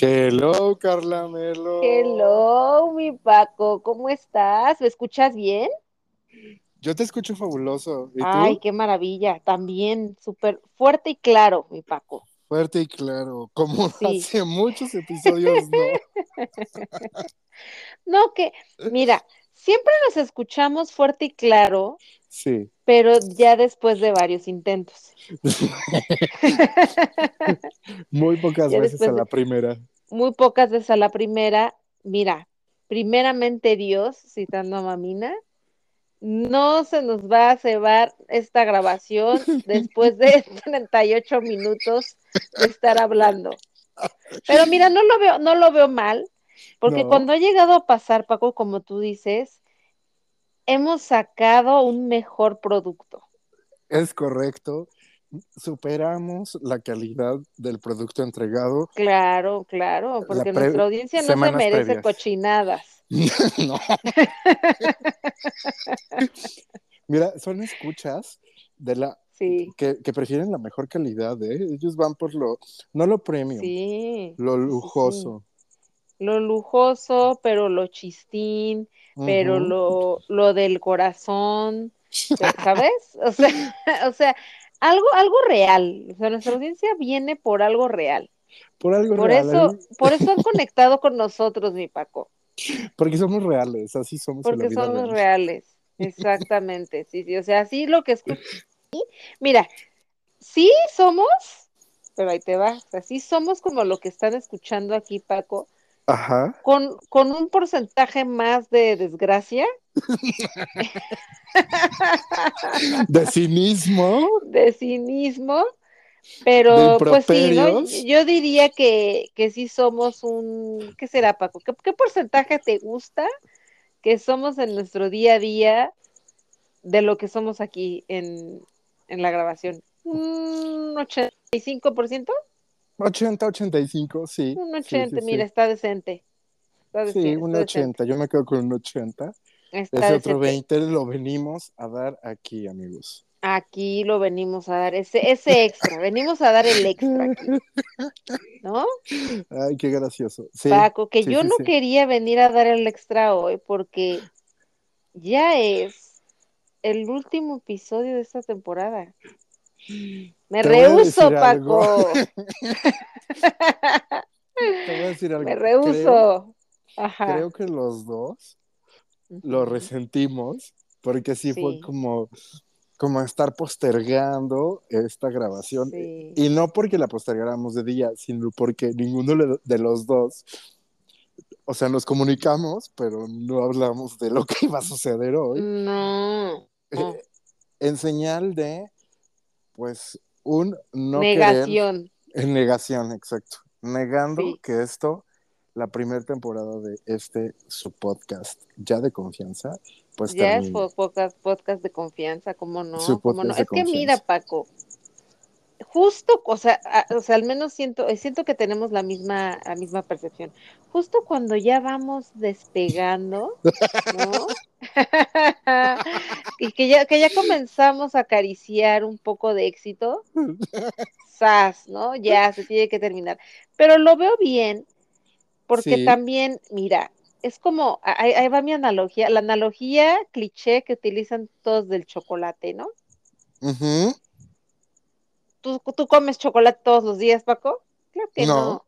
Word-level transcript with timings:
Hello, 0.00 0.76
Carla 0.78 1.28
Melo. 1.28 1.78
Hello, 1.82 2.92
mi 2.94 3.12
Paco, 3.12 3.82
¿cómo 3.82 4.08
estás? 4.08 4.80
¿Me 4.80 4.86
escuchas 4.86 5.34
bien? 5.34 5.68
Yo 6.80 6.94
te 6.94 7.02
escucho 7.04 7.36
fabuloso. 7.36 8.10
¿Y 8.16 8.24
Ay, 8.24 8.26
tú? 8.26 8.60
qué 8.60 8.70
maravilla. 8.72 9.40
También 9.40 10.16
súper 10.20 10.60
fuerte 10.76 11.10
y 11.10 11.16
claro, 11.16 11.66
mi 11.70 11.82
Paco. 11.82 12.24
Fuerte 12.46 12.80
y 12.82 12.86
claro, 12.86 13.50
como 13.54 13.86
Sí. 13.98 14.20
hace 14.20 14.44
muchos 14.44 14.94
episodios, 14.94 15.70
¿no? 15.70 16.00
No, 18.06 18.32
que, 18.34 18.52
mira, 18.90 19.24
siempre 19.58 19.92
nos 20.06 20.16
escuchamos 20.16 20.92
fuerte 20.92 21.26
y 21.26 21.30
claro, 21.30 21.98
Sí. 22.30 22.70
pero 22.84 23.18
ya 23.36 23.56
después 23.56 24.00
de 24.00 24.12
varios 24.12 24.48
intentos. 24.48 25.12
Muy 28.10 28.36
pocas 28.36 28.70
Ya 28.70 28.80
veces 28.80 29.00
a 29.02 29.12
la 29.12 29.24
primera. 29.24 29.76
Muy 30.10 30.32
pocas 30.32 30.70
veces 30.70 30.90
a 30.90 30.96
la 30.96 31.08
primera. 31.10 31.74
Mira, 32.02 32.48
primeramente 32.86 33.76
Dios, 33.76 34.16
citando 34.16 34.76
a 34.76 34.82
Mamina, 34.82 35.34
no 36.20 36.84
se 36.84 37.02
nos 37.02 37.30
va 37.30 37.50
a 37.50 37.58
cebar 37.58 38.14
esta 38.28 38.64
grabación 38.64 39.40
después 39.66 40.18
de 40.18 40.44
38 40.64 41.40
minutos 41.40 42.16
de 42.58 42.66
estar 42.66 43.00
hablando. 43.00 43.50
Pero 44.46 44.66
mira, 44.66 44.88
no 44.90 45.02
lo 45.02 45.18
veo, 45.18 45.38
no 45.38 45.54
lo 45.54 45.72
veo 45.72 45.88
mal, 45.88 46.28
porque 46.78 47.02
No. 47.04 47.08
cuando 47.08 47.32
ha 47.32 47.36
llegado 47.36 47.72
a 47.72 47.86
pasar, 47.86 48.26
Paco, 48.26 48.54
como 48.54 48.80
tú 48.80 49.00
dices, 49.00 49.62
hemos 50.66 51.02
sacado 51.02 51.82
un 51.82 52.08
mejor 52.08 52.60
producto. 52.60 53.22
Es 53.88 54.14
correcto. 54.14 54.88
Superamos 55.56 56.58
la 56.62 56.78
calidad 56.78 57.36
del 57.56 57.80
producto 57.80 58.22
entregado. 58.22 58.88
Claro, 58.94 59.64
claro, 59.68 60.24
porque 60.26 60.52
nuestra 60.52 60.84
audiencia 60.84 61.20
no 61.22 61.28
se 61.28 61.36
merece 61.52 61.84
previas. 61.84 62.02
cochinadas. 62.02 63.04
no. 63.58 63.78
Mira, 67.08 67.38
son 67.38 67.62
escuchas 67.62 68.40
de 68.76 68.96
la 68.96 69.18
Sí, 69.38 69.68
que, 69.76 69.98
que 70.02 70.12
prefieren 70.12 70.50
la 70.50 70.58
mejor 70.58 70.88
calidad, 70.88 71.40
¿eh? 71.44 71.68
Ellos 71.70 71.94
van 71.94 72.16
por 72.16 72.34
lo, 72.34 72.58
no 72.92 73.06
lo 73.06 73.22
premium, 73.22 73.60
sí. 73.60 74.34
lo 74.36 74.56
sí, 74.56 75.22
sí. 75.22 75.28
Lo 76.18 76.40
lujoso, 76.40 77.40
pero 77.42 77.68
lo 77.68 77.86
chistín, 77.88 78.88
pero 79.24 79.60
lo, 79.60 80.20
lo 80.28 80.54
del 80.54 80.80
corazón, 80.80 81.92
pe- 82.36 82.54
¿sabes? 82.58 82.92
O 83.24 83.32
sea, 83.32 83.48
o 84.08 84.12
sea, 84.12 84.36
algo, 84.80 85.06
algo 85.14 85.36
real. 85.48 86.06
O 86.12 86.16
sea, 86.16 86.30
nuestra 86.30 86.54
audiencia 86.54 86.88
viene 86.98 87.36
por 87.36 87.62
algo 87.62 87.88
real. 87.88 88.30
Por 88.78 88.94
algo 88.94 89.16
Por 89.16 89.30
real, 89.30 89.48
eso, 89.48 89.74
¿eh? 89.74 89.78
por 89.98 90.12
eso 90.12 90.30
han 90.32 90.40
conectado 90.42 91.00
con 91.00 91.16
nosotros, 91.16 91.74
mi 91.74 91.88
Paco, 91.88 92.30
porque 92.96 93.16
somos 93.16 93.42
reales, 93.42 93.94
así 93.96 94.18
somos 94.18 94.50
en 94.50 94.58
la 94.58 94.64
porque 94.64 94.66
vida 94.66 94.86
somos 94.86 95.02
real. 95.02 95.10
reales. 95.10 95.76
Exactamente, 95.98 97.04
sí, 97.04 97.24
sí. 97.24 97.36
O 97.36 97.42
sea, 97.42 97.60
así 97.60 97.86
lo 97.86 98.04
que 98.04 98.12
escuchas. 98.12 98.44
Mira, 99.40 99.68
sí 100.40 100.70
somos, 100.94 101.28
pero 102.16 102.30
ahí 102.30 102.40
te 102.40 102.56
va. 102.56 102.74
O 102.74 102.90
sea, 102.90 103.02
sí 103.02 103.20
somos 103.20 103.60
como 103.60 103.84
lo 103.84 103.98
que 103.98 104.08
están 104.08 104.34
escuchando 104.34 104.94
aquí, 104.94 105.20
Paco, 105.20 105.68
Ajá. 106.08 106.54
con, 106.62 106.96
con 107.08 107.32
un 107.32 107.48
porcentaje 107.48 108.24
más 108.24 108.70
de 108.70 108.96
desgracia, 108.96 109.66
De 113.08 113.26
cinismo, 113.26 114.28
de 114.44 114.72
cinismo, 114.72 115.64
pero 116.44 116.98
pues 116.98 117.26
sí. 117.26 118.04
Yo 118.06 118.24
diría 118.24 118.68
que, 118.68 119.30
que 119.34 119.50
sí 119.50 119.68
somos 119.68 120.24
un, 120.24 120.94
¿qué 120.98 121.06
será, 121.06 121.38
Paco? 121.38 121.60
¿Qué, 121.60 121.72
qué 121.82 121.92
porcentaje 121.92 122.58
te 122.58 122.78
gusta 122.78 123.26
que 124.02 124.18
somos 124.18 124.58
en 124.58 124.74
nuestro 124.74 125.10
día 125.10 125.34
a 125.34 125.38
día 125.38 125.92
de 126.82 127.02
lo 127.02 127.18
que 127.18 127.28
somos 127.28 127.60
aquí 127.60 128.04
en, 128.08 128.60
en 129.08 129.22
la 129.22 129.30
grabación? 129.30 129.82
¿Un 130.04 130.94
85%? 130.96 132.32
80, 132.98 133.46
85, 133.46 134.26
sí. 134.26 134.54
Un 134.58 134.82
sí, 134.82 134.96
80, 134.96 135.20
sí, 135.20 135.26
mira, 135.26 135.44
sí. 135.44 135.46
está 135.46 135.66
decente. 135.68 136.24
Está, 136.86 137.06
Sí, 137.06 137.20
decente, 137.20 137.36
un 137.38 137.50
está 137.50 137.60
decente. 137.60 138.02
80, 138.02 138.04
yo 138.04 138.16
me 138.16 138.28
quedo 138.28 138.44
con 138.44 138.58
un 138.66 138.72
80. 138.72 139.32
Está 139.72 140.06
Ese 140.06 140.14
otro 140.16 140.38
decente. 140.40 140.76
20 140.78 140.92
lo 140.92 141.06
venimos 141.06 141.72
a 141.76 141.88
dar 141.88 142.18
aquí, 142.22 142.66
amigos. 142.66 143.24
Aquí 143.40 144.02
lo 144.02 144.18
venimos 144.18 144.68
a 144.68 144.78
dar, 144.78 144.96
ese, 144.96 145.30
ese 145.30 145.64
extra, 145.64 145.98
venimos 145.98 146.42
a 146.42 146.50
dar 146.50 146.66
el 146.66 146.84
extra 146.84 147.24
aquí, 147.30 147.46
¿no? 148.64 148.84
Ay, 149.48 149.76
qué 149.76 149.90
gracioso. 149.90 150.48
Sí, 150.52 150.68
Paco, 150.68 151.08
que 151.08 151.22
sí, 151.22 151.30
yo 151.30 151.42
sí, 151.42 151.46
no 151.46 151.54
sí. 151.58 151.64
quería 151.64 152.04
venir 152.06 152.40
a 152.40 152.48
dar 152.48 152.66
el 152.66 152.84
extra 152.88 153.36
hoy 153.36 153.58
porque 153.64 154.18
ya 155.12 155.56
es 155.56 156.20
el 156.82 157.08
último 157.08 157.58
episodio 157.58 158.16
de 158.16 158.22
esta 158.22 158.42
temporada. 158.42 159.14
Me 160.48 160.62
rehuso. 160.62 161.30
Paco. 161.30 162.08
Te 164.54 164.92
voy 164.92 165.04
a 165.04 165.08
decir 165.08 165.32
algo. 165.34 165.48
Me 165.48 165.56
Creo, 165.56 165.82
rehuso. 165.82 166.54
Ajá. 166.96 167.34
creo 167.34 167.50
que 167.50 167.66
los 167.66 168.04
dos 168.06 168.58
lo 169.28 169.64
resentimos 169.64 170.74
porque 171.00 171.34
sí, 171.36 171.52
fue 171.52 171.80
como, 171.80 172.28
como 172.96 173.20
estar 173.20 173.54
postergando 173.54 174.82
esta 174.88 175.30
grabación. 175.30 175.90
Sí. 175.90 176.32
Y 176.36 176.48
no 176.48 176.68
porque 176.68 176.98
la 176.98 177.06
postergáramos 177.06 177.74
de 177.74 177.84
día, 177.84 178.10
sino 178.16 178.50
porque 178.50 178.92
ninguno 178.94 179.58
de 179.62 179.78
los 179.78 180.06
dos, 180.06 180.44
o 181.64 181.74
sea, 181.74 181.88
nos 181.88 182.04
comunicamos, 182.04 182.90
pero 182.96 183.26
no 183.28 183.62
hablamos 183.62 184.18
de 184.18 184.30
lo 184.30 184.44
que 184.44 184.66
iba 184.66 184.80
a 184.80 184.82
suceder 184.82 185.36
hoy. 185.36 185.60
No. 185.60 186.68
no. 186.90 187.14
Eh, 187.14 187.22
en 187.80 187.96
señal 187.96 188.54
de, 188.54 188.90
pues, 189.72 190.18
un 190.48 190.76
no 190.92 191.20
querer, 191.20 191.38
Negación. 191.38 192.10
en 192.34 192.52
negación, 192.54 193.12
exacto, 193.12 193.58
negando 193.82 194.42
Sí. 194.42 194.60
que 194.62 194.82
esto, 194.82 195.24
la 195.74 195.86
primera 195.88 196.22
temporada 196.22 196.80
de 196.80 196.98
este, 197.06 197.54
su 197.66 197.92
podcast, 197.92 198.62
ya 198.76 199.00
de 199.00 199.12
confianza, 199.12 199.78
pues 200.16 200.34
Ya 200.34 200.56
es 200.56 200.70
podcast, 200.70 201.36
podcast 201.38 201.82
de 201.82 201.90
confianza, 201.90 202.54
¿cómo 202.54 202.82
no? 202.82 202.98
Su 202.98 203.20
¿Cómo 203.20 203.44
no? 203.44 203.54
Es 203.54 203.66
que 203.70 203.84
mira. 203.84 204.16
Paco, 204.18 204.66
justo, 205.92 206.42
o 206.44 206.56
sea, 206.56 206.80
a- 206.84 207.06
o 207.14 207.20
sea, 207.20 207.36
al 207.36 207.44
menos 207.44 207.72
siento, 207.72 208.08
eh, 208.08 208.16
siento 208.16 208.44
que 208.44 208.54
tenemos 208.54 208.92
la 208.92 209.02
misma, 209.02 209.58
la 209.64 209.74
misma 209.74 210.02
percepción. 210.02 210.52
Justo 210.90 211.24
cuando 211.26 211.56
ya 211.56 211.80
vamos 211.80 212.30
despegando, 212.34 213.54
¿no? 214.16 214.46
y 216.60 216.72
que 216.72 216.88
ya, 216.88 217.04
que 217.06 217.20
ya 217.20 217.30
comenzamos 217.30 218.14
a 218.14 218.20
acariciar 218.20 219.04
un 219.04 219.18
poco 219.18 219.54
de 219.54 219.66
éxito, 219.66 220.24
sas, 221.38 221.88
¿no? 221.88 222.16
Ya 222.16 222.52
se 222.52 222.64
tiene 222.64 222.88
que 222.88 222.98
terminar. 222.98 223.38
Pero 223.76 223.98
lo 223.98 224.16
veo 224.16 224.36
bien, 224.38 224.86
porque 225.66 225.96
Sí. 225.96 226.04
también, 226.04 226.60
mira, 226.70 227.12
es 227.42 227.58
como, 227.58 228.00
ahí, 228.02 228.32
ahí 228.32 228.48
va 228.48 228.62
mi 228.62 228.72
analogía, 228.72 229.30
la 229.30 229.38
analogía 229.40 230.18
cliché 230.32 230.82
que 230.82 230.94
utilizan 230.94 231.48
todos 231.62 231.88
del 231.88 232.04
chocolate, 232.06 232.74
¿no? 232.74 232.88
Ujú. 233.60 234.14
¿Tú, 235.68 235.92
tú 235.92 236.06
comes 236.06 236.38
chocolate 236.38 236.80
todos 236.82 237.04
los 237.04 237.18
días, 237.18 237.44
Paco? 237.44 237.82
Claro 238.12 238.30
que 238.34 238.46
No, 238.46 238.84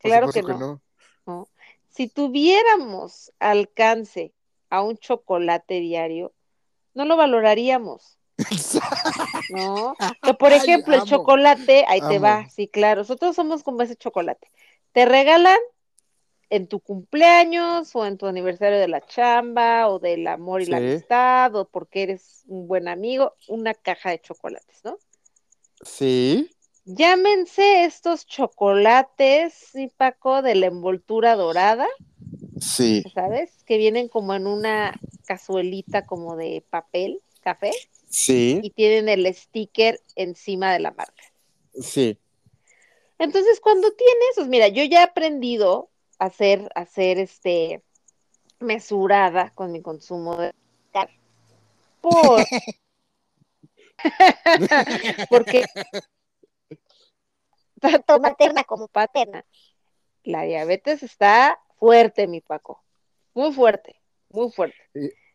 claro 0.00 0.30
que 0.30 0.42
no, 0.42 0.80
no. 1.26 1.48
Si 1.88 2.08
tuviéramos 2.08 3.32
alcance 3.38 4.32
a 4.68 4.82
un 4.82 4.98
chocolate 4.98 5.80
diario, 5.80 6.32
no 6.94 7.06
lo 7.06 7.16
valoraríamos, 7.16 8.18
¿no? 9.50 9.96
Que 10.22 10.34
por 10.34 10.52
Ay, 10.52 10.58
ejemplo, 10.58 10.94
el 10.94 11.04
chocolate, 11.04 11.84
ahí 11.88 12.00
te 12.00 12.18
va, 12.18 12.48
sí, 12.50 12.68
claro, 12.68 13.00
nosotros 13.00 13.34
somos 13.34 13.62
como 13.62 13.82
ese 13.82 13.96
chocolate. 13.96 14.50
Te 14.92 15.06
regalan 15.06 15.58
en 16.50 16.66
tu 16.66 16.80
cumpleaños 16.80 17.94
o 17.94 18.06
en 18.06 18.18
tu 18.18 18.26
aniversario 18.26 18.78
de 18.78 18.88
la 18.88 19.00
chamba 19.00 19.88
o 19.88 19.98
del 19.98 20.26
amor 20.26 20.62
y 20.62 20.66
la 20.66 20.78
amistad 20.78 21.54
o 21.56 21.68
porque 21.68 22.02
eres 22.02 22.44
un 22.46 22.68
buen 22.68 22.88
amigo, 22.88 23.34
una 23.48 23.74
caja 23.74 24.10
de 24.10 24.20
chocolates, 24.20 24.84
¿no? 24.84 24.98
Sí, 25.82 26.50
Llámense 26.90 27.84
estos 27.84 28.26
chocolates, 28.26 29.52
sí, 29.52 29.92
Paco, 29.94 30.40
de 30.40 30.54
la 30.54 30.68
envoltura 30.68 31.36
dorada, 31.36 31.86
sí, 32.58 33.04
¿sabes? 33.14 33.62
Que 33.66 33.76
vienen 33.76 34.08
como 34.08 34.32
en 34.32 34.46
una 34.46 34.98
cazuelita 35.26 36.06
como 36.06 36.34
de 36.34 36.64
papel, 36.70 37.20
café, 37.42 37.72
sí, 38.08 38.60
y 38.62 38.70
tienen 38.70 39.10
el 39.10 39.26
sticker 39.34 40.00
encima 40.16 40.72
de 40.72 40.78
la 40.78 40.92
marca. 40.92 41.24
sí. 41.78 42.16
Entonces, 43.18 43.60
cuando 43.60 43.92
tienes, 43.92 44.28
pues 44.36 44.48
mira, 44.48 44.68
yo 44.68 44.82
ya 44.84 45.00
he 45.00 45.04
aprendido 45.04 45.90
a 46.18 46.30
ser, 46.30 46.70
a 46.74 46.86
ser 46.86 47.18
este 47.18 47.82
mesurada 48.60 49.50
con 49.50 49.72
mi 49.72 49.82
consumo 49.82 50.38
de 50.38 50.54
azúcar. 50.94 51.10
Por 53.98 54.68
porque 55.30 55.64
tanto 57.80 58.20
materna 58.20 58.64
como 58.64 58.88
paterna 58.88 59.44
la 60.24 60.42
diabetes 60.42 61.02
está 61.02 61.58
fuerte, 61.78 62.26
mi 62.26 62.40
Paco. 62.40 62.82
Muy 63.34 63.52
fuerte, 63.52 64.00
muy 64.30 64.50
fuerte. 64.50 64.78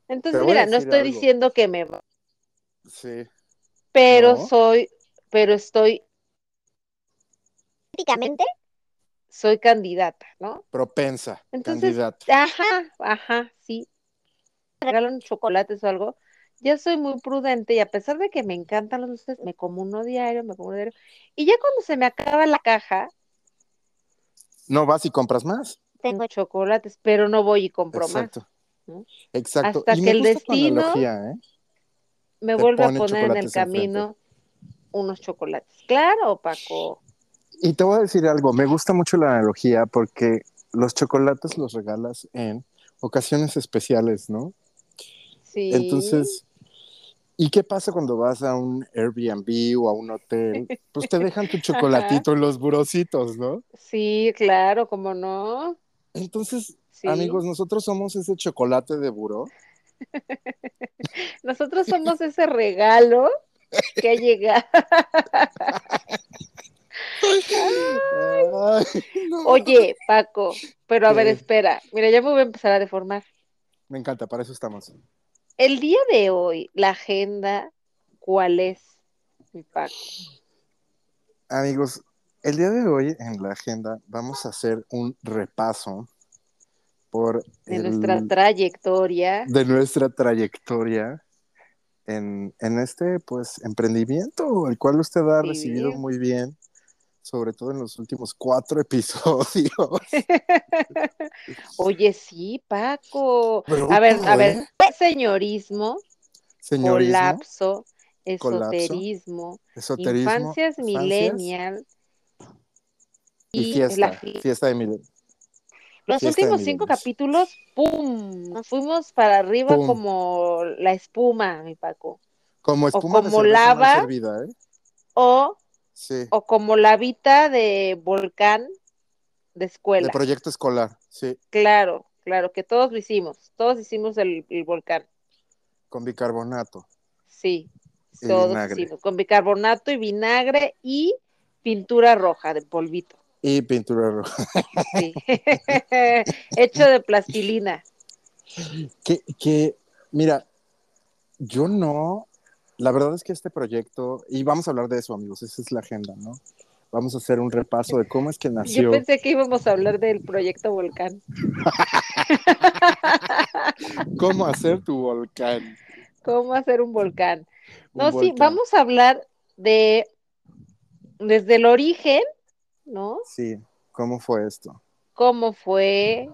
Entonces, 0.08 0.44
mira, 0.44 0.66
no 0.66 0.78
estoy 0.78 1.00
algo. 1.00 1.14
diciendo 1.14 1.52
que 1.52 1.68
me 1.68 1.88
Sí. 2.90 3.28
pero 3.92 4.36
No. 4.36 4.48
soy, 4.48 4.90
pero 5.30 5.54
estoy, 5.54 6.04
Prácticamente, 7.92 8.44
soy 9.30 9.60
candidata, 9.60 10.26
¿no? 10.40 10.66
Propensa, 10.72 11.46
Entonces, 11.52 11.82
candidata. 11.82 12.26
Ajá, 12.28 12.92
ajá, 13.00 13.52
sí. 13.60 13.88
Regalan 14.82 15.20
chocolates 15.20 15.84
o 15.84 15.88
algo. 15.88 16.18
Ya 16.64 16.78
soy 16.78 16.96
muy 16.98 17.20
prudente 17.20 17.74
y 17.74 17.80
a 17.80 17.86
pesar 17.92 18.18
de 18.18 18.30
que 18.30 18.42
me 18.44 18.54
encantan 18.54 19.02
los 19.02 19.10
dulces, 19.10 19.38
me 19.44 19.54
como 19.54 19.82
uno 19.82 20.04
diario, 20.04 20.44
me 20.46 20.56
como 20.56 20.70
uno 20.70 20.78
diario. 20.78 20.94
Y 21.36 21.46
ya 21.46 21.54
cuando 21.60 21.82
se 21.82 21.98
me 21.98 22.06
acaba 22.06 22.46
la 22.46 22.60
caja, 22.60 23.10
No 24.68 24.86
vas 24.86 25.06
y 25.06 25.10
compras 25.12 25.44
más. 25.44 25.80
tengo 26.02 26.26
chocolates, 26.28 26.98
pero 27.02 27.28
no 27.28 27.44
voy 27.44 27.66
y 27.66 27.70
compro 27.70 28.02
más. 28.08 28.10
Exacto. 28.16 28.48
¿no? 28.88 29.06
Exacto. 29.34 29.80
Hasta 29.80 29.96
y 29.98 30.04
que 30.04 30.12
el 30.12 30.22
destino- 30.22 30.82
analogía, 30.82 31.32
¿eh? 31.32 31.36
Me 32.42 32.56
Te 32.56 32.62
vuelve 32.62 32.84
a 32.84 32.88
poner 32.92 33.26
en 33.26 33.32
el 33.32 33.38
enfrente. 33.46 33.52
camino 33.54 34.16
unos 34.92 35.20
chocolates. 35.22 35.76
Claro, 35.88 36.38
Paco. 36.38 37.02
Y 37.62 37.74
te 37.74 37.84
voy 37.86 37.98
a 37.98 38.02
decir 38.02 38.26
algo, 38.28 38.52
me 38.54 38.66
gusta 38.66 38.92
mucho 38.94 39.16
la 39.18 39.32
analogía 39.36 39.86
porque 39.86 40.42
los 40.74 40.94
chocolates 40.94 41.58
los 41.58 41.72
regalas 41.74 42.28
en 42.34 42.66
ocasiones 43.00 43.56
especiales, 43.58 44.30
¿no? 44.30 44.54
Sí. 45.44 45.72
Entonces, 45.74 46.46
¿y 47.38 47.50
qué 47.50 47.64
pasa 47.64 47.92
cuando 47.92 48.18
vas 48.18 48.44
a 48.44 48.56
un 48.56 48.86
Airbnb 48.96 49.80
o 49.82 49.90
a 49.90 49.94
un 49.94 50.12
hotel? 50.12 50.68
Pues 50.92 51.10
te 51.10 51.20
dejan 51.20 51.48
tu 51.48 51.58
chocolatito 51.62 52.34
en 52.34 52.42
los 52.42 52.60
burocitos, 52.60 53.38
¿no? 53.38 53.64
Sí, 53.74 54.34
claro, 54.36 54.88
cómo 54.88 55.14
no. 55.14 55.78
Entonces, 56.14 56.78
Sí. 56.92 57.08
amigos, 57.10 57.44
nosotros 57.44 57.84
somos 57.84 58.16
ese 58.16 58.36
chocolate 58.36 58.98
de 58.98 59.10
buró. 59.10 59.46
Nosotros 61.44 61.88
somos 61.88 62.22
ese 62.22 62.46
regalo 62.46 63.30
que 63.96 64.10
ha 64.12 64.16
llegado. 64.16 64.64
Ay, 67.22 68.02
no. 68.12 69.44
Oye, 69.48 69.96
Paco, 70.08 70.56
pero 70.88 71.08
a 71.08 71.14
ver, 71.14 71.28
espera. 71.28 71.82
Mira, 71.92 72.10
ya 72.10 72.22
me 72.22 72.30
voy 72.30 72.40
a 72.40 72.44
empezar 72.44 72.72
a 72.72 72.80
deformar. 72.80 73.24
Me 73.90 74.00
encanta, 74.00 74.28
para 74.28 74.44
eso 74.44 74.54
estamos. 74.54 74.94
El 75.58 75.80
día 75.80 76.00
de 76.12 76.30
hoy, 76.30 76.70
la 76.74 76.90
agenda, 76.92 77.72
¿cuál 78.20 78.60
es, 78.60 78.82
mi 79.52 79.64
Paco? 79.64 79.94
Amigos, 81.50 82.02
el 82.42 82.58
día 82.58 82.70
de 82.72 82.88
hoy 82.88 83.16
en 83.20 83.42
la 83.42 83.52
agenda 83.52 84.00
vamos 84.08 84.46
a 84.46 84.50
hacer 84.50 84.86
un 84.90 85.16
repaso 85.22 86.08
por 87.12 87.44
De 87.66 87.76
el- 87.76 87.84
nuestra 87.84 88.26
trayectoria. 88.28 89.46
de 89.48 89.66
nuestra 89.66 90.10
trayectoria 90.10 91.24
en, 92.08 92.54
en 92.60 92.80
este 92.80 93.20
pues 93.20 93.64
emprendimiento, 93.64 94.68
el 94.68 94.78
cual 94.78 95.00
usted 95.00 95.22
ha 95.22 95.44
recibido 95.44 95.92
muy 95.94 96.18
bien, 96.18 96.58
sobre 97.24 97.54
todo 97.54 97.72
en 97.72 97.80
los 97.80 97.98
últimos 97.98 98.34
cuatro 98.34 98.80
episodios. 98.82 99.72
Oye, 101.78 102.14
sí, 102.14 102.62
Paco. 102.68 103.64
Pero, 103.66 103.92
A 103.92 104.00
ver, 104.00 104.20
a 104.28 104.36
¿eh? 104.36 104.38
ver, 104.38 104.68
señorismo, 104.98 105.98
Señorismo, 106.60 107.18
colapso, 107.18 107.86
esoterismo, 108.26 109.60
esoterismo, 109.74 110.32
infancias 110.32 110.78
millennial 110.80 111.86
y, 113.52 113.62
y 113.62 113.74
fiesta, 113.74 113.96
la 113.98 114.12
fi- 114.14 114.40
fiesta 114.42 114.68
de 114.68 114.76
milen- 114.76 115.02
Los 116.06 116.20
Fiesta 116.20 116.28
de 116.28 116.28
últimos 116.46 116.62
cinco 116.64 116.86
capítulos, 116.86 117.50
¡pum! 117.76 118.44
Nos 118.50 118.68
fuimos 118.68 119.14
para 119.14 119.40
arriba 119.40 119.76
Pum. 119.78 119.88
como 119.88 120.64
la 120.78 120.92
espuma, 120.94 121.64
mi 121.64 121.76
Paco. 121.76 122.20
Como 122.62 122.88
espuma 122.90 123.22
de 123.22 123.30
como 123.30 123.40
mal 123.44 123.52
lava. 123.52 123.96
servida, 124.02 124.44
¿eh? 124.46 124.50
O, 125.16 125.58
Sí, 125.94 126.26
o 126.32 126.46
como 126.46 126.76
la 126.76 126.98
vita 126.98 127.50
de 127.50 128.00
volcán 128.04 128.68
de 129.54 129.66
escuela. 129.66 130.08
de 130.08 130.12
proyecto 130.14 130.50
escolar, 130.50 130.98
sí, 131.10 131.38
Claro, 131.52 132.06
claro, 132.24 132.52
que 132.52 132.64
todos 132.64 132.92
lo 132.92 132.98
hicimos. 132.98 133.52
Todos 133.56 133.80
hicimos 133.80 134.18
el, 134.18 134.46
el 134.50 134.64
volcán. 134.64 135.06
con 135.90 136.04
bicarbonato. 136.04 136.88
Sí, 137.28 137.70
Y 138.22 138.28
todos 138.28 138.50
vinagre. 138.50 138.82
hicimos. 138.82 139.02
Con 139.02 139.16
bicarbonato 139.16 139.92
y 139.92 139.98
vinagre 139.98 140.76
y 140.82 141.14
pintura 141.62 142.16
roja 142.16 142.54
de 142.56 142.64
polvito. 142.64 143.16
Y 143.42 143.62
pintura 143.62 144.10
roja. 144.10 144.44
Sí. 144.98 145.14
Hecho 146.58 146.86
de 146.88 147.00
plastilina. 147.02 147.84
Que, 149.04 149.22
que, 149.38 149.76
mira, 150.12 150.46
yo 151.38 151.68
no, 151.68 152.28
la 152.78 152.92
verdad 152.92 153.14
es 153.16 153.24
que 153.24 153.34
este 153.34 153.50
proyecto, 153.50 154.24
y 154.30 154.44
vamos 154.44 154.68
a 154.68 154.72
hablar 154.72 154.88
de 154.88 155.00
eso, 155.00 155.14
amigos, 155.14 155.44
esa 155.44 155.62
es 155.62 155.72
la 155.72 155.82
agenda, 155.82 156.14
¿no? 156.18 156.34
Vamos 156.92 157.16
a 157.16 157.18
hacer 157.18 157.40
un 157.40 157.50
repaso 157.50 157.98
de 157.98 158.08
cómo 158.08 158.30
es 158.30 158.38
que 158.38 158.50
Yo 158.50 158.54
nació. 158.54 158.92
pensé 158.92 159.20
que 159.20 159.32
íbamos 159.32 159.66
a 159.66 159.72
hablar 159.72 160.00
del 160.00 160.22
proyecto 160.22 160.72
Volcán. 160.72 161.22
¿Cómo 164.20 164.46
hacer 164.46 164.82
tu 164.84 164.98
volcán? 165.02 165.76
¿Cómo 166.24 166.54
hacer 166.54 166.82
un 166.82 166.94
volcán? 166.94 167.40
Un 167.94 167.96
No, 168.02 168.12
sí, 168.12 168.30
volcán. 168.30 168.36
vamos 168.38 168.74
a 168.74 168.82
hablar 168.82 169.28
de 169.58 170.06
desde 171.20 171.56
el 171.56 171.66
origen, 171.66 172.22
¿no? 172.86 173.20
Sí, 173.26 173.58
¿cómo 173.92 174.20
fue 174.20 174.48
esto? 174.48 174.82
Cómo 175.14 175.54
fue 175.54 176.30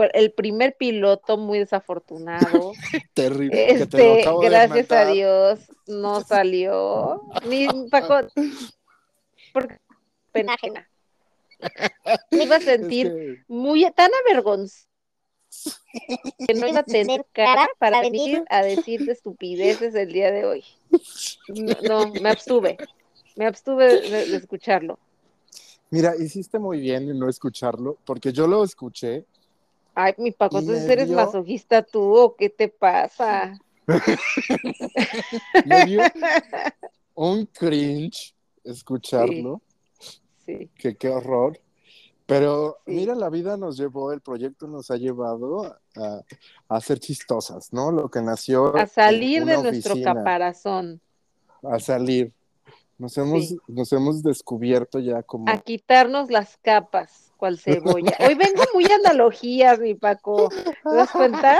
el 0.00 0.32
primer 0.32 0.76
piloto 0.76 1.36
muy 1.36 1.58
desafortunado. 1.58 2.72
Terrible, 3.14 3.66
que 3.78 3.86
te 3.86 3.98
lo 3.98 4.16
Este, 4.16 4.30
de 4.30 4.48
gracias 4.48 4.92
a. 4.92 5.04
Dios, 5.06 5.60
no 5.86 6.22
salió. 6.22 7.22
Ni 7.48 7.68
Paco, 7.90 8.28
porque 9.52 9.78
pena. 10.32 10.56
Me 12.30 12.44
iba 12.44 12.56
a 12.56 12.60
sentir 12.60 13.44
muy 13.46 13.88
tan 13.92 14.10
avergonzada 14.26 14.88
que 16.46 16.54
no 16.54 16.66
iba 16.66 16.80
a 16.80 16.84
tener 16.84 17.26
cara 17.32 17.68
para 17.78 18.00
venir 18.00 18.42
a 18.48 18.62
decir 18.62 19.08
estupideces 19.08 19.94
el 19.94 20.12
día 20.12 20.30
de 20.30 20.44
hoy. 20.46 20.64
No, 21.48 22.06
no, 22.06 22.12
me 22.20 22.30
abstuve. 22.30 22.78
Me 23.36 23.46
abstuve 23.46 24.00
de, 24.00 24.26
de 24.26 24.36
escucharlo. 24.36 24.98
Mira, 25.90 26.14
hiciste 26.16 26.58
muy 26.58 26.80
bien 26.80 27.10
en 27.10 27.18
no 27.18 27.28
escucharlo, 27.28 27.98
porque 28.06 28.32
yo 28.32 28.46
lo 28.46 28.64
escuché. 28.64 29.26
Ay, 29.94 30.14
mi 30.18 30.30
Paco, 30.30 30.58
entonces 30.58 30.88
eres 30.88 31.08
dio- 31.08 31.16
masoquista 31.16 31.82
tú 31.82 32.00
o 32.16 32.34
qué 32.36 32.48
te 32.48 32.68
pasa? 32.68 33.58
Me 35.64 35.84
dio 35.86 36.00
un 37.14 37.46
cringe 37.46 38.34
escucharlo. 38.64 39.60
Sí, 40.46 40.68
que 40.76 40.96
qué 40.96 41.08
horror. 41.08 41.60
Pero 42.26 42.78
Sí. 42.86 42.92
mira, 42.94 43.14
la 43.14 43.28
vida 43.28 43.56
nos 43.56 43.76
llevó, 43.76 44.12
el 44.12 44.20
proyecto 44.20 44.66
nos 44.66 44.90
ha 44.90 44.96
llevado 44.96 45.64
a, 45.96 46.22
a 46.68 46.80
ser 46.80 46.98
chistosas, 47.00 47.72
¿no? 47.72 47.90
Lo 47.92 48.08
que 48.10 48.22
nació. 48.22 48.74
a 48.76 48.86
salir 48.86 49.44
de 49.44 49.58
nuestro 49.62 49.92
oficina, 49.94 50.14
caparazón, 50.14 51.00
A 51.62 51.78
salir. 51.78 52.32
Nos 52.98 53.18
hemos, 53.18 53.48
Sí. 53.48 53.58
nos 53.66 53.92
hemos 53.92 54.22
descubierto 54.22 55.00
ya 55.00 55.22
como. 55.24 55.48
a 55.50 55.58
quitarnos 55.58 56.30
las 56.30 56.56
capas, 56.58 57.31
cual 57.42 57.58
cebolla. 57.58 58.16
Hoy 58.20 58.34
vengo 58.36 58.62
muy 58.72 58.84
analogías, 58.84 59.80
mi 59.80 59.96
Paco. 59.96 60.48
¿Te 60.50 60.94
das 60.94 61.10
cuenta? 61.10 61.58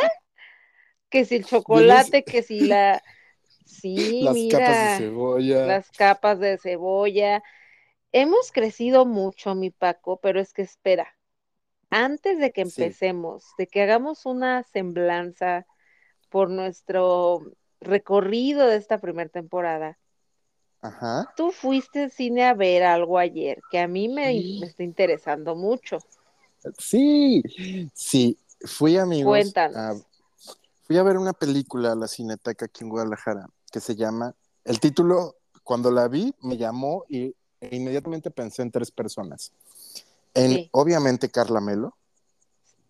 Que 1.11 1.25
si 1.25 1.35
el 1.37 1.45
chocolate, 1.45 2.23
que 2.23 2.45
si 2.45 2.61
la... 2.69 3.03
Sí, 3.65 4.23
las 4.23 4.35
mira. 4.35 4.59
capas 4.59 4.81
de 4.83 4.97
cebolla. 4.97 5.67
las 5.67 5.91
capas 5.91 6.39
de 6.39 6.59
cebolla. 6.59 7.43
Hemos 8.13 8.53
crecido 8.53 9.07
mucho, 9.07 9.57
mi 9.57 9.71
Paco, 9.71 10.21
pero 10.21 10.39
es 10.39 10.53
que 10.53 10.63
espera, 10.63 11.17
antes 11.91 12.39
de 12.39 12.53
que 12.53 12.65
Sí. 12.65 12.83
empecemos, 12.83 13.45
de 13.59 13.67
que 13.67 13.83
hagamos 13.83 14.25
una 14.25 14.63
semblanza 14.63 15.67
por 16.29 16.49
nuestro 16.51 17.43
recorrido 17.81 18.69
de 18.69 18.77
esta 18.77 18.99
primera 18.99 19.29
temporada, 19.31 19.99
Ajá. 20.83 21.33
tú 21.37 21.53
fuiste 21.53 22.03
al 22.05 22.11
cine 22.11 22.45
a 22.45 22.55
ver 22.55 22.83
algo 22.83 23.17
ayer 23.19 23.63
que 23.71 23.79
a 23.79 23.87
mí 23.87 24.09
me, 24.09 24.33
Sí. 24.33 24.59
me 24.61 24.67
está 24.67 24.83
interesando 24.83 25.55
mucho. 25.55 25.99
Sí, 26.79 27.43
sí. 27.95 28.37
Fui, 28.65 28.97
amigos. 28.97 29.31
Cuéntanos. 29.31 29.77
a- 29.77 29.95
fui 30.85 30.99
a 30.99 31.03
ver 31.05 31.17
una 31.19 31.33
película 31.33 31.93
a 31.93 31.95
la 31.95 32.07
Cineteca 32.09 32.67
aquí 32.67 32.85
en 32.85 32.91
Guadalajara 32.91 33.49
que 33.71 33.81
se 33.81 33.95
llama. 33.97 34.35
El 34.65 34.79
título, 34.81 35.37
cuando 35.65 35.91
la 35.91 36.09
vi, 36.09 36.35
me 36.43 36.57
llamó 36.57 37.05
y 37.09 37.35
e 37.61 37.77
inmediatamente 37.77 38.31
pensé 38.33 38.63
en 38.63 38.73
tres 38.73 38.91
personas. 38.91 39.53
En, 40.35 40.51
Sí. 40.51 40.69
obviamente, 40.73 41.31
Carla 41.31 41.61
Melo, 41.61 41.97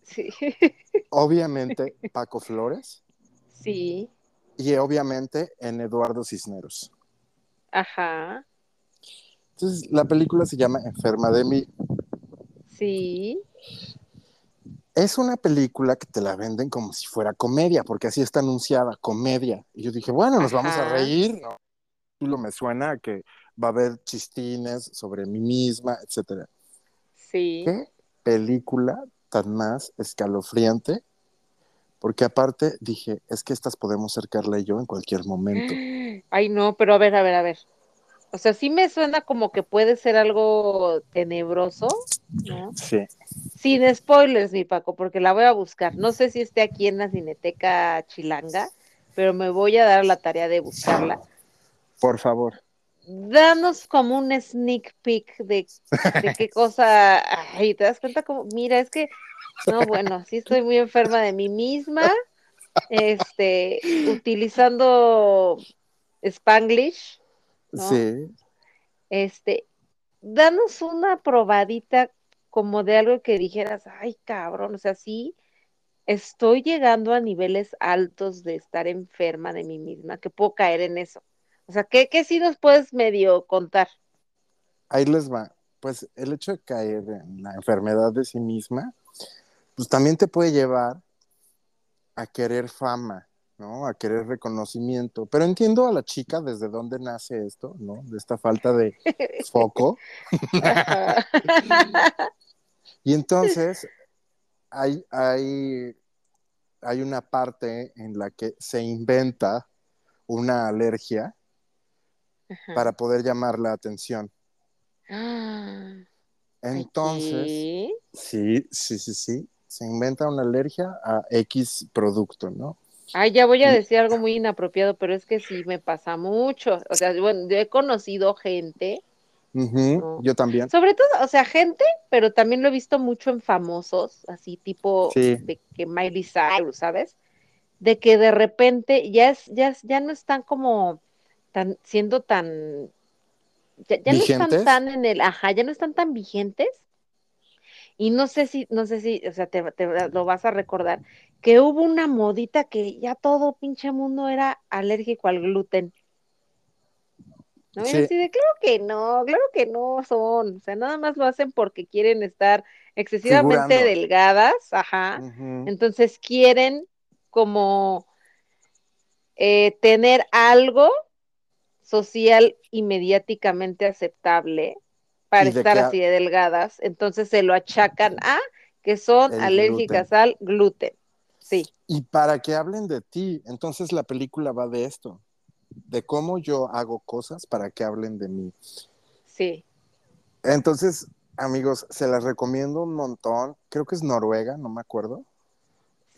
Sí, 0.02 0.28
obviamente, 1.10 1.94
Paco 2.12 2.40
Flores 2.40 3.02
sí, 3.62 4.08
y 4.58 4.74
obviamente 4.76 5.52
en 5.58 5.80
Eduardo 5.80 6.24
Cisneros. 6.24 6.90
Ajá, 7.72 8.46
Entonces, 9.52 9.90
la 9.90 10.04
película 10.04 10.46
se 10.46 10.56
llama 10.56 10.80
Enferma 10.84 11.30
de 11.30 11.44
mí. 11.44 11.66
Sí. 12.68 13.40
Es 14.94 15.16
una 15.18 15.36
película 15.36 15.96
que 15.96 16.06
te 16.06 16.20
la 16.20 16.36
venden 16.36 16.68
como 16.68 16.92
si 16.92 17.06
fuera 17.06 17.32
comedia, 17.32 17.82
porque 17.82 18.08
así 18.08 18.20
está 18.20 18.40
anunciada, 18.40 18.96
comedia. 19.00 19.64
Y 19.72 19.82
yo 19.82 19.90
dije, 19.90 20.12
bueno, 20.12 20.38
nos 20.40 20.52
vamos 20.52 20.72
a 20.72 20.90
reír, 20.90 21.40
¿no? 21.40 21.56
Lo 22.20 22.38
me 22.38 22.52
suena 22.52 22.90
a 22.92 22.98
que 22.98 23.24
va 23.62 23.68
a 23.68 23.70
haber 23.70 24.02
chistines 24.04 24.90
sobre 24.92 25.26
mí 25.26 25.40
misma, 25.40 25.98
etcétera. 26.02 26.46
Sí. 27.16 27.62
¿Qué 27.64 27.88
película 28.22 29.02
tan 29.28 29.54
más 29.54 29.92
escalofriante? 29.96 31.02
Porque 32.02 32.24
aparte 32.24 32.72
dije, 32.80 33.20
es 33.28 33.44
que 33.44 33.52
estas 33.52 33.76
podemos 33.76 34.12
ser 34.12 34.28
Carla 34.28 34.58
y 34.58 34.64
yo 34.64 34.80
en 34.80 34.86
cualquier 34.86 35.24
momento. 35.24 35.72
Ay, 36.30 36.48
no, 36.48 36.74
pero 36.74 36.94
a 36.94 36.98
ver, 36.98 37.14
a 37.14 37.22
ver, 37.22 37.34
a 37.34 37.42
ver. 37.42 37.58
O 38.32 38.38
sea, 38.38 38.54
sí 38.54 38.70
me 38.70 38.88
suena 38.88 39.20
como 39.20 39.52
que 39.52 39.62
puede 39.62 39.94
ser 39.94 40.16
algo 40.16 41.02
tenebroso, 41.12 41.86
¿no? 42.44 42.72
Sí. 42.74 43.06
Sin 43.56 43.94
spoilers, 43.94 44.50
mi 44.50 44.64
Paco, 44.64 44.96
porque 44.96 45.20
la 45.20 45.32
voy 45.32 45.44
a 45.44 45.52
buscar. 45.52 45.94
No 45.94 46.10
sé 46.10 46.30
si 46.30 46.40
esté 46.40 46.62
aquí 46.62 46.88
en 46.88 46.98
la 46.98 47.08
Cineteca 47.08 48.04
Chilanga, 48.08 48.68
pero 49.14 49.32
me 49.32 49.50
voy 49.50 49.76
a 49.76 49.84
dar 49.84 50.04
la 50.04 50.16
tarea 50.16 50.48
de 50.48 50.58
buscarla. 50.58 51.20
Por 52.00 52.18
favor. 52.18 52.64
Danos 53.06 53.86
como 53.86 54.18
un 54.18 54.32
sneak 54.40 54.92
peek 55.02 55.36
de, 55.38 55.68
de 56.20 56.34
qué 56.36 56.48
cosa. 56.52 57.22
Ay, 57.56 57.74
¿te 57.74 57.84
das 57.84 58.00
cuenta 58.00 58.24
cómo? 58.24 58.44
Mira, 58.52 58.80
es 58.80 58.90
que, 58.90 59.08
no, 59.66 59.86
bueno, 59.86 60.24
sí 60.26 60.38
estoy 60.38 60.62
muy 60.62 60.76
enferma 60.76 61.20
de 61.20 61.32
mí 61.32 61.48
misma, 61.48 62.10
este, 62.90 63.80
utilizando 64.08 65.58
Spanglish, 66.22 67.20
¿no? 67.70 67.88
Sí. 67.88 68.28
Este, 69.10 69.66
danos 70.20 70.82
una 70.82 71.22
probadita 71.22 72.10
como 72.50 72.84
de 72.84 72.98
algo 72.98 73.22
que 73.22 73.38
dijeras, 73.38 73.84
ay, 73.86 74.16
cabrón, 74.24 74.74
o 74.74 74.78
sea, 74.78 74.94
sí, 74.94 75.36
estoy 76.06 76.62
llegando 76.62 77.12
a 77.12 77.20
niveles 77.20 77.76
altos 77.80 78.42
de 78.42 78.56
estar 78.56 78.86
enferma 78.86 79.52
de 79.52 79.64
mí 79.64 79.78
misma, 79.78 80.18
que 80.18 80.30
puedo 80.30 80.54
caer 80.54 80.80
en 80.80 80.98
eso. 80.98 81.22
O 81.66 81.72
sea, 81.72 81.84
¿qué, 81.84 82.08
qué 82.08 82.24
sí 82.24 82.38
nos 82.38 82.58
puedes 82.58 82.92
medio 82.92 83.46
contar? 83.46 83.88
Ahí 84.88 85.04
les 85.04 85.32
va. 85.32 85.54
Pues 85.80 86.08
el 86.14 86.32
hecho 86.32 86.52
de 86.52 86.58
caer 86.58 87.04
en 87.08 87.42
la 87.42 87.54
enfermedad 87.54 88.12
de 88.12 88.24
sí 88.24 88.38
misma, 88.38 88.92
pues 89.74 89.88
también 89.88 90.16
te 90.16 90.28
puede 90.28 90.52
llevar 90.52 91.02
a 92.14 92.26
querer 92.26 92.68
fama, 92.68 93.28
¿no? 93.58 93.86
A 93.86 93.94
querer 93.94 94.26
reconocimiento. 94.26 95.26
Pero 95.26 95.44
entiendo 95.44 95.86
a 95.86 95.92
la 95.92 96.02
chica 96.02 96.40
desde 96.40 96.68
dónde 96.68 96.98
nace 96.98 97.46
esto, 97.46 97.74
¿no? 97.78 98.02
De 98.04 98.18
esta 98.18 98.38
falta 98.38 98.72
de 98.72 98.96
foco. 99.50 99.98
Y 103.04 103.14
entonces 103.14 103.88
hay, 104.70 105.04
hay, 105.10 105.96
hay 106.80 107.02
una 107.02 107.20
parte 107.20 107.92
en 107.96 108.16
la 108.16 108.30
que 108.30 108.54
se 108.58 108.80
inventa 108.80 109.68
una 110.26 110.68
alergia 110.68 111.34
Ajá. 112.48 112.74
para 112.74 112.92
poder 112.92 113.22
llamar 113.22 113.58
la 113.58 113.72
atención. 113.72 114.30
Ah, 115.08 115.94
Entonces, 116.62 117.90
sí, 118.12 118.68
sí, 118.70 118.98
sí, 118.98 119.14
sí, 119.14 119.48
se 119.72 119.86
inventa 119.86 120.28
una 120.28 120.42
alergia 120.42 121.00
a 121.02 121.24
X 121.30 121.86
producto, 121.94 122.50
¿no? 122.50 122.76
Ay, 123.14 123.30
ya 123.32 123.46
voy 123.46 123.64
a 123.64 123.72
decir 123.72 123.98
algo 123.98 124.18
muy 124.18 124.34
inapropiado, 124.36 124.94
pero 124.94 125.14
es 125.14 125.24
que 125.24 125.40
sí 125.40 125.64
me 125.64 125.78
pasa 125.78 126.16
mucho. 126.18 126.78
O 126.90 126.94
sea, 126.94 127.18
bueno, 127.18 127.48
yo 127.48 127.56
he 127.56 127.68
conocido 127.68 128.34
gente, 128.34 129.02
No. 129.54 130.22
Yo 130.22 130.34
también. 130.34 130.68
sobre 130.70 130.94
todo, 130.94 131.08
o 131.22 131.26
sea, 131.26 131.44
gente, 131.44 131.84
pero 132.10 132.32
también 132.32 132.62
lo 132.62 132.68
he 132.68 132.70
visto 132.70 132.98
mucho 132.98 133.30
en 133.30 133.40
famosos, 133.40 134.24
así 134.28 134.56
tipo 134.56 135.10
Sí. 135.14 135.36
de 135.36 135.58
que 135.74 135.86
Miley 135.86 136.24
Cyrus, 136.24 136.76
¿sabes? 136.76 137.16
De 137.80 137.98
que 137.98 138.16
de 138.18 138.30
repente 138.30 139.10
ya 139.10 139.30
es, 139.30 139.46
ya, 139.46 139.68
es- 139.68 139.82
ya 139.82 140.00
no 140.00 140.12
están 140.12 140.42
como 140.42 141.00
tan, 141.52 141.76
siendo 141.82 142.20
tan, 142.20 142.90
ya, 143.88 143.96
ya 144.02 144.12
no 144.12 144.18
están 144.22 144.64
tan 144.64 144.88
en 144.88 145.04
el, 145.06 145.20
ajá, 145.22 145.50
ya 145.52 145.64
no 145.64 145.72
están 145.72 145.92
tan 145.94 146.12
vigentes. 146.14 146.68
Y 148.02 148.10
no 148.10 148.26
sé 148.26 148.48
si, 148.48 148.66
no 148.68 148.84
sé 148.84 149.00
si, 149.00 149.22
o 149.28 149.32
sea, 149.32 149.46
te, 149.46 149.62
te 149.70 149.86
lo 150.08 150.24
vas 150.24 150.44
a 150.44 150.50
recordar, 150.50 151.02
que 151.40 151.60
hubo 151.60 151.82
una 151.82 152.08
modita 152.08 152.64
que 152.64 152.98
ya 152.98 153.14
todo 153.14 153.52
pinche 153.60 153.92
mundo 153.92 154.28
era 154.28 154.60
alérgico 154.70 155.28
al 155.28 155.40
gluten. 155.40 155.92
¿No? 157.76 157.86
Y 157.86 157.90
Sí. 157.90 157.98
así 157.98 158.16
de, 158.16 158.28
claro 158.28 158.48
que 158.60 158.80
no, 158.80 159.22
claro 159.24 159.44
que 159.52 159.66
no 159.66 160.02
son, 160.02 160.56
o 160.56 160.60
sea, 160.60 160.74
nada 160.74 160.98
más 160.98 161.16
lo 161.16 161.24
hacen 161.26 161.52
porque 161.52 161.86
quieren 161.86 162.24
estar 162.24 162.64
excesivamente 162.96 163.74
Figurando. 163.76 163.84
delgadas, 163.84 164.72
ajá, 164.72 165.22
entonces 165.64 166.18
quieren 166.18 166.84
como 167.30 168.04
eh, 169.36 169.78
tener 169.80 170.26
algo 170.32 170.90
social 171.82 172.56
y 172.72 172.82
mediáticamente 172.82 173.86
aceptable 173.86 174.76
para 175.32 175.48
¿Y 175.48 175.52
de 175.54 175.60
estar 175.60 175.78
así 175.78 175.98
de 175.98 176.10
delgadas, 176.10 176.76
entonces 176.80 177.30
se 177.30 177.42
lo 177.42 177.54
achacan 177.54 178.16
a 178.20 178.38
que 178.82 178.98
son 178.98 179.32
El 179.32 179.40
alérgicas 179.40 180.12
al 180.12 180.36
gluten. 180.40 180.92
Sí, 181.38 181.64
Y 181.86 182.02
para 182.02 182.40
que 182.40 182.54
hablen 182.54 182.86
de 182.86 183.00
ti, 183.00 183.40
entonces 183.46 183.92
la 183.92 184.02
película 184.02 184.52
va 184.52 184.68
de 184.68 184.84
esto, 184.84 185.22
de 185.70 186.02
cómo 186.02 186.36
yo 186.36 186.68
hago 186.68 186.98
cosas 186.98 187.46
para 187.46 187.70
que 187.70 187.82
hablen 187.82 188.18
de 188.18 188.28
mí. 188.28 188.52
sí. 189.26 189.64
Entonces, 190.42 191.06
amigos, 191.38 191.86
se 191.88 192.08
las 192.08 192.24
recomiendo 192.24 192.82
un 192.82 192.94
montón. 192.94 193.56
Creo 193.70 193.86
que 193.86 193.94
es 193.94 194.02
Noruega, 194.02 194.58
no 194.58 194.68
me 194.68 194.82
acuerdo. 194.82 195.24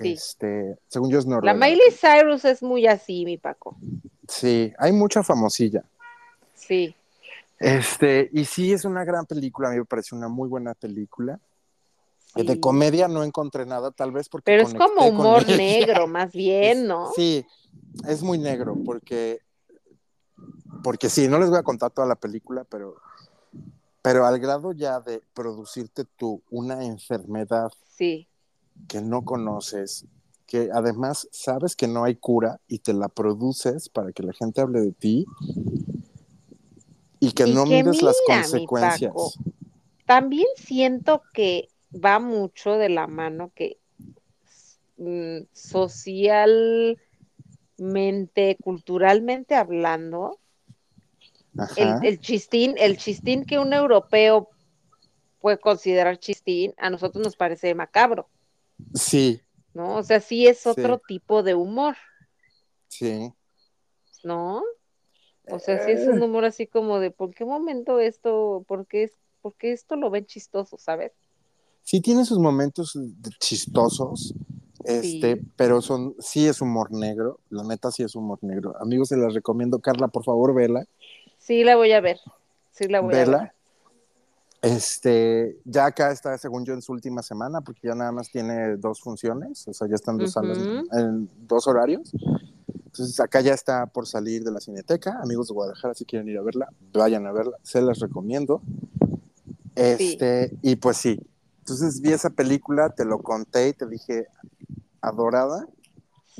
Sí. 0.00 0.14
Este, 0.14 0.76
según 0.88 1.10
yo 1.10 1.20
es 1.20 1.26
La 1.26 1.36
Noruega. 1.36 1.58
Miley 1.58 1.92
Cyrus 1.92 2.44
es 2.46 2.62
muy 2.64 2.86
así, 2.88 3.24
mi 3.26 3.36
Paco. 3.36 3.76
Sí, 4.26 4.72
hay 4.78 4.90
mucha 4.92 5.22
famosilla. 5.22 5.84
Sí, 6.54 6.96
Este, 7.64 8.28
y 8.30 8.44
sí 8.44 8.74
es 8.74 8.84
una 8.84 9.04
gran 9.04 9.24
película, 9.24 9.68
a 9.68 9.70
mí 9.70 9.78
me 9.78 9.86
parece 9.86 10.14
una 10.14 10.28
muy 10.28 10.50
buena 10.50 10.74
película. 10.74 11.40
sí. 12.36 12.42
De 12.42 12.60
comedia 12.60 13.08
no 13.08 13.24
encontré 13.24 13.64
nada, 13.64 13.90
tal 13.90 14.12
vez 14.12 14.28
porque 14.28 14.44
Pero 14.52 14.64
es 14.64 14.74
como 14.74 15.06
humor 15.06 15.46
negro, 15.48 16.06
más 16.06 16.32
bien, 16.32 16.86
¿no? 16.86 17.10
Sí, 17.16 17.46
es 18.06 18.22
muy 18.22 18.36
negro, 18.36 18.76
porque, 18.84 19.40
porque 20.82 21.08
sí, 21.08 21.26
no 21.26 21.38
les 21.38 21.48
voy 21.48 21.58
a 21.58 21.62
contar 21.62 21.90
toda 21.90 22.06
la 22.06 22.16
película, 22.16 22.64
pero, 22.64 22.96
pero 24.02 24.26
al 24.26 24.38
grado 24.38 24.72
ya 24.72 25.00
de 25.00 25.22
producirte 25.32 26.04
tú 26.04 26.42
una 26.50 26.84
enfermedad 26.84 27.72
Sí, 27.88 28.28
que 28.88 29.00
no 29.00 29.24
conoces, 29.24 30.04
que 30.46 30.68
además 30.70 31.28
sabes 31.30 31.76
que 31.76 31.88
no 31.88 32.04
hay 32.04 32.16
cura 32.16 32.60
y 32.68 32.80
te 32.80 32.92
la 32.92 33.08
produces 33.08 33.88
para 33.88 34.12
que 34.12 34.22
la 34.22 34.34
gente 34.34 34.60
hable 34.60 34.82
de 34.82 34.92
ti 34.92 35.26
y 37.24 37.32
que 37.32 37.46
Y 37.46 37.54
no 37.54 37.64
que 37.64 37.82
mides 37.82 38.02
las 38.02 38.16
mira, 38.28 38.42
consecuencias. 38.42 39.10
Paco. 39.12 39.32
también 40.06 40.46
siento 40.56 41.22
que 41.32 41.68
va 41.92 42.18
mucho 42.18 42.76
de 42.76 42.88
la 42.90 43.06
mano 43.06 43.50
que 43.54 43.78
mm, 44.98 45.38
socialmente, 45.52 46.98
culturalmente 48.62 49.54
hablando, 49.54 50.38
el, 51.76 52.20
chistín, 52.20 52.74
el 52.78 52.96
chistín 52.96 53.44
que 53.44 53.58
un 53.58 53.72
europeo 53.72 54.50
puede 55.40 55.58
considerar 55.58 56.18
chistín, 56.18 56.74
a 56.78 56.90
nosotros 56.90 57.22
nos 57.24 57.36
parece 57.36 57.74
macabro, 57.74 58.28
Sí, 58.94 59.40
¿no? 59.72 59.96
O 59.98 60.02
sea, 60.02 60.20
sí 60.20 60.46
es 60.48 60.58
Sí. 60.58 60.68
otro 60.68 60.98
tipo 60.98 61.42
de 61.42 61.54
humor, 61.54 61.96
sí. 62.88 63.32
¿no? 64.24 64.62
O 65.50 65.58
sea, 65.58 65.84
sí 65.84 65.92
es 65.92 66.06
un 66.06 66.22
humor 66.22 66.44
así 66.44 66.66
como 66.66 67.00
de, 67.00 67.10
¿por 67.10 67.34
qué 67.34 67.44
momento 67.44 68.00
esto, 68.00 68.64
por 68.66 68.86
qué, 68.86 69.04
es- 69.04 69.18
por 69.42 69.54
qué 69.54 69.72
esto 69.72 69.96
lo 69.96 70.08
ven 70.10 70.24
chistoso, 70.24 70.78
¿sabes? 70.78 71.12
Sí 71.82 72.00
tiene 72.00 72.24
sus 72.24 72.38
momentos 72.38 72.98
chistosos, 73.40 74.32
este, 74.84 75.36
Sí. 75.36 75.42
pero 75.56 75.82
son, 75.82 76.14
sí 76.18 76.46
es 76.46 76.62
humor 76.62 76.90
negro, 76.92 77.40
la 77.50 77.62
neta 77.62 77.90
sí 77.90 78.02
es 78.02 78.14
humor 78.14 78.38
negro. 78.40 78.74
Amigos, 78.80 79.08
se 79.08 79.18
las 79.18 79.34
recomiendo, 79.34 79.78
Carla, 79.80 80.08
por 80.08 80.24
favor, 80.24 80.54
vela, 80.54 80.86
Sí 81.38 81.62
la 81.62 81.76
voy 81.76 81.92
a 81.92 82.00
ver, 82.00 82.18
sí 82.70 82.88
la 82.88 83.00
voy 83.02 83.14
a 83.14 83.18
ver. 83.18 83.26
vela. 83.26 83.54
Este, 84.62 85.58
ya 85.66 85.84
acá 85.84 86.10
está, 86.10 86.38
según 86.38 86.64
yo, 86.64 86.72
en 86.72 86.80
su 86.80 86.92
última 86.92 87.22
semana, 87.22 87.60
porque 87.60 87.86
ya 87.88 87.94
nada 87.94 88.12
más 88.12 88.30
tiene 88.30 88.78
dos 88.78 88.98
funciones, 89.00 89.68
o 89.68 89.74
sea, 89.74 89.86
ya 89.88 89.94
están 89.96 90.16
dos 90.16 90.32
salas, 90.32 90.56
Ujú. 90.56 90.86
en 90.92 91.28
dos 91.46 91.66
horarios. 91.66 92.10
Entonces, 92.94 93.18
acá 93.18 93.40
ya 93.40 93.52
está 93.54 93.86
por 93.86 94.06
salir 94.06 94.44
de 94.44 94.52
la 94.52 94.60
cineteca. 94.60 95.18
Amigos 95.20 95.48
de 95.48 95.54
Guadalajara, 95.54 95.94
si 95.94 96.04
quieren 96.04 96.28
ir 96.28 96.38
a 96.38 96.42
verla, 96.42 96.68
vayan 96.92 97.26
a 97.26 97.32
verla, 97.32 97.56
se 97.64 97.82
las 97.82 97.98
recomiendo. 97.98 98.62
Este, 99.74 100.52
y 100.62 100.76
pues 100.76 100.98
sí. 100.98 101.20
Entonces 101.58 102.00
vi 102.00 102.12
esa 102.12 102.30
película, 102.30 102.90
te 102.90 103.04
lo 103.04 103.18
conté 103.18 103.70
y 103.70 103.72
te 103.72 103.88
dije, 103.88 104.28
adorada, 105.00 105.66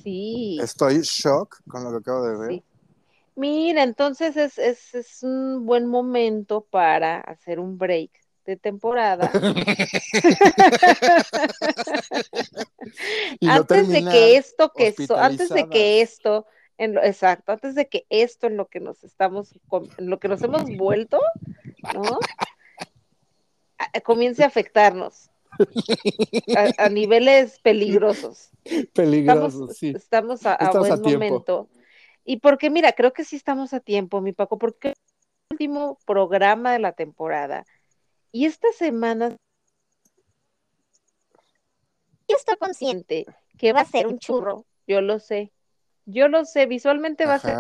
Sí, 0.05 0.59
estoy 0.63 1.01
shock 1.01 1.61
con 1.67 1.83
lo 1.83 1.91
que 1.91 1.97
acabo 1.97 2.25
de 2.25 2.37
ver. 2.37 2.51
sí. 2.51 2.65
Mira, 3.35 3.83
entonces 3.83 4.37
es, 4.37 4.57
es, 4.59 4.95
es 4.95 5.25
un 5.25 5.67
buen 5.67 5.87
momento 5.87 6.61
para 6.71 7.19
hacer 7.21 7.59
un 7.59 7.79
break 7.79 8.13
de 8.45 8.57
temporada. 8.57 9.31
Antes 13.49 13.89
de 13.89 14.05
que 14.05 14.37
esto 14.37 14.73
que 14.75 14.93
so- 14.93 15.17
antes 15.17 15.49
de 15.49 15.69
que 15.69 16.01
esto 16.01 16.47
en 16.79 16.95
lo, 16.95 17.03
exacto, 17.03 17.53
antes 17.53 17.75
de 17.75 17.89
que 17.89 18.07
esto 18.11 18.47
en 18.47 18.57
lo 18.57 18.67
que 18.69 18.81
nos 18.81 19.03
estamos 19.05 19.53
en 19.99 20.11
lo 20.11 20.19
que 20.19 20.29
nos 20.29 20.43
hemos 20.43 20.65
vuelto, 20.77 21.21
¿no? 21.95 22.03
A- 23.79 24.01
comience 24.01 24.43
a 24.43 24.47
afectarnos 24.47 25.31
a, 26.57 26.85
a 26.85 26.89
niveles 26.89 27.59
peligrosos. 27.61 28.51
Peligroso, 28.93 29.47
Estamos, 29.71 29.77
sí. 29.77 29.93
estamos 29.95 30.47
a, 30.47 30.55
a 30.55 30.71
buen 30.73 31.01
momento. 31.01 31.69
Y 32.25 32.39
porque, 32.39 32.71
mira, 32.71 32.93
creo 32.93 33.13
que 33.13 33.25
sí 33.25 33.37
estamos 33.37 33.73
a 33.75 33.81
tiempo, 33.81 34.21
mi 34.21 34.33
Paco, 34.33 34.59
porque 34.59 34.89
el 34.89 34.95
último 35.51 35.99
programa 36.07 36.73
de 36.73 36.79
la 36.79 36.93
temporada. 36.93 37.67
Y 38.35 38.47
esta 38.47 38.73
semana 38.73 39.37
yo 42.27 42.37
estoy 42.37 42.57
consciente 42.57 43.27
que 43.57 43.73
va 43.73 43.83
a 43.83 43.85
ser 43.85 44.09
un 44.09 44.19
churro. 44.19 44.67
Yo 44.89 45.01
lo 45.01 45.21
sé. 45.21 45.53
Yo 46.05 46.27
lo 46.27 46.45
sé, 46.45 46.67
visualmente 46.67 47.27
va 47.27 47.35
a 47.35 47.39
ser. 47.39 47.57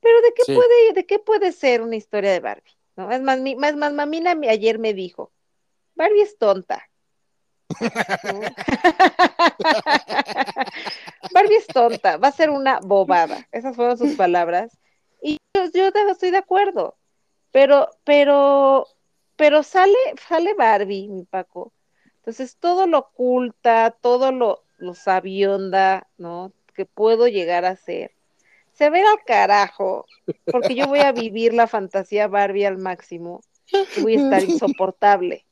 Pero 0.00 0.18
¿de 0.22 0.32
qué 0.34 0.44
Sí. 0.44 0.54
puede, 0.54 0.92
de 0.94 1.04
qué 1.04 1.18
puede 1.18 1.52
ser 1.52 1.82
una 1.82 1.96
historia 1.96 2.32
de 2.32 2.40
Barbie? 2.40 2.72
¿No? 2.96 3.12
Es 3.12 3.20
más, 3.20 3.38
mi, 3.38 3.54
más, 3.54 3.76
más, 3.76 3.92
Mamina 3.92 4.34
mi- 4.34 4.48
ayer 4.48 4.78
me 4.78 4.94
dijo, 4.94 5.30
Barbie 5.94 6.22
es 6.22 6.38
tonta. 6.38 6.82
¿no? 7.78 8.40
Barbie 11.34 11.56
es 11.56 11.66
tonta, 11.66 12.16
va 12.16 12.28
a 12.28 12.32
ser 12.32 12.48
una 12.48 12.80
bobada. 12.80 13.46
Esas 13.52 13.76
fueron 13.76 13.98
sus 13.98 14.16
palabras. 14.16 14.72
Y 15.20 15.36
yo, 15.54 15.64
estoy 16.10 16.30
de 16.30 16.38
acuerdo. 16.38 16.96
Pero, 17.56 17.88
pero, 18.04 18.86
pero 19.34 19.62
sale, 19.62 19.96
sale 20.28 20.52
Barbie, 20.52 21.08
mi 21.08 21.24
Paco. 21.24 21.72
Entonces 22.16 22.58
todo 22.60 22.86
lo 22.86 22.98
oculta, 22.98 23.96
todo 23.98 24.30
lo, 24.30 24.62
lo 24.76 24.92
sabionda, 24.92 26.06
¿no? 26.18 26.52
Que 26.74 26.84
puedo 26.84 27.28
llegar 27.28 27.64
a 27.64 27.76
ser. 27.76 28.12
Se 28.74 28.90
ve 28.90 29.00
al 29.00 29.24
carajo, 29.24 30.04
porque 30.52 30.74
yo 30.74 30.86
voy 30.86 30.98
a 30.98 31.12
vivir 31.12 31.54
la 31.54 31.66
fantasía 31.66 32.28
Barbie 32.28 32.66
al 32.66 32.76
máximo 32.76 33.40
y 33.96 34.02
voy 34.02 34.16
a 34.16 34.24
estar 34.24 34.44
insoportable. 34.50 35.46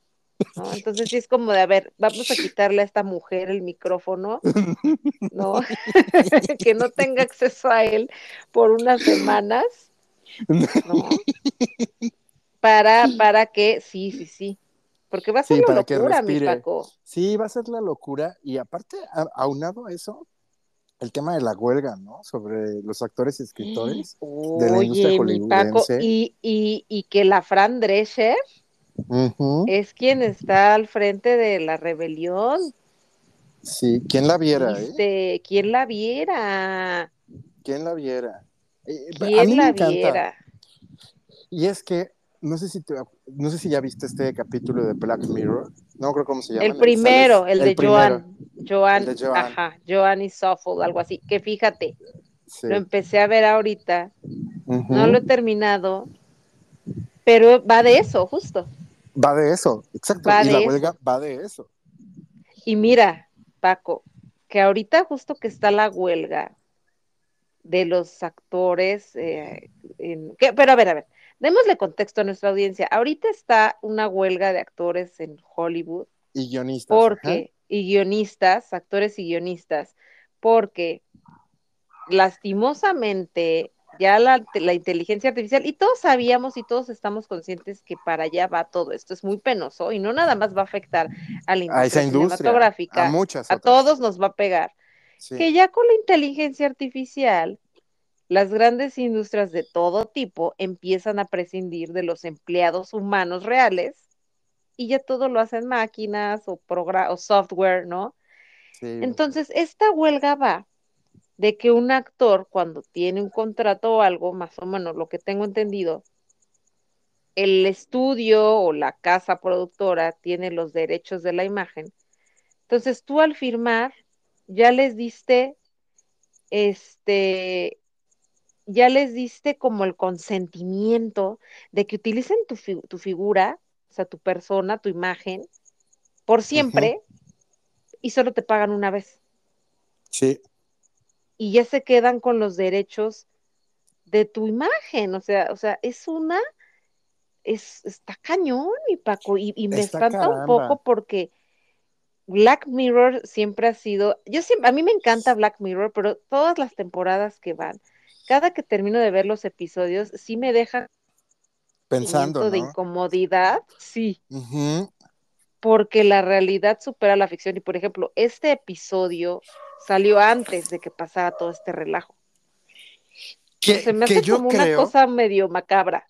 ¿no? 0.56 0.74
Entonces 0.74 1.08
sí 1.08 1.16
es 1.16 1.26
como 1.26 1.52
de, 1.52 1.60
a 1.62 1.66
ver, 1.66 1.94
vamos 1.96 2.30
a 2.30 2.34
quitarle 2.34 2.82
a 2.82 2.84
esta 2.84 3.02
mujer 3.02 3.50
el 3.50 3.62
micrófono, 3.62 4.42
¿no? 5.32 5.54
que 6.58 6.74
no 6.74 6.90
tenga 6.90 7.22
acceso 7.22 7.70
a 7.70 7.82
él 7.82 8.10
por 8.52 8.72
unas 8.72 9.00
semanas, 9.00 9.93
¿no? 10.48 11.04
Para, 12.60 13.08
para 13.18 13.46
que, 13.46 13.80
sí, 13.80 14.10
sí, 14.10 14.26
sí. 14.26 14.58
Porque 15.10 15.32
va 15.32 15.40
a 15.40 15.42
ser 15.42 15.58
Sí, 15.58 15.62
la 15.68 15.74
locura, 15.76 16.22
mi. 16.22 16.40
Paco. 16.40 16.90
Sí, 17.04 17.36
va 17.36 17.46
a 17.46 17.48
ser 17.48 17.68
la 17.68 17.80
locura. 17.80 18.36
Y 18.42 18.56
aparte, 18.56 18.96
a- 19.12 19.28
aunado 19.34 19.86
a 19.86 19.92
eso, 19.92 20.26
el 21.00 21.12
tema 21.12 21.34
de 21.34 21.42
la 21.42 21.52
huelga, 21.52 21.96
¿no? 21.96 22.20
Sobre 22.24 22.82
los 22.82 23.02
actores 23.02 23.40
y 23.40 23.44
escritores. 23.44 24.16
de 24.20 24.70
la 24.70 24.82
industria 24.82 25.10
Oye, 25.10 25.20
mi 25.20 25.40
Paco, 25.48 25.80
hollywoodense. 25.80 25.98
y, 26.00 26.34
y, 26.42 26.86
y 26.88 27.02
que 27.04 27.24
la 27.24 27.42
Fran 27.42 27.80
Drescher 27.80 28.36
es 29.66 29.92
quien 29.94 30.22
está 30.22 30.74
al 30.74 30.88
frente 30.88 31.36
de 31.36 31.60
la 31.60 31.76
rebelión. 31.76 32.60
Sí, 33.62 34.02
¿quién 34.08 34.28
la 34.28 34.38
viera, 34.38 34.80
eh? 34.80 34.86
¿Viste? 34.86 35.42
¿Quién 35.46 35.72
la 35.72 35.86
viera? 35.86 37.12
¿Quién 37.62 37.84
la 37.84 37.94
viera? 37.94 38.44
Eh, 38.86 39.06
a 39.14 39.18
¿Quién 39.26 39.48
mí 39.50 39.56
me 39.56 39.68
encanta. 39.68 39.88
viera? 39.88 40.34
Y 41.50 41.66
es 41.66 41.82
que, 41.82 42.10
no 42.40 42.58
sé 42.58 42.68
si 42.68 42.80
te- 42.82 42.94
no 43.26 43.50
sé 43.50 43.58
si 43.58 43.68
ya 43.68 43.80
viste 43.80 44.06
este 44.06 44.32
capítulo 44.34 44.84
de 44.84 44.92
Black 44.94 45.26
Mirror. 45.28 45.72
No 45.98 46.12
creo 46.12 46.24
cómo 46.24 46.42
se 46.42 46.54
llama. 46.54 46.66
El 46.66 46.76
primero, 46.76 47.46
el 47.46 47.60
de 47.60 47.74
Joan. 47.78 48.36
Joan, 48.68 49.02
El 49.08 49.16
de 49.16 49.26
Joan. 49.26 49.36
ajá, 49.46 49.78
Joan 49.86 50.22
y 50.22 50.28
Shuffle, 50.28 50.84
algo 50.84 51.00
así. 51.00 51.18
Que 51.18 51.40
fíjate, 51.40 51.96
Sí. 52.46 52.66
lo 52.68 52.76
empecé 52.76 53.20
a 53.20 53.26
ver 53.26 53.44
ahorita, 53.44 54.12
no 54.66 55.06
lo 55.06 55.18
he 55.18 55.22
terminado, 55.22 56.08
pero 57.24 57.64
va 57.64 57.82
de 57.82 57.98
eso, 57.98 58.26
justo. 58.26 58.66
Va 59.16 59.34
de 59.34 59.52
eso, 59.52 59.84
exacto. 59.94 60.28
Va 60.28 60.42
y 60.44 60.50
la 60.50 60.58
eso. 60.58 60.68
huelga 60.68 60.96
va 61.06 61.20
de 61.20 61.36
eso. 61.36 61.68
Y 62.64 62.76
mira, 62.76 63.28
Paco, 63.60 64.02
que 64.48 64.60
ahorita 64.60 65.04
justo 65.04 65.34
que 65.36 65.48
está 65.48 65.70
la 65.70 65.88
huelga 65.88 66.56
de 67.64 67.84
los 67.86 68.22
actores, 68.22 69.16
eh, 69.16 69.70
en- 69.98 70.36
que- 70.36 70.52
pero 70.52 70.72
a 70.72 70.76
ver, 70.76 70.88
a 70.90 70.94
ver, 70.94 71.06
démosle 71.40 71.76
contexto 71.76 72.20
a 72.20 72.24
nuestra 72.24 72.50
audiencia. 72.50 72.86
Ahorita 72.86 73.28
está 73.28 73.78
una 73.82 74.06
huelga 74.06 74.52
de 74.52 74.60
actores 74.60 75.18
en 75.18 75.38
Hollywood 75.56 76.06
Y 76.32 76.48
guionistas. 76.50 76.94
porque, 76.96 77.52
y 77.66 77.86
guionistas, 77.88 78.72
actores 78.72 79.18
y 79.18 79.24
guionistas, 79.24 79.96
porque 80.40 81.02
lastimosamente 82.08 83.72
ya 83.98 84.18
la, 84.18 84.44
la 84.54 84.72
inteligencia 84.74 85.30
artificial, 85.30 85.64
y 85.64 85.72
todos 85.72 86.00
sabíamos 86.00 86.56
y 86.56 86.64
todos 86.64 86.88
estamos 86.88 87.28
conscientes 87.28 87.82
que 87.82 87.96
para 88.04 88.24
allá 88.24 88.48
va 88.48 88.64
todo 88.64 88.90
esto, 88.92 89.14
es 89.14 89.22
muy 89.22 89.38
penoso 89.38 89.92
y 89.92 90.00
no 90.00 90.12
nada 90.12 90.34
más 90.34 90.54
va 90.54 90.62
a 90.62 90.64
afectar 90.64 91.08
a 91.46 91.56
la 91.56 91.64
ajá. 91.64 91.80
A 91.80 91.86
esa 91.86 92.02
industria 92.02 92.02
industria. 92.02 92.36
cinematográfica, 92.36 93.06
A 93.06 93.10
muchas. 93.10 93.50
a 93.50 93.58
todos 93.58 94.00
nos 94.00 94.20
va 94.20 94.26
a 94.26 94.32
pegar, 94.34 94.72
Sí. 95.18 95.36
que 95.36 95.52
ya 95.52 95.68
con 95.68 95.86
la 95.86 95.94
inteligencia 95.94 96.66
artificial, 96.66 97.58
las 98.28 98.50
grandes 98.52 98.98
industrias 98.98 99.52
de 99.52 99.64
todo 99.64 100.06
tipo 100.06 100.54
empiezan 100.58 101.18
a 101.18 101.26
prescindir 101.26 101.92
de 101.92 102.02
los 102.02 102.24
empleados 102.24 102.92
humanos 102.92 103.44
reales 103.44 104.08
y 104.76 104.88
ya 104.88 104.98
todo 104.98 105.28
lo 105.28 105.40
hacen 105.40 105.66
máquinas 105.66 106.42
o, 106.46 106.60
o 106.66 107.16
software, 107.16 107.86
¿no? 107.86 108.14
Sí. 108.72 108.86
Entonces, 109.02 109.52
esta 109.54 109.90
huelga 109.90 110.34
va 110.34 110.66
de 111.36 111.56
que 111.56 111.70
un 111.70 111.90
actor 111.90 112.48
cuando 112.50 112.82
tiene 112.82 113.22
un 113.22 113.30
contrato 113.30 113.96
o 113.96 114.02
algo, 114.02 114.32
más 114.32 114.58
o 114.58 114.66
menos 114.66 114.96
lo 114.96 115.08
que 115.08 115.18
tengo 115.18 115.44
entendido, 115.44 116.04
el 117.34 117.66
estudio 117.66 118.58
o 118.60 118.72
la 118.72 118.92
casa 118.92 119.40
productora 119.40 120.12
tiene 120.12 120.50
los 120.50 120.72
derechos 120.72 121.22
de 121.22 121.32
la 121.32 121.44
imagen. 121.44 121.92
Entonces, 122.62 123.04
tú 123.04 123.20
al 123.20 123.34
firmar 123.34 123.92
ya 124.46 124.70
les 124.72 124.96
diste 124.96 125.56
este 126.50 127.78
ya 128.66 128.88
les 128.88 129.12
diste 129.12 129.58
como 129.58 129.84
el 129.84 129.94
consentimiento 129.94 131.38
de 131.70 131.86
que 131.86 131.96
utilicen 131.96 132.38
tu, 132.48 132.56
fi- 132.56 132.80
tu 132.88 132.96
figura, 132.98 133.58
o 133.90 133.92
sea, 133.92 134.06
tu 134.06 134.18
persona, 134.18 134.78
tu 134.78 134.88
imagen, 134.88 135.46
por 136.24 136.42
siempre, 136.42 137.00
y 138.00 138.10
solo 138.10 138.32
te 138.32 138.40
pagan 138.42 138.70
una 138.70 138.90
vez. 138.90 139.20
Sí. 140.08 140.40
Y 141.36 141.52
ya 141.52 141.66
se 141.66 141.82
quedan 141.82 142.20
con 142.20 142.38
los 142.38 142.56
derechos 142.56 143.26
de 144.06 144.24
tu 144.24 144.46
imagen. 144.46 145.14
O 145.14 145.20
sea, 145.20 145.48
o 145.50 145.56
sea, 145.56 145.78
es 145.82 146.08
una, 146.08 146.40
es, 147.42 147.84
está 147.84 148.16
cañón, 148.22 148.70
mi 148.88 148.96
Paco, 148.96 149.36
y, 149.36 149.52
y 149.56 149.68
me 149.68 149.80
Está 149.80 149.98
espanta 149.98 150.26
un 150.28 150.46
poco 150.46 150.80
porque 150.82 151.30
Black 152.26 152.66
Mirror 152.66 153.20
siempre 153.24 153.68
ha 153.68 153.74
sido, 153.74 154.20
yo 154.24 154.42
siempre, 154.42 154.68
a 154.68 154.72
mí 154.72 154.82
me 154.82 154.92
encanta 154.92 155.34
Black 155.34 155.56
Mirror, 155.58 155.92
pero 155.92 156.16
todas 156.28 156.58
las 156.58 156.74
temporadas 156.74 157.38
que 157.38 157.52
van, 157.52 157.80
cada 158.26 158.52
que 158.52 158.62
termino 158.62 158.98
de 158.98 159.10
ver 159.10 159.26
los 159.26 159.44
episodios, 159.44 160.08
sí 160.14 160.36
me 160.36 160.52
deja 160.52 160.90
Pensando, 161.88 162.50
de 162.50 162.58
incomodidad, 162.58 163.60
sí, 163.78 164.22
porque 165.60 166.02
la 166.02 166.22
realidad 166.22 166.78
supera 166.80 167.14
la 167.16 167.28
ficción. 167.28 167.56
Y 167.56 167.60
por 167.60 167.76
ejemplo, 167.76 168.12
este 168.16 168.52
episodio 168.52 169.42
salió 169.86 170.18
antes 170.18 170.70
de 170.70 170.78
que 170.78 170.90
pasara 170.90 171.32
todo 171.32 171.50
este 171.50 171.72
relajo. 171.72 172.16
Que, 173.60 173.80
Se 173.80 173.92
me 173.92 174.06
que 174.06 174.18
hace 174.18 174.22
yo 174.22 174.36
como 174.36 174.48
una 174.48 174.74
cosa 174.74 175.06
medio 175.06 175.48
macabra. 175.48 176.06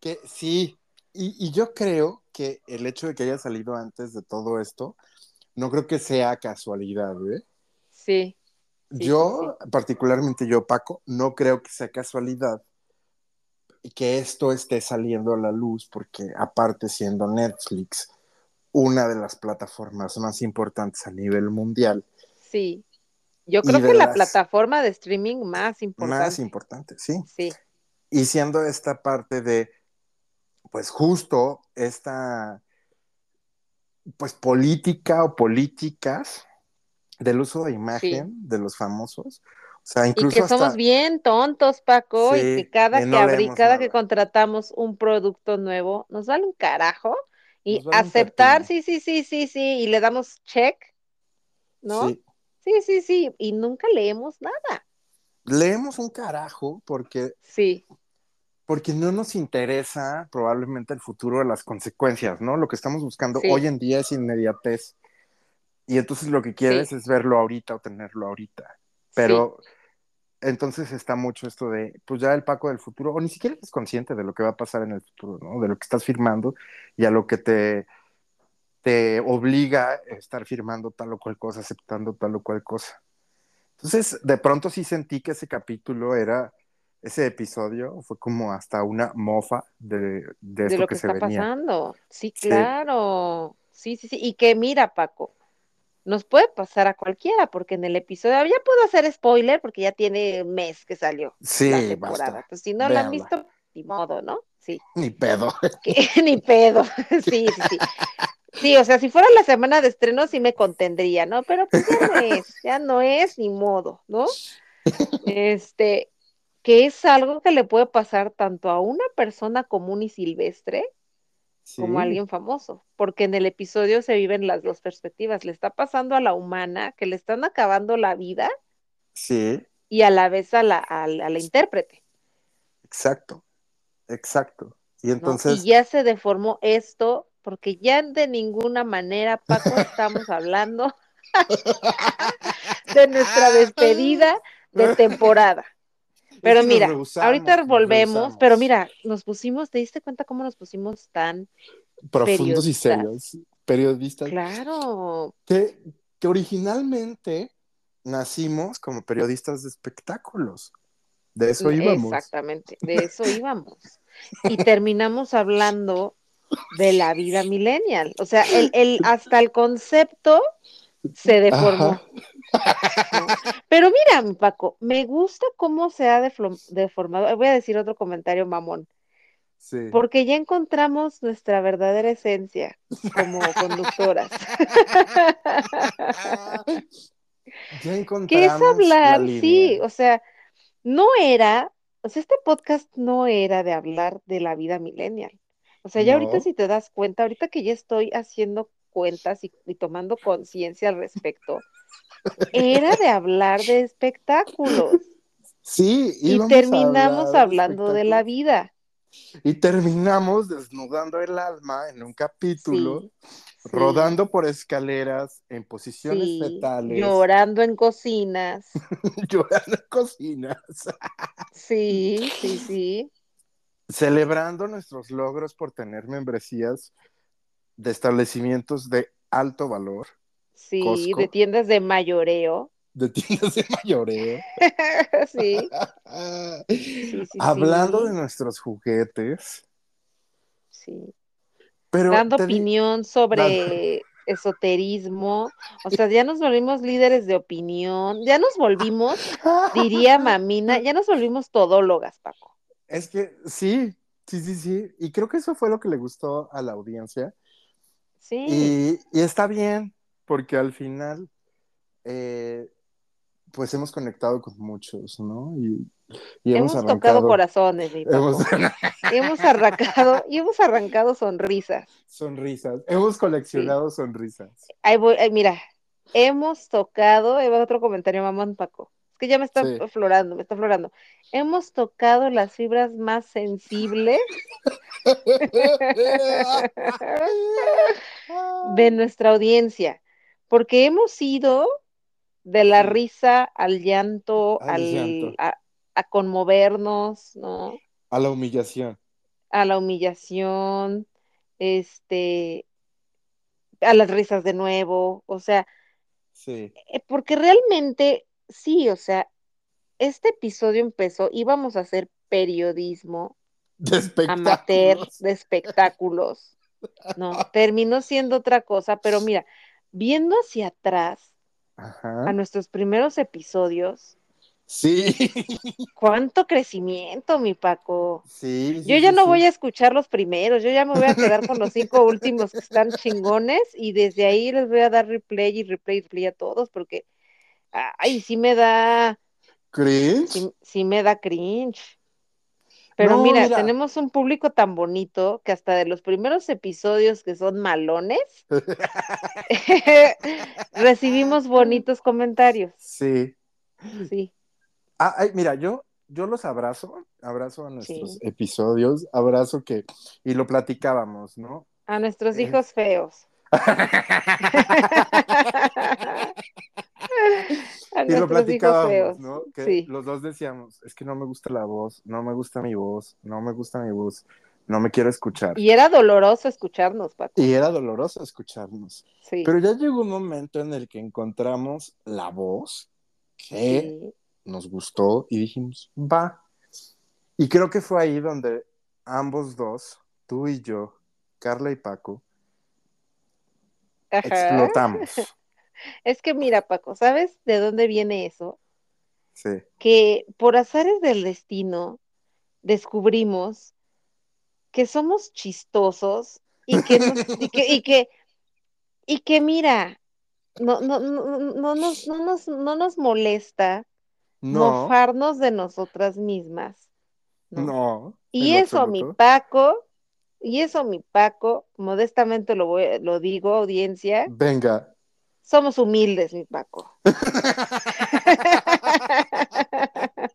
que 0.00 0.18
sí. 0.26 0.78
Y, 1.12 1.36
y 1.38 1.52
yo 1.52 1.74
creo 1.74 2.22
que 2.32 2.60
el 2.66 2.84
hecho 2.86 3.06
de 3.06 3.14
que 3.14 3.22
haya 3.22 3.38
salido 3.38 3.76
antes 3.76 4.12
de 4.12 4.22
todo 4.22 4.60
esto, 4.60 4.96
no 5.54 5.70
creo 5.70 5.86
que 5.86 5.98
sea 5.98 6.36
casualidad, 6.36 7.14
¿eh? 7.32 7.44
Sí. 7.90 8.36
Sí, 8.90 9.06
yo, 9.06 9.58
particularmente 9.70 10.46
yo, 10.46 10.66
Paco, 10.66 11.02
no 11.06 11.34
creo 11.34 11.62
que 11.62 11.70
sea 11.70 11.88
casualidad 11.88 12.62
que 13.94 14.18
esto 14.18 14.52
esté 14.52 14.80
saliendo 14.80 15.34
a 15.34 15.38
la 15.38 15.52
luz, 15.52 15.88
porque 15.90 16.30
aparte 16.36 16.88
siendo 16.88 17.26
Netflix 17.26 18.08
una 18.72 19.08
de 19.08 19.14
las 19.14 19.36
plataformas 19.36 20.16
más 20.18 20.42
importantes 20.42 21.06
a 21.06 21.10
nivel 21.10 21.50
mundial, 21.50 22.04
Sí. 22.54 22.84
Yo 23.46 23.62
creo 23.62 23.82
que 23.82 23.94
la 23.94 24.12
plataforma 24.12 24.80
de 24.80 24.90
streaming 24.90 25.42
más 25.44 25.82
importante. 25.82 26.24
más 26.24 26.38
importante, 26.38 26.94
sí. 26.98 27.20
Sí, 27.26 27.52
Y 28.08 28.26
siendo 28.26 28.64
esta 28.64 29.02
parte 29.02 29.42
de, 29.42 29.70
pues 30.70 30.88
justo 30.88 31.62
esta, 31.74 32.62
pues 34.16 34.32
política 34.34 35.24
o 35.24 35.36
políticas 35.36 36.46
del 37.18 37.40
uso 37.40 37.64
de 37.64 37.72
imagen 37.72 38.32
de 38.48 38.58
los 38.58 38.76
famosos, 38.76 39.42
sea, 39.84 40.06
Y 40.06 40.10
incluso 40.10 40.34
que 40.34 40.42
hasta... 40.42 40.58
somos 40.58 40.76
bien 40.76 41.20
tontos, 41.20 41.82
Paco, 41.82 42.34
y 42.36 42.40
que 42.40 42.70
cada 42.70 43.00
y 43.00 43.04
que 43.04 43.10
no 43.10 43.18
abrí, 43.18 43.48
cada 43.50 43.78
que 43.78 43.90
contratamos 43.90 44.72
un 44.76 44.96
producto 44.96 45.58
nuevo, 45.58 46.06
nos 46.08 46.26
vale 46.26 46.46
un 46.46 46.54
carajo 46.54 47.14
y 47.62 47.82
vale 47.82 47.98
aceptar, 47.98 48.64
sí, 48.64 48.82
sí, 48.82 49.00
sí, 49.00 49.24
sí, 49.24 49.46
sí, 49.46 49.80
y 49.80 49.86
le 49.86 50.00
damos 50.00 50.42
check, 50.44 50.76
¿no? 51.82 52.08
Sí. 52.08 52.24
Sí, 52.60 52.72
sí, 52.80 53.02
sí, 53.02 53.34
y 53.36 53.52
nunca 53.52 53.86
leemos 53.92 54.40
nada. 54.40 54.86
Leemos 55.44 55.98
un 55.98 56.08
carajo 56.08 56.80
porque, 56.86 57.34
Sí, 57.42 57.86
porque 58.66 58.94
no 58.94 59.12
nos 59.12 59.34
interesa 59.34 60.28
probablemente 60.32 60.94
el 60.94 61.00
futuro 61.00 61.38
de 61.40 61.44
las 61.44 61.64
consecuencias, 61.64 62.40
¿no? 62.40 62.56
Lo 62.56 62.68
que 62.68 62.76
estamos 62.76 63.02
buscando 63.02 63.40
Sí. 63.40 63.48
hoy 63.50 63.66
en 63.66 63.78
día 63.78 64.00
es 64.00 64.12
inmediatez. 64.12 64.96
Y 65.86 65.98
entonces 65.98 66.30
lo 66.30 66.40
que 66.40 66.54
quieres 66.54 66.88
Sí. 66.88 66.94
es 66.96 67.06
verlo 67.06 67.38
ahorita 67.38 67.74
o 67.74 67.78
tenerlo 67.78 68.26
ahorita. 68.26 68.78
Pero 69.14 69.58
entonces 70.40 70.92
está 70.92 71.14
mucho 71.14 71.46
esto 71.46 71.70
de, 71.70 72.00
pues 72.04 72.20
ya 72.20 72.32
el 72.34 72.42
Paco 72.44 72.68
del 72.68 72.78
futuro, 72.78 73.12
o 73.12 73.20
ni 73.20 73.28
siquiera 73.28 73.56
eres 73.56 73.70
consciente 73.70 74.14
de 74.14 74.24
lo 74.24 74.32
que 74.32 74.42
va 74.42 74.50
a 74.50 74.56
pasar 74.56 74.82
en 74.82 74.92
el 74.92 75.00
futuro, 75.02 75.38
¿no? 75.42 75.60
De 75.60 75.68
lo 75.68 75.76
que 75.76 75.84
estás 75.84 76.04
firmando 76.04 76.54
y 76.96 77.04
a 77.04 77.10
lo 77.10 77.26
que 77.26 77.36
te, 77.38 77.86
te 78.82 79.20
obliga 79.20 79.90
a 79.90 79.94
estar 80.16 80.44
firmando 80.46 80.90
tal 80.90 81.12
o 81.12 81.18
cual 81.18 81.38
cosa, 81.38 81.60
aceptando 81.60 82.14
tal 82.14 82.36
o 82.36 82.42
cual 82.42 82.62
cosa. 82.62 83.00
Entonces, 83.76 84.20
de 84.22 84.38
pronto 84.38 84.70
sí 84.70 84.84
sentí 84.84 85.20
que 85.20 85.32
ese 85.32 85.48
capítulo 85.48 86.14
era, 86.16 86.52
ese 87.04 87.26
episodio 87.26 88.00
fue 88.02 88.18
como 88.18 88.52
hasta 88.52 88.82
una 88.82 89.12
mofa 89.14 89.64
de, 89.78 89.98
de 89.98 90.34
de 90.40 90.66
esto 90.66 90.78
lo 90.80 90.86
que, 90.86 90.94
que 90.94 91.00
se 91.00 91.06
está 91.06 91.18
venía. 91.26 91.40
pasando. 91.40 91.94
Sí, 92.10 92.32
claro. 92.32 93.56
Sí, 93.70 93.96
sí, 93.96 94.08
sí. 94.08 94.18
Y 94.20 94.34
que 94.34 94.54
mira, 94.54 94.94
Paco, 94.94 95.34
nos 96.04 96.24
puede 96.24 96.48
pasar 96.48 96.86
a 96.86 96.94
cualquiera, 96.94 97.46
porque 97.48 97.74
en 97.76 97.84
el 97.84 97.96
episodio, 97.96 98.44
ya 98.44 98.56
puedo 98.64 98.84
hacer 98.84 99.10
spoiler, 99.12 99.60
porque 99.60 99.82
ya 99.82 99.92
tiene 99.92 100.42
un 100.42 100.54
mes 100.54 100.84
que 100.84 100.96
salió 100.96 101.34
Sí, 101.40 101.70
la 101.70 101.78
temporada. 101.80 102.24
basta. 102.32 102.46
Pues 102.48 102.60
si 102.62 102.74
no 102.74 102.88
la 102.88 103.00
han 103.00 103.10
visto, 103.10 103.46
ni 103.74 103.84
modo, 103.84 104.22
¿no? 104.22 104.40
Sí. 104.58 104.78
Ni 104.94 105.10
pedo. 105.10 105.52
ni 106.24 106.38
pedo. 106.38 106.84
Sí, 107.24 107.46
sí, 107.54 107.62
sí. 107.70 107.78
Sí, 108.52 108.76
o 108.76 108.84
sea, 108.84 108.98
si 109.00 109.10
fuera 109.10 109.26
la 109.34 109.42
semana 109.42 109.80
de 109.80 109.88
estreno 109.88 110.26
sí 110.28 110.38
me 110.38 110.54
contendría, 110.54 111.26
¿no? 111.26 111.42
Pero 111.42 111.66
pues 111.68 111.84
ya 111.88 112.06
no 112.06 112.20
es, 112.20 112.54
ya 112.62 112.78
no 112.78 113.00
es 113.02 113.36
ni 113.38 113.50
modo, 113.50 114.00
¿no? 114.06 114.26
Este, 115.26 116.10
que 116.64 116.86
es 116.86 117.04
algo 117.04 117.42
que 117.42 117.50
le 117.50 117.64
puede 117.64 117.84
pasar 117.84 118.30
tanto 118.30 118.70
a 118.70 118.80
una 118.80 119.04
persona 119.14 119.64
común 119.64 120.02
y 120.02 120.08
silvestre 120.08 120.90
como 121.76 122.00
a 122.00 122.02
alguien 122.04 122.26
famoso, 122.26 122.86
porque 122.96 123.24
en 123.24 123.34
el 123.34 123.44
episodio 123.44 124.00
se 124.00 124.14
viven 124.14 124.46
las 124.46 124.62
dos 124.62 124.80
perspectivas. 124.80 125.44
Le 125.44 125.52
está 125.52 125.70
pasando 125.70 126.16
a 126.16 126.20
la 126.20 126.32
humana 126.32 126.92
que 126.92 127.04
le 127.04 127.16
están 127.16 127.44
acabando 127.44 127.98
la 127.98 128.14
vida 128.14 128.50
sí, 129.12 129.62
y 129.90 130.02
a 130.02 130.10
la 130.10 130.30
vez 130.30 130.54
a 130.54 130.62
la, 130.62 130.78
a 130.78 131.06
la, 131.06 131.26
a 131.26 131.28
la 131.28 131.38
intérprete. 131.38 132.02
exacto, 132.82 133.44
exacto. 134.08 134.74
Y 135.02 135.08
¿no? 135.08 135.12
entonces, 135.14 135.62
Y 135.62 135.68
ya 135.68 135.84
se 135.84 136.02
deformó 136.02 136.58
esto, 136.62 137.28
porque 137.42 137.76
ya 137.76 138.00
de 138.02 138.26
ninguna 138.26 138.84
manera, 138.84 139.36
Paco, 139.36 139.68
estamos 139.76 140.30
hablando 140.30 140.94
de 142.94 143.06
nuestra 143.08 143.50
despedida 143.50 144.40
de 144.72 144.88
temporada. 144.96 145.66
Pero 146.44 146.60
Es 146.60 146.66
que 146.66 146.78
nos 146.78 147.16
mira, 147.16 147.24
ahorita 147.26 147.64
volvemos, 147.64 148.36
pero 148.38 148.58
mira, 148.58 148.88
nos 149.02 149.24
pusimos, 149.24 149.70
¿te 149.70 149.78
diste 149.78 150.02
cuenta 150.02 150.24
cómo 150.24 150.44
nos 150.44 150.56
pusimos 150.56 151.08
tan 151.10 151.48
profundos 152.10 152.66
y 152.66 152.74
serios, 152.74 153.38
periodistas, 153.64 154.28
Claro, 154.28 155.34
que, 155.46 155.78
que 156.18 156.28
originalmente 156.28 157.50
nacimos 158.04 158.78
como 158.78 159.02
periodistas 159.02 159.62
de 159.62 159.70
espectáculos. 159.70 160.72
De 161.32 161.50
eso 161.50 161.72
íbamos. 161.72 162.12
exactamente, 162.12 162.76
de 162.82 162.94
eso 162.96 163.24
íbamos. 163.28 163.78
Y 164.44 164.58
terminamos 164.58 165.32
hablando 165.32 166.14
de 166.76 166.92
la 166.92 167.14
vida 167.14 167.42
millennial. 167.42 168.14
O 168.18 168.26
sea, 168.26 168.42
el, 168.42 168.70
el, 168.74 169.00
hasta 169.02 169.40
el 169.40 169.50
concepto 169.50 170.42
se 171.14 171.40
deformó. 171.40 171.92
Ajá. 171.92 172.02
¿No? 173.12 173.26
Pero 173.68 173.90
mira, 173.90 174.22
mi 174.22 174.34
Paco, 174.34 174.76
me 174.80 175.04
gusta 175.04 175.46
cómo 175.56 175.90
se 175.90 176.08
ha 176.08 176.20
deformado. 176.20 177.36
Voy 177.36 177.46
a 177.46 177.52
decir 177.52 177.76
otro 177.78 177.94
comentario 177.94 178.46
mamón, 178.46 178.86
Sí. 179.56 179.88
porque 179.90 180.26
ya 180.26 180.36
encontramos 180.36 181.22
nuestra 181.22 181.62
verdadera 181.62 182.10
esencia 182.10 182.78
como 183.14 183.40
conductoras, 183.58 184.30
Ya 187.82 187.92
es 187.92 187.98
encontramos 187.98 188.78
la 188.86 189.14
hablar, 189.14 189.40
sí, 189.40 189.78
o 189.82 189.88
sea, 189.88 190.22
no 190.82 191.06
era, 191.20 191.72
o 192.02 192.08
sea, 192.08 192.20
este 192.20 192.34
podcast 192.44 192.94
no 192.96 193.26
era 193.26 193.62
de 193.62 193.72
hablar 193.72 194.20
de 194.26 194.40
la 194.40 194.54
vida 194.54 194.78
millennial. 194.78 195.32
O 195.82 195.88
sea, 195.88 196.02
ya 196.02 196.14
ahorita 196.14 196.40
si 196.40 196.54
te 196.54 196.66
das 196.66 196.90
cuenta, 196.90 197.22
ahorita 197.22 197.48
que 197.48 197.62
ya 197.62 197.72
estoy 197.72 198.10
haciendo 198.12 198.70
cuentas 198.90 199.44
y, 199.44 199.52
y 199.66 199.74
tomando 199.74 200.16
conciencia 200.16 200.88
al 200.88 200.96
respecto, 200.96 201.60
era 202.52 202.96
de 202.96 203.08
hablar 203.08 203.62
de 203.62 203.80
espectáculos. 203.80 205.00
Sí, 205.62 206.16
Y 206.20 206.38
terminamos 206.48 207.32
de 207.32 207.38
hablando 207.38 207.92
de 207.92 208.04
la 208.04 208.22
vida. 208.22 208.74
Y 209.42 209.54
terminamos 209.54 210.48
desnudando 210.48 211.20
el 211.20 211.38
alma 211.38 211.88
en 211.88 212.02
un 212.02 212.12
capítulo, 212.12 213.00
Sí, 213.00 213.12
sí, 213.22 213.68
rodando 213.72 214.30
por 214.30 214.46
escaleras 214.46 215.42
en 215.48 215.64
posiciones 215.64 216.28
sí, 216.28 216.40
fetales, 216.42 216.98
llorando 216.98 217.62
en 217.62 217.76
cocinas. 217.76 218.66
llorando 219.28 219.76
en 219.76 219.84
cocinas, 219.88 220.58
Sí, 221.52 222.30
sí, 222.40 222.58
sí, 222.58 223.12
celebrando 223.88 224.66
nuestros 224.66 225.10
logros 225.10 225.54
por 225.54 225.72
tener 225.72 226.08
membresías 226.08 226.92
de 227.76 227.90
establecimientos 227.90 228.88
de 228.88 229.10
alto 229.30 229.68
valor, 229.68 230.06
sí, 230.54 230.80
Costco. 230.80 231.18
de 231.20 231.28
tiendas 231.28 231.66
de 231.66 231.80
mayoreo. 231.80 232.70
de 232.94 233.08
tiendas 233.08 233.54
de 233.54 233.64
mayoreo. 233.70 234.40
Sí, 235.28 235.68
sí, 236.68 237.26
sí, 237.26 237.38
Hablando 237.40 238.00
sí. 238.02 238.06
de 238.08 238.12
nuestros 238.14 238.58
juguetes, 238.60 239.64
sí. 240.70 241.14
pero 241.90 242.10
Dando 242.12 242.36
di- 242.36 242.44
opinión 242.44 243.04
sobre 243.04 244.02
esoterismo. 244.26 245.50
O 245.84 245.90
sea, 245.90 246.08
ya 246.08 246.24
nos 246.24 246.38
volvimos 246.38 246.82
líderes 246.82 247.26
de 247.26 247.36
opinión. 247.36 248.24
Ya 248.24 248.38
nos 248.38 248.56
volvimos, 248.56 249.18
diría 249.74 250.18
Mamina, 250.20 250.78
ya 250.80 250.92
nos 250.92 251.06
volvimos 251.06 251.50
todólogas, 251.50 252.18
Paco. 252.20 252.56
Es 252.86 253.08
que 253.08 253.36
sí, 253.46 253.94
sí, 254.26 254.40
sí, 254.40 254.54
sí. 254.54 254.88
Y 254.98 255.10
creo 255.10 255.28
que 255.28 255.38
eso 255.38 255.54
fue 255.54 255.68
lo 255.70 255.80
que 255.80 255.88
le 255.88 255.96
gustó 255.96 256.48
a 256.52 256.62
la 256.62 256.72
audiencia. 256.72 257.34
Sí, 258.18 258.46
Y, 258.48 259.18
y 259.18 259.20
está 259.22 259.46
bien, 259.46 259.93
porque 260.24 260.56
al 260.56 260.72
final, 260.72 261.28
eh, 262.04 262.68
pues 263.52 263.72
hemos 263.74 263.92
conectado 263.92 264.40
con 264.42 264.58
muchos, 264.58 265.20
¿no? 265.20 265.54
Y, 265.58 265.86
y 266.42 266.56
hemos, 266.56 266.72
hemos 266.72 266.84
arrancado. 266.84 267.20
tocado 267.20 267.26
corazones, 267.28 267.92
hemos- 267.94 268.44
Hemos 269.12 269.40
arrancado 269.40 270.24
y 270.28 270.38
hemos 270.38 270.58
arrancado 270.60 271.14
sonrisas. 271.14 271.86
sonrisas. 272.06 272.80
Hemos 272.88 273.16
coleccionado 273.18 273.90
sonrisas. 273.90 274.50
Ahí 274.82 274.96
voy, 274.96 275.14
ay, 275.18 275.30
mira, 275.30 275.60
hemos 276.12 276.68
tocado, 276.68 277.36
ahí 277.36 277.48
va 277.48 277.62
otro 277.62 277.80
comentario, 277.80 278.22
mamón 278.22 278.56
Paco. 278.56 278.90
Es 279.12 279.18
que 279.18 279.28
ya 279.28 279.38
me 279.38 279.44
está 279.44 279.62
Sí. 279.62 279.78
florando, 279.92 280.34
me 280.34 280.42
está 280.42 280.56
florando. 280.56 280.90
Hemos 281.30 281.72
tocado 281.72 282.28
las 282.30 282.52
fibras 282.52 282.92
más 282.94 283.26
sensibles 283.26 284.18
de 288.76 288.90
nuestra 288.90 289.30
audiencia, 289.30 290.00
porque 290.48 290.86
hemos 290.86 291.20
ido 291.22 291.68
de 292.44 292.64
la 292.64 292.82
risa 292.82 293.44
al 293.44 293.80
llanto, 293.82 294.60
Al 294.62 294.70
al, 294.70 294.92
llanto. 294.92 295.34
A, 295.38 295.58
a 295.94 296.02
conmovernos, 296.04 297.36
¿no? 297.36 297.78
A 298.10 298.18
la 298.18 298.30
humillación. 298.30 298.98
A 299.50 299.64
la 299.64 299.78
humillación, 299.78 301.06
este, 301.58 302.66
a 303.80 303.94
las 303.94 304.10
risas 304.10 304.44
de 304.44 304.54
nuevo, 304.54 305.22
o 305.26 305.40
sea, 305.40 305.66
Sí. 306.32 306.72
eh, 306.92 307.00
porque 307.06 307.36
realmente, 307.36 308.26
sí, 308.48 308.88
o 308.88 308.96
sea, 308.96 309.30
este 309.98 310.30
episodio 310.30 310.80
empezó, 310.82 311.30
íbamos 311.32 311.76
a 311.76 311.80
hacer 311.80 312.10
periodismo 312.28 313.36
De 313.78 314.00
amateur 314.28 314.98
de 315.20 315.30
espectáculos, 315.30 316.58
¿no? 317.16 317.30
Terminó 317.52 318.02
siendo 318.02 318.36
otra 318.36 318.62
cosa, 318.62 318.96
pero 318.96 319.20
mira, 319.20 319.46
viendo 319.94 320.34
hacia 320.36 320.66
atrás 320.66 321.32
a 321.76 322.32
nuestros 322.32 322.68
primeros 322.68 323.16
episodios, 323.16 324.18
Sí. 324.66 325.14
cuánto 325.94 326.46
crecimiento, 326.46 327.38
mi 327.38 327.54
Paco. 327.54 328.24
Sí. 328.26 328.82
Yo 328.86 328.96
ya 328.96 329.12
no 329.12 329.26
voy 329.26 329.42
a 329.44 329.48
escuchar 329.48 329.92
los 329.92 330.08
primeros, 330.08 330.62
yo 330.62 330.70
ya 330.70 330.84
me 330.84 330.94
voy 330.94 331.04
a 331.04 331.14
quedar 331.14 331.46
con 331.46 331.58
los 331.58 331.72
cinco 331.72 332.02
últimos 332.02 332.50
que 332.50 332.58
están 332.58 332.90
chingones 332.90 333.60
y 333.74 333.92
desde 333.92 334.24
ahí 334.26 334.52
les 334.52 334.68
voy 334.68 334.80
a 334.80 334.90
dar 334.90 335.06
replay 335.06 335.58
y 335.58 335.64
replay 335.64 335.98
y 335.98 336.00
replay 336.00 336.26
a 336.26 336.32
todos 336.32 336.70
porque, 336.70 337.04
ay, 337.72 338.20
sí 338.20 338.36
me 338.36 338.54
da, 338.54 339.18
¿Cringe? 339.70 340.28
Sí, 340.30 340.50
sí 340.62 340.84
me 340.84 341.02
da 341.02 341.16
cringe. 341.16 341.98
Pero 342.96 343.16
No, 343.16 343.22
mira, 343.22 343.42
mira. 343.42 343.56
tenemos 343.56 343.96
un 343.96 344.08
público 344.10 344.50
tan 344.50 344.74
bonito 344.76 345.42
que 345.44 345.50
hasta 345.52 345.74
de 345.74 345.84
los 345.84 346.00
primeros 346.00 346.48
episodios 346.48 347.24
que 347.24 347.34
son 347.34 347.58
malones, 347.58 348.20
recibimos 350.72 351.48
bonitos 351.48 352.00
comentarios. 352.00 352.72
Sí. 352.78 353.34
Sí, 354.08 354.32
Ah, 354.98 355.14
ay, 355.18 355.30
mira, 355.34 355.54
yo, 355.56 355.84
yo 356.08 356.26
los 356.26 356.44
abrazo, 356.44 357.04
abrazo 357.20 357.66
a 357.66 357.70
nuestros 357.70 358.12
Sí. 358.14 358.18
episodios, 358.22 359.06
abrazo 359.12 359.64
que, 359.64 359.84
y 360.22 360.34
lo 360.34 360.46
platicábamos, 360.46 361.36
¿no? 361.36 361.66
a 361.86 361.98
nuestros 361.98 362.38
Eh. 362.38 362.42
hijos 362.42 362.72
feos. 362.72 363.26
A 367.96 368.02
Y 368.04 368.08
lo 368.10 368.26
platicábamos. 368.26 369.18
¿no? 369.20 369.42
Que 369.54 369.64
Sí. 369.64 369.86
los 369.88 370.04
dos 370.04 370.20
decíamos, 370.22 370.82
es 370.82 370.94
que 370.94 371.04
no 371.04 371.14
me 371.14 371.24
gusta 371.24 371.50
la 371.52 371.64
voz, 371.64 372.02
no 372.04 372.22
me 372.22 372.32
gusta 372.34 372.60
mi 372.60 372.74
voz, 372.74 373.16
no 373.22 373.40
me 373.40 373.52
gusta 373.52 373.78
mi 373.80 373.92
voz, 373.92 374.26
no 374.66 374.80
me 374.80 374.90
quiero 374.90 375.08
escuchar. 375.10 375.56
Y 375.58 375.70
era 375.70 375.88
doloroso 375.88 376.48
escucharnos, 376.48 377.14
Paco. 377.14 377.34
Y 377.36 377.52
era 377.52 377.70
doloroso 377.70 378.22
escucharnos. 378.22 379.04
Sí. 379.22 379.42
Pero 379.46 379.58
ya 379.60 379.74
llegó 379.74 380.00
un 380.00 380.08
momento 380.08 380.58
en 380.60 380.72
el 380.74 380.88
que 380.88 380.98
encontramos 380.98 381.94
la 382.04 382.30
voz 382.30 382.90
que 383.36 384.00
sí. 384.00 384.14
nos 384.44 384.68
gustó 384.68 385.26
y 385.30 385.38
dijimos, 385.38 385.92
va. 385.96 386.42
Y 387.36 387.48
creo 387.48 387.70
que 387.70 387.80
fue 387.80 388.02
ahí 388.02 388.18
donde 388.20 388.64
ambos 389.04 389.54
dos, 389.54 390.00
tú 390.26 390.48
y 390.48 390.60
yo, 390.60 390.96
Carla 391.38 391.70
y 391.70 391.76
Paco, 391.76 392.22
Ajá. 394.10 394.26
explotamos. 394.28 395.10
Es 396.04 396.22
que 396.22 396.34
mira, 396.34 396.62
Paco, 396.62 396.96
¿sabes 396.96 397.38
de 397.44 397.58
dónde 397.58 397.86
viene 397.86 398.26
eso? 398.26 398.58
Sí. 399.32 399.62
Que 399.78 400.26
por 400.36 400.56
azares 400.56 401.00
del 401.00 401.24
destino 401.24 401.98
descubrimos 402.62 403.74
que 404.70 404.86
somos 404.86 405.32
chistosos 405.32 406.40
y 406.66 406.82
que 406.82 406.98
nos, 406.98 407.18
y 407.40 407.48
que, 407.48 407.74
y 407.74 407.82
que, 407.82 408.08
y 409.06 409.18
que 409.20 409.40
mira, 409.40 410.00
no, 410.60 410.80
no, 410.80 411.00
no, 411.00 411.38
no 411.38 411.74
nos, 411.74 412.06
no 412.06 412.24
nos, 412.24 412.48
no 412.48 412.76
nos 412.76 412.98
molesta 412.98 413.84
No, 414.40 414.82
mofarnos 414.82 415.38
de 415.38 415.50
nosotras 415.50 416.16
mismas. 416.16 416.90
¿no? 417.50 417.62
no. 417.62 418.18
Y 418.32 418.54
eso, 418.54 418.86
mi. 418.86 419.04
Paco, 419.14 419.84
y 420.40 420.60
eso, 420.60 420.84
mi 420.84 421.00
Paco, 421.00 421.66
modestamente 421.76 422.54
lo, 422.54 422.66
voy, 422.66 422.98
lo 423.00 423.20
digo, 423.20 423.54
audiencia, 423.54 424.26
Venga. 424.28 424.93
Somos 425.44 425.78
humildes, 425.78 426.34
mi 426.34 426.44
Paco. 426.44 426.98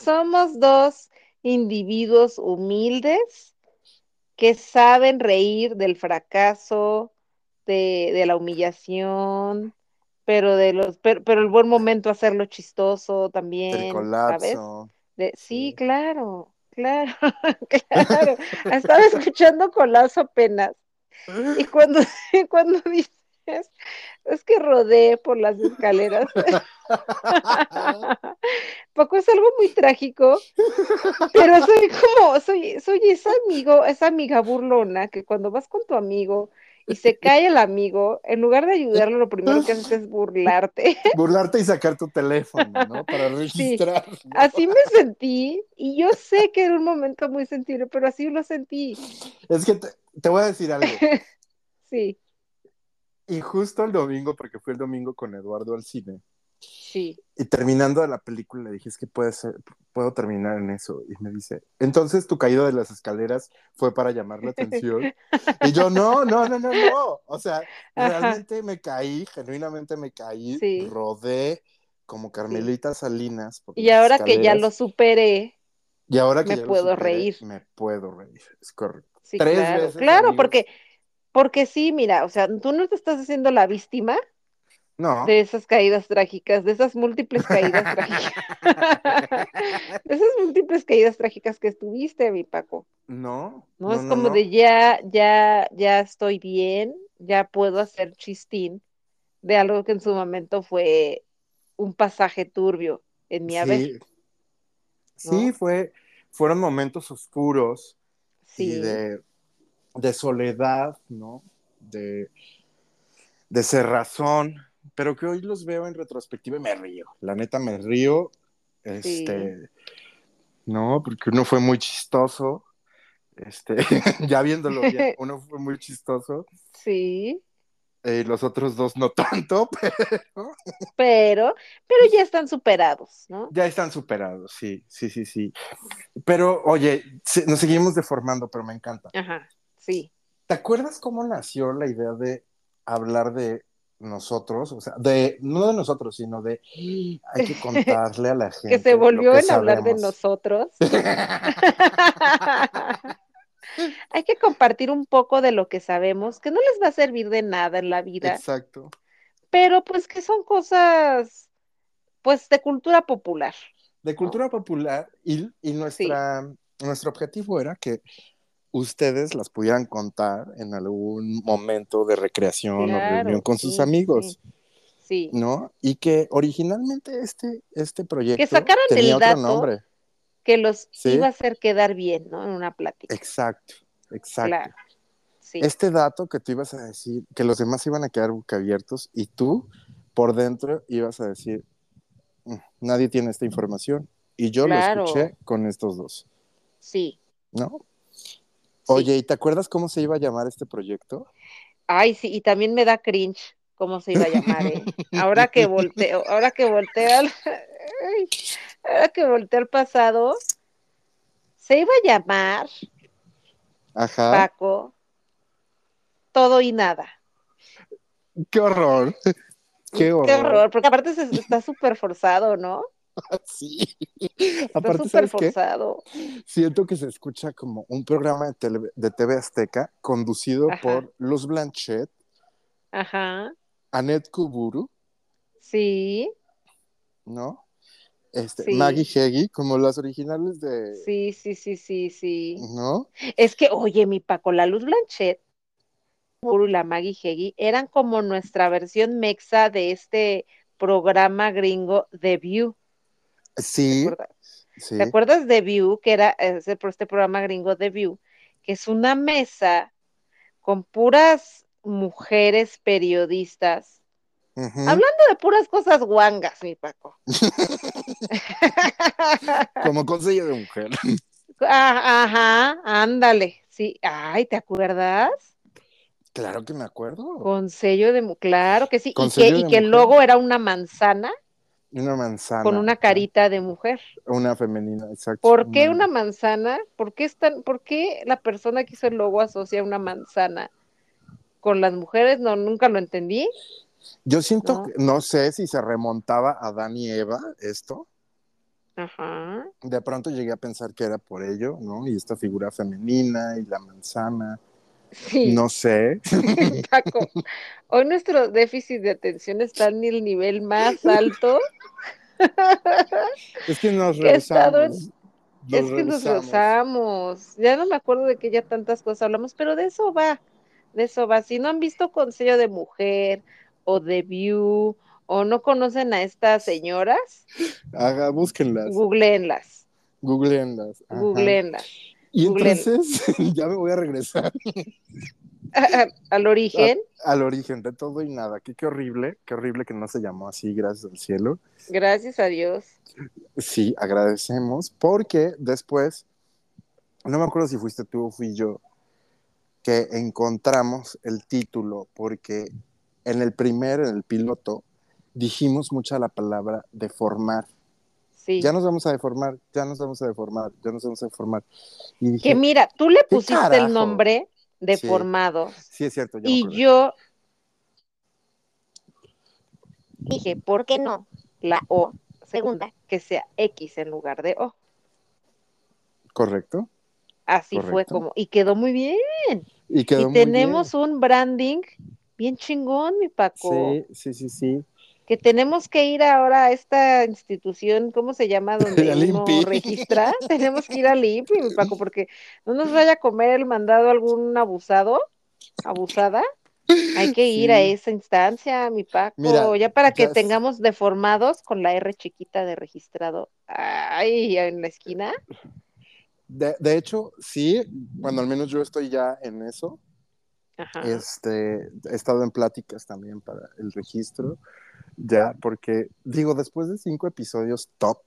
Somos 0.00 0.58
dos 0.60 1.10
individuos 1.42 2.38
humildes 2.38 3.54
que 4.36 4.54
saben 4.54 5.20
reír 5.20 5.76
del 5.76 5.96
fracaso, 5.96 7.12
de, 7.66 8.10
de 8.12 8.26
la 8.26 8.36
humillación, 8.36 9.74
pero 10.24 10.56
de 10.56 10.72
los, 10.72 10.98
pero, 10.98 11.22
pero 11.22 11.40
el 11.40 11.48
buen 11.48 11.68
momento 11.68 12.10
hacerlo 12.10 12.46
chistoso 12.46 13.26
El 13.26 13.32
también, 13.32 13.92
¿sabes? 14.10 14.54
colapso. 14.54 14.90
De- 15.16 15.32
sí, 15.36 15.70
Sí. 15.70 15.74
claro, 15.76 16.52
claro, 16.70 17.12
claro. 17.88 18.36
Estaba 18.70 19.04
escuchando 19.04 19.70
Colazo 19.70 20.22
apenas. 20.22 20.72
Y 21.58 21.64
cuando, 21.66 22.00
cuando 22.50 22.80
dices, 22.90 23.12
es 23.46 24.44
que 24.44 24.58
rodé 24.58 25.16
por 25.16 25.36
las 25.36 25.58
escaleras. 25.58 26.26
Poco 28.94 29.16
es 29.16 29.28
algo 29.28 29.46
muy 29.58 29.68
trágico, 29.68 30.38
pero 31.32 31.64
soy 31.64 31.88
como, 31.88 32.40
soy, 32.40 32.80
soy 32.80 33.00
ese 33.04 33.30
amigo, 33.46 33.84
esa 33.84 34.06
amiga 34.08 34.40
burlona 34.40 35.08
que 35.08 35.24
cuando 35.24 35.50
vas 35.50 35.68
con 35.68 35.80
tu 35.86 35.94
amigo 35.94 36.50
y 36.86 36.96
se 36.96 37.16
cae 37.16 37.46
el 37.46 37.56
amigo, 37.58 38.20
en 38.24 38.40
lugar 38.40 38.66
de 38.66 38.72
ayudarlo, 38.72 39.16
lo 39.16 39.28
primero 39.28 39.64
que 39.64 39.72
haces 39.72 39.92
es 39.92 40.08
burlarte. 40.08 40.96
Burlarte 41.16 41.60
y 41.60 41.64
sacar 41.64 41.96
tu 41.96 42.08
teléfono, 42.08 42.72
¿no? 42.88 43.04
Para 43.04 43.28
registrar. 43.28 44.04
Así 44.32 44.66
me 44.66 44.74
sentí, 44.90 45.62
y 45.76 45.96
yo 46.00 46.10
sé 46.12 46.50
que 46.52 46.64
era 46.64 46.74
un 46.74 46.84
momento 46.84 47.28
muy 47.28 47.46
sensible, 47.46 47.86
pero 47.86 48.08
así 48.08 48.28
lo 48.28 48.42
sentí. 48.42 48.98
Es 49.48 49.64
que 49.64 49.74
te, 49.74 49.88
te 50.20 50.28
voy 50.28 50.42
a 50.42 50.46
decir 50.46 50.72
algo. 50.72 50.88
Sí, 51.88 52.18
Y 53.26 53.40
justo 53.40 53.84
el 53.84 53.92
domingo, 53.92 54.34
porque 54.36 54.58
fue 54.58 54.72
el 54.74 54.78
domingo 54.78 55.14
con 55.14 55.34
Eduardo 55.34 55.74
al 55.74 55.84
cine, 55.84 56.20
sí. 56.60 57.18
y 57.36 57.44
terminando 57.46 58.06
la 58.06 58.18
película 58.18 58.64
le 58.64 58.72
dije, 58.72 58.88
es 58.88 58.98
que 58.98 59.06
puede 59.06 59.32
ser, 59.32 59.54
puedo 59.92 60.12
terminar 60.12 60.58
en 60.58 60.70
eso. 60.70 61.02
Y 61.08 61.14
me 61.22 61.30
dice, 61.30 61.62
entonces 61.78 62.26
tu 62.26 62.36
caída 62.38 62.66
de 62.66 62.72
las 62.72 62.90
escaleras 62.90 63.50
fue 63.74 63.94
para 63.94 64.10
llamar 64.10 64.42
la 64.42 64.50
atención. 64.50 65.12
Y 65.62 65.72
yo, 65.72 65.88
no, 65.90 66.24
no, 66.24 66.46
no, 66.48 66.58
no, 66.58 66.72
no. 66.72 67.20
O 67.26 67.38
sea, 67.38 67.62
Ajá. 67.94 68.08
realmente 68.08 68.62
me 68.62 68.80
caí, 68.80 69.24
genuinamente 69.32 69.96
me 69.96 70.12
caí, 70.12 70.58
Sí. 70.58 70.86
rodé 70.90 71.62
como 72.06 72.30
Carmelita 72.32 72.92
Salinas. 72.94 73.62
Y 73.74 73.88
ahora 73.90 74.18
que 74.18 74.42
ya 74.42 74.54
lo 74.54 74.70
superé, 74.70 75.54
y 76.08 76.18
ahora 76.18 76.42
que 76.44 76.50
me 76.50 76.56
ya 76.56 76.66
puedo 76.66 76.90
superé, 76.90 77.14
reír. 77.14 77.36
Me 77.42 77.60
puedo 77.74 78.10
reír, 78.10 78.42
es 78.60 78.72
correcto. 78.72 79.20
sí, 79.22 79.38
Tres 79.38 79.54
claro, 79.54 79.82
veces, 79.82 79.96
claro, 79.96 80.36
porque, 80.36 80.66
porque 81.32 81.66
sí, 81.66 81.92
mira, 81.92 82.24
o 82.24 82.28
sea, 82.28 82.46
tú 82.46 82.72
no 82.72 82.88
te 82.88 82.94
estás 82.94 83.20
haciendo 83.20 83.50
la 83.50 83.66
víctima 83.66 84.18
No. 84.98 85.26
de 85.26 85.40
esas 85.40 85.66
caídas 85.66 86.06
trágicas, 86.08 86.64
de 86.64 86.72
esas 86.72 86.94
múltiples 86.94 87.44
caídas 87.46 87.82
trágicas, 87.96 88.32
de 90.04 90.14
esas 90.14 90.28
múltiples 90.38 90.84
caídas 90.84 91.16
trágicas 91.16 91.58
que 91.58 91.68
estuviste, 91.68 92.30
mi 92.30 92.44
Paco. 92.44 92.86
No. 93.06 93.66
¿no? 93.78 93.92
es 93.94 94.02
como 94.02 94.30
de 94.30 94.48
ya, 94.50 95.00
ya, 95.04 95.68
ya 95.72 96.00
estoy 96.00 96.38
bien, 96.38 96.94
ya 97.18 97.44
puedo 97.44 97.80
hacer 97.80 98.14
chistín 98.16 98.82
de 99.40 99.56
algo 99.56 99.84
que 99.84 99.92
en 99.92 100.00
su 100.00 100.14
momento 100.14 100.62
fue 100.62 101.24
un 101.76 101.94
pasaje 101.94 102.44
turbio 102.44 103.02
en 103.28 103.46
mi 103.46 103.56
haber. 103.58 103.80
Sí, 103.80 103.98
sí 105.16 105.52
fue, 105.52 105.92
fueron 106.30 106.58
momentos 106.58 107.10
oscuros 107.10 107.96
Sí, 108.44 108.72
y 108.72 108.80
de, 108.80 109.20
de 109.94 110.12
soledad, 110.12 110.98
¿no? 111.08 111.42
De, 111.80 112.30
de 113.48 113.62
cerrazón, 113.62 114.56
pero 114.94 115.16
que 115.16 115.26
hoy 115.26 115.40
los 115.42 115.64
veo 115.64 115.86
en 115.86 115.94
retrospectiva 115.94 116.56
y 116.56 116.60
me 116.60 116.74
río. 116.74 117.06
La 117.20 117.34
neta 117.34 117.58
me 117.58 117.78
río, 117.78 118.30
este, 118.84 119.68
no, 120.66 121.02
porque 121.04 121.30
uno 121.30 121.44
fue 121.44 121.60
muy 121.60 121.78
chistoso, 121.78 122.64
este, 123.36 123.76
ya 124.28 124.42
viéndolo 124.42 124.80
bien, 124.82 125.14
uno 125.18 125.40
fue 125.40 125.58
muy 125.58 125.78
chistoso, 125.78 126.46
sí, 126.72 127.42
eh, 128.04 128.24
los 128.26 128.42
otros 128.42 128.74
dos 128.74 128.96
no 128.96 129.10
tanto, 129.10 129.68
pero 129.80 130.52
pero, 130.96 131.54
pero 131.86 132.00
ya 132.12 132.22
están 132.22 132.48
superados, 132.48 133.26
¿no? 133.28 133.48
ya 133.52 133.66
están 133.66 133.90
superados, 133.92 134.52
sí, 134.58 134.84
sí, 134.88 135.10
sí, 135.10 135.24
sí. 135.26 135.52
Pero, 136.24 136.62
oye, 136.64 137.02
se- 137.24 137.46
nos 137.46 137.58
seguimos 137.60 137.94
deformando, 137.94 138.48
pero 138.48 138.64
me 138.64 138.74
encanta. 138.74 139.10
Ajá, 139.14 139.48
sí. 139.82 140.12
¿Te 140.46 140.54
acuerdas 140.54 140.98
cómo 140.98 141.24
nació 141.26 141.72
la 141.72 141.86
idea 141.86 142.12
de 142.12 142.44
hablar 142.84 143.32
de 143.32 143.64
nosotros? 143.98 144.72
O 144.72 144.80
sea, 144.80 144.94
de 144.98 145.38
no 145.40 145.66
de 145.66 145.74
nosotros, 145.74 146.16
sino 146.16 146.42
de 146.42 146.60
hay 146.74 147.44
que 147.46 147.58
contarle 147.60 148.30
a 148.30 148.34
la 148.34 148.50
gente. 148.50 148.68
Que 148.68 148.78
se 148.78 148.94
volvió 148.94 149.34
en 149.34 149.50
hablar 149.50 149.82
de 149.82 149.94
nosotros. 149.94 150.68
Hay 154.10 154.24
que 154.24 154.36
compartir 154.36 154.90
un 154.90 155.06
poco 155.06 155.40
de 155.40 155.52
lo 155.52 155.68
que 155.68 155.80
sabemos, 155.80 156.40
que 156.40 156.50
no 156.50 156.60
les 156.60 156.82
va 156.82 156.88
a 156.88 156.92
servir 156.92 157.30
de 157.30 157.42
nada 157.42 157.78
en 157.78 157.90
la 157.90 158.02
vida, 158.02 158.34
Exacto. 158.34 158.90
pero 159.50 159.82
pues 159.84 160.08
que 160.08 160.20
son 160.20 160.44
cosas, 160.44 161.48
pues, 162.22 162.48
de 162.48 162.60
cultura 162.60 163.02
popular. 163.02 163.54
De 164.02 164.14
cultura 164.14 164.50
popular 164.50 165.08
y, 165.22 165.48
y 165.62 165.72
nuestra, 165.72 166.42
nuestro 166.80 167.10
objetivo 167.10 167.60
era 167.60 167.76
que 167.76 168.02
ustedes 168.72 169.34
las 169.34 169.48
pudieran 169.50 169.84
contar 169.86 170.52
en 170.56 170.74
algún 170.74 171.42
momento 171.44 172.04
de 172.04 172.16
recreación 172.16 172.86
Claro, 172.86 173.06
o 173.06 173.22
reunión 173.22 173.40
con 173.42 173.58
sus 173.58 173.78
amigos, 173.80 174.38
Sí. 175.06 175.30
¿no? 175.32 175.72
Y 175.82 175.96
que 175.96 176.26
originalmente 176.30 177.20
este, 177.20 177.62
este 177.72 178.04
proyecto 178.04 178.44
sacaran 178.46 178.82
el 178.90 178.96
tenía 178.96 179.16
otro 179.16 179.28
dato. 179.28 179.40
nombre. 179.40 179.82
que 180.44 180.56
los 180.56 180.88
Sí. 180.90 181.10
iba 181.10 181.26
a 181.26 181.28
hacer 181.28 181.56
quedar 181.56 181.94
bien, 181.94 182.28
¿no? 182.28 182.42
En 182.42 182.50
una 182.50 182.74
plática. 182.74 183.14
Exacto, 183.14 183.74
exacto. 184.10 184.48
Claro. 184.48 184.74
Sí. 185.38 185.60
este 185.62 185.90
dato 185.92 186.26
que 186.26 186.40
tú 186.40 186.50
ibas 186.52 186.74
a 186.74 186.82
decir, 186.84 187.24
que 187.34 187.44
los 187.44 187.58
demás 187.58 187.86
iban 187.86 188.02
a 188.02 188.08
quedar 188.08 188.32
boquiabiertos 188.32 189.08
y 189.12 189.26
tú 189.26 189.68
por 190.14 190.34
dentro 190.34 190.82
ibas 190.88 191.20
a 191.20 191.28
decir, 191.28 191.64
"Mm, 192.44 192.56
nadie 192.80 193.08
tiene 193.08 193.30
esta 193.30 193.44
información. 193.44 194.08
Y 194.36 194.50
yo 194.50 194.64
Claro. 194.64 195.02
lo 195.02 195.06
escuché 195.06 195.36
con 195.44 195.66
estos 195.66 195.96
dos, 195.96 196.26
Sí. 196.80 197.20
¿no? 197.52 197.84
Oye, 198.94 199.16
¿y 199.16 199.22
te 199.22 199.34
acuerdas 199.34 199.68
cómo 199.68 199.88
se 199.88 200.00
iba 200.02 200.16
a 200.16 200.18
llamar 200.18 200.46
este 200.46 200.66
proyecto? 200.66 201.26
Ay, 201.86 202.14
sí, 202.14 202.32
y 202.34 202.40
también 202.40 202.74
me 202.74 202.84
da 202.84 202.98
cringe 202.98 203.56
cómo 203.74 204.00
se 204.00 204.12
iba 204.12 204.24
a 204.24 204.28
llamar, 204.28 204.66
¿eh? 204.66 204.84
Ahora 205.12 205.48
que 205.48 205.66
volteo, 205.66 206.24
ahora 206.28 206.50
que 206.52 206.64
volteo, 206.64 207.18
al- 207.18 207.32
ay, 207.44 208.28
ahora 208.84 209.08
que 209.08 209.24
volteé 209.26 209.58
al 209.58 209.68
pasado, 209.68 210.36
se 211.56 211.78
iba 211.78 211.92
a 212.02 212.06
llamar 212.06 212.66
Ajá. 213.94 214.30
Paco 214.30 214.94
todo 216.32 216.60
y 216.60 216.72
nada. 216.72 217.08
Qué 218.50 218.60
horror. 218.60 219.14
Qué 219.92 220.12
horror. 220.12 220.26
Qué 220.26 220.34
horror, 220.34 220.70
porque 220.70 220.88
aparte 220.88 221.14
se- 221.14 221.38
está 221.38 221.60
súper 221.60 221.96
forzado, 221.96 222.56
¿no? 222.56 222.82
Sí. 223.44 223.78
Está 224.38 224.78
Aparte, 224.78 225.04
súper 225.04 225.28
forzado. 225.28 226.02
Siento 226.46 226.86
que 226.86 226.96
se 226.96 227.08
escucha 227.08 227.52
como 227.52 227.84
un 227.88 228.04
programa 228.04 228.46
de, 228.46 228.54
tele- 228.54 228.90
de 228.94 229.10
TV 229.10 229.34
Azteca 229.34 229.92
conducido 230.00 230.70
Ajá. 230.70 230.80
por 230.80 231.14
Luz 231.18 231.46
Blanchet, 231.46 232.10
Ajá, 232.90 233.52
Annette 233.90 234.30
Kuburu, 234.30 234.88
sí, 235.60 236.30
¿no? 237.24 237.64
Este, 238.32 238.64
Sí. 238.64 238.72
Maggie 238.74 239.04
Heggie, 239.14 239.48
como 239.50 239.76
las 239.76 239.98
originales 239.98 240.58
de. 240.60 240.96
sí, 241.04 241.32
sí, 241.34 241.54
sí, 241.54 241.76
sí, 241.76 242.08
sí. 242.10 242.56
¿No? 242.74 243.08
Es 243.36 243.54
que, 243.56 243.68
oye, 243.70 244.06
mi 244.06 244.20
Paco, 244.20 244.52
la 244.52 244.64
Luz 244.66 244.84
Blanchet, 244.84 245.40
Guru 246.42 246.66
y 246.66 246.70
la 246.72 246.82
Maggie 246.82 247.16
Heggie 247.22 247.54
eran 247.58 247.86
como 247.86 248.20
nuestra 248.22 248.68
versión 248.68 249.18
mexa 249.18 249.68
de 249.70 249.92
este 249.92 250.46
programa 250.78 251.50
gringo 251.52 252.08
The 252.18 252.38
View. 252.38 252.74
¿Te 253.54 253.62
Sí, 253.62 254.02
acuerdas? 254.06 254.28
sí. 254.76 254.96
¿Te 254.96 255.02
acuerdas 255.02 255.46
de 255.46 255.60
View, 255.60 256.00
que 256.02 256.12
era 256.12 256.30
ese, 256.38 256.78
este 256.80 257.06
programa 257.06 257.40
gringo 257.42 257.76
The 257.76 257.90
View, 257.90 258.18
que 258.62 258.72
es 258.72 258.88
una 258.88 259.14
mesa 259.14 259.92
con 260.60 260.84
puras 260.84 261.66
mujeres 261.82 262.78
periodistas, 262.82 264.00
hablando 264.56 265.22
de 265.28 265.36
puras 265.40 265.68
cosas 265.68 266.00
guangas, 266.00 266.62
mi 266.62 266.74
Paco. 266.76 267.18
Como 269.84 270.06
consejo 270.06 270.46
de 270.46 270.54
mujer. 270.54 270.90
Ah, 271.60 272.24
Ajá, 272.24 272.80
ándale, 272.84 273.62
sí. 273.68 273.98
Ay, 274.02 274.46
¿te 274.46 274.56
acuerdas? 274.56 275.30
Claro 276.32 276.64
que 276.64 276.72
me 276.72 276.84
acuerdo. 276.84 277.38
Con 277.40 277.70
sello 277.70 278.12
de, 278.12 278.22
mu- 278.22 278.36
claro 278.36 278.88
que 278.88 278.98
sí. 278.98 279.12
Con 279.12 279.26
Y 279.26 279.30
que, 279.30 279.48
y 279.48 279.62
de 279.62 279.68
que 279.68 279.76
el 279.78 279.84
mujer. 279.84 280.00
logo 280.00 280.22
era 280.22 280.36
una 280.36 280.58
manzana 280.58 281.32
Una 281.92 282.16
manzana. 282.16 282.62
con 282.62 282.76
una 282.76 282.96
carita 282.96 283.48
de 283.50 283.60
mujer. 283.60 284.00
Una 284.26 284.56
femenina, 284.56 285.06
exacto. 285.10 285.40
¿Por 285.42 285.70
qué 285.70 285.88
una 285.90 286.06
manzana? 286.06 286.78
¿Por 286.96 287.12
qué, 287.12 287.24
es 287.24 287.36
tan- 287.36 287.62
¿Por 287.62 287.80
qué 287.82 288.22
la 288.24 288.36
persona 288.40 288.84
que 288.84 288.94
hizo 288.94 289.06
el 289.08 289.16
logo 289.16 289.40
asocia 289.40 289.82
una 289.82 289.98
manzana 289.98 290.70
con 291.60 291.80
las 291.80 291.92
mujeres? 291.92 292.40
No, 292.40 292.56
nunca 292.56 292.88
lo 292.88 292.98
entendí. 292.98 293.48
Yo 294.24 294.40
siento, 294.42 294.72
No. 294.74 294.82
que- 294.84 294.92
no 294.96 295.20
sé 295.20 295.52
si 295.52 295.66
se 295.66 295.80
remontaba 295.82 296.56
a 296.60 296.72
Dan 296.72 296.96
y 296.96 297.10
Eva 297.10 297.38
esto. 297.60 298.06
Ajá. 298.96 299.64
De 299.82 300.00
pronto 300.00 300.30
llegué 300.30 300.52
a 300.52 300.56
pensar 300.56 300.92
que 300.94 301.04
era 301.04 301.18
por 301.18 301.42
ello, 301.42 301.78
¿no? 301.80 302.06
Y 302.08 302.16
esta 302.16 302.36
figura 302.36 302.70
femenina 302.70 303.56
y 303.58 303.64
la 303.64 303.78
manzana. 303.78 304.58
Sí, 305.12 305.52
No 305.52 305.68
sé. 305.68 306.20
Paco. 306.90 307.28
Hoy 307.88 308.04
nuestro 308.06 308.48
déficit 308.48 309.02
de 309.02 309.10
atención 309.10 309.60
está 309.60 309.88
en 309.88 310.02
el 310.04 310.24
nivel 310.24 310.62
más 310.62 311.04
alto. 311.04 311.58
Es 313.68 313.78
que 313.78 313.92
nos 313.92 314.16
regresamos. 314.18 315.10
Es 315.70 315.90
que 315.90 316.02
nos 316.04 316.24
rozamos. 316.24 317.56
Ya 317.56 317.76
no 317.76 317.86
me 317.86 317.96
acuerdo 317.96 318.24
de 318.24 318.36
que 318.36 318.50
ya 318.50 318.62
tantas 318.62 319.02
cosas 319.02 319.22
hablamos, 319.22 319.54
pero 319.54 319.76
de 319.76 319.86
eso 319.86 320.12
va. 320.12 320.40
De 320.94 321.04
eso 321.04 321.26
va. 321.26 321.42
Si 321.42 321.58
no 321.58 321.68
han 321.68 321.78
visto 321.80 322.10
Consejo 322.10 322.56
de 322.56 322.68
Mujer 322.68 323.42
o 323.84 324.00
The 324.00 324.22
View 324.22 324.96
o 325.26 325.44
no 325.44 325.62
conocen 325.62 326.12
a 326.14 326.22
estas 326.22 326.64
señoras, 326.64 327.46
Haga, 327.92 328.30
búsquenlas. 328.30 328.90
googleenlas. 328.90 329.86
Googleenlas. 330.20 331.04
Googleenlas. 331.08 331.86
Y 332.32 332.46
entonces 332.46 333.22
ya 333.54 333.68
me 333.68 333.76
voy 333.76 333.92
a 333.92 333.96
regresar 333.96 334.52
Al 336.30 336.46
origen, 336.46 336.98
al 337.24 337.42
origen 337.42 337.82
de 337.82 337.92
todo 337.92 338.20
y 338.20 338.28
nada. 338.28 338.60
Qué, 338.60 338.74
qué 338.74 338.84
horrible, 338.84 339.38
qué 339.46 339.54
horrible 339.54 339.86
que 339.86 339.94
no 339.94 340.06
se 340.06 340.20
llamó 340.20 340.48
así, 340.48 340.74
gracias 340.74 341.10
al 341.10 341.16
cielo. 341.16 341.58
gracias 341.88 342.38
a 342.38 342.46
Dios. 342.46 342.84
Sí, 343.56 343.94
agradecemos, 343.96 344.90
porque 344.90 345.54
después, 345.58 346.26
no 347.24 347.38
me 347.38 347.44
acuerdo 347.44 347.68
si 347.68 347.78
fuiste 347.78 348.04
tú 348.04 348.26
o 348.26 348.30
fui 348.30 348.54
yo, 348.54 348.82
que 349.82 350.08
encontramos 350.12 351.18
el 351.22 351.46
título, 351.46 352.06
porque 352.12 352.70
en 353.24 353.40
el 353.40 353.52
primer, 353.52 354.00
en 354.00 354.16
el 354.16 354.22
piloto, 354.24 354.84
dijimos 355.34 355.92
mucha 355.92 356.18
la 356.18 356.28
palabra 356.28 356.84
deformar. 356.92 357.66
Sí. 358.44 358.60
Ya 358.60 358.72
nos 358.72 358.84
vamos 358.84 359.06
a 359.06 359.12
deformar, 359.12 359.56
ya 359.72 359.84
nos 359.84 359.98
vamos 359.98 360.20
a 360.20 360.26
deformar, 360.26 360.72
ya 360.82 360.90
nos 360.90 361.04
vamos 361.04 361.22
a 361.22 361.26
deformar. 361.26 361.62
Y 362.18 362.32
dije, 362.32 362.48
Que 362.48 362.54
mira, 362.56 362.88
tú 362.96 363.08
le 363.08 363.20
¿Qué 363.20 363.26
pusiste 363.36 363.54
carajo? 363.54 363.86
el 363.86 363.92
nombre 363.92 364.48
de 364.80 364.96
Sí. 364.96 365.06
es 366.04 366.12
cierto, 366.12 366.38
y 366.42 366.68
yo 366.76 367.14
dije, 370.18 370.56
¿por 370.56 370.84
qué 370.84 370.98
no? 370.98 371.26
La 371.60 371.80
O 371.86 372.12
segunda, 372.46 372.92
que 373.06 373.20
sea 373.20 373.46
X 373.56 373.98
en 373.98 374.10
lugar 374.10 374.42
de 374.42 374.56
O. 374.58 374.74
Correcto. 376.32 376.88
Así 377.46 377.78
fue 377.80 378.04
como, 378.04 378.32
y 378.34 378.46
quedó 378.46 378.74
muy 378.74 378.92
bien. 378.92 379.66
Y 379.88 380.04
quedó 380.04 380.22
y 380.22 380.24
muy 380.26 380.34
tenemos 380.34 380.94
un 380.94 381.20
branding 381.20 381.82
bien 382.36 382.56
chingón, 382.56 383.18
mi 383.18 383.28
Paco. 383.28 383.70
Sí, 383.70 384.04
sí, 384.14 384.34
sí, 384.34 384.48
sí. 384.48 384.84
Que 385.26 385.36
tenemos 385.36 385.88
que 385.88 386.04
ir 386.06 386.22
ahora 386.22 386.64
a 386.64 386.72
esta 386.72 387.24
institución, 387.24 388.10
¿cómo 388.12 388.34
se 388.34 388.48
llama? 388.48 388.78
Donde 388.78 389.30
uno 389.30 389.44
registra. 389.64 390.32
tenemos 390.48 390.86
que 390.86 390.98
ir 390.98 391.06
al 391.06 391.24
INPI, 391.24 391.60
mi 391.60 391.74
Paco, 391.74 391.96
porque 391.96 392.28
no 392.64 392.74
nos 392.74 392.92
vaya 392.92 393.12
a 393.12 393.16
comer 393.16 393.50
el 393.50 393.66
mandado 393.66 394.10
algún 394.10 394.56
abusado, 394.56 395.20
abusada. 395.84 396.42
Hay 397.16 397.32
que 397.32 397.48
ir 397.48 397.72
a 397.72 397.80
esa 397.80 398.10
instancia, 398.10 398.90
mi 398.90 399.04
Paco, 399.04 399.34
Mira, 399.36 399.76
ya 399.76 399.88
para 399.88 400.12
que 400.12 400.24
ya 400.24 400.32
tengamos 400.32 400.78
deformados 400.80 401.62
con 401.62 401.82
la 401.82 401.94
R 401.94 402.12
chiquita 402.14 402.64
de 402.64 402.76
registrado. 402.76 403.50
Ay, 403.66 404.58
en 404.58 404.82
la 404.82 404.88
esquina. 404.88 405.32
De, 406.48 406.74
de 406.78 406.96
hecho, 406.96 407.32
sí, 407.38 407.82
bueno, 407.88 408.40
al 408.40 408.46
menos 408.46 408.68
yo 408.68 408.82
estoy 408.82 409.08
ya 409.08 409.38
en 409.42 409.62
eso. 409.62 409.98
Ajá. 410.76 411.00
Este, 411.02 411.90
he 412.10 412.14
estado 412.14 412.42
en 412.42 412.50
pláticas 412.50 413.06
también 413.06 413.40
para 413.40 413.70
el 413.78 413.92
registro, 413.92 414.58
ya, 415.24 415.54
porque 415.60 416.08
digo, 416.24 416.54
después 416.54 416.88
de 416.88 416.98
cinco 416.98 417.26
episodios 417.26 417.88
top 417.98 418.18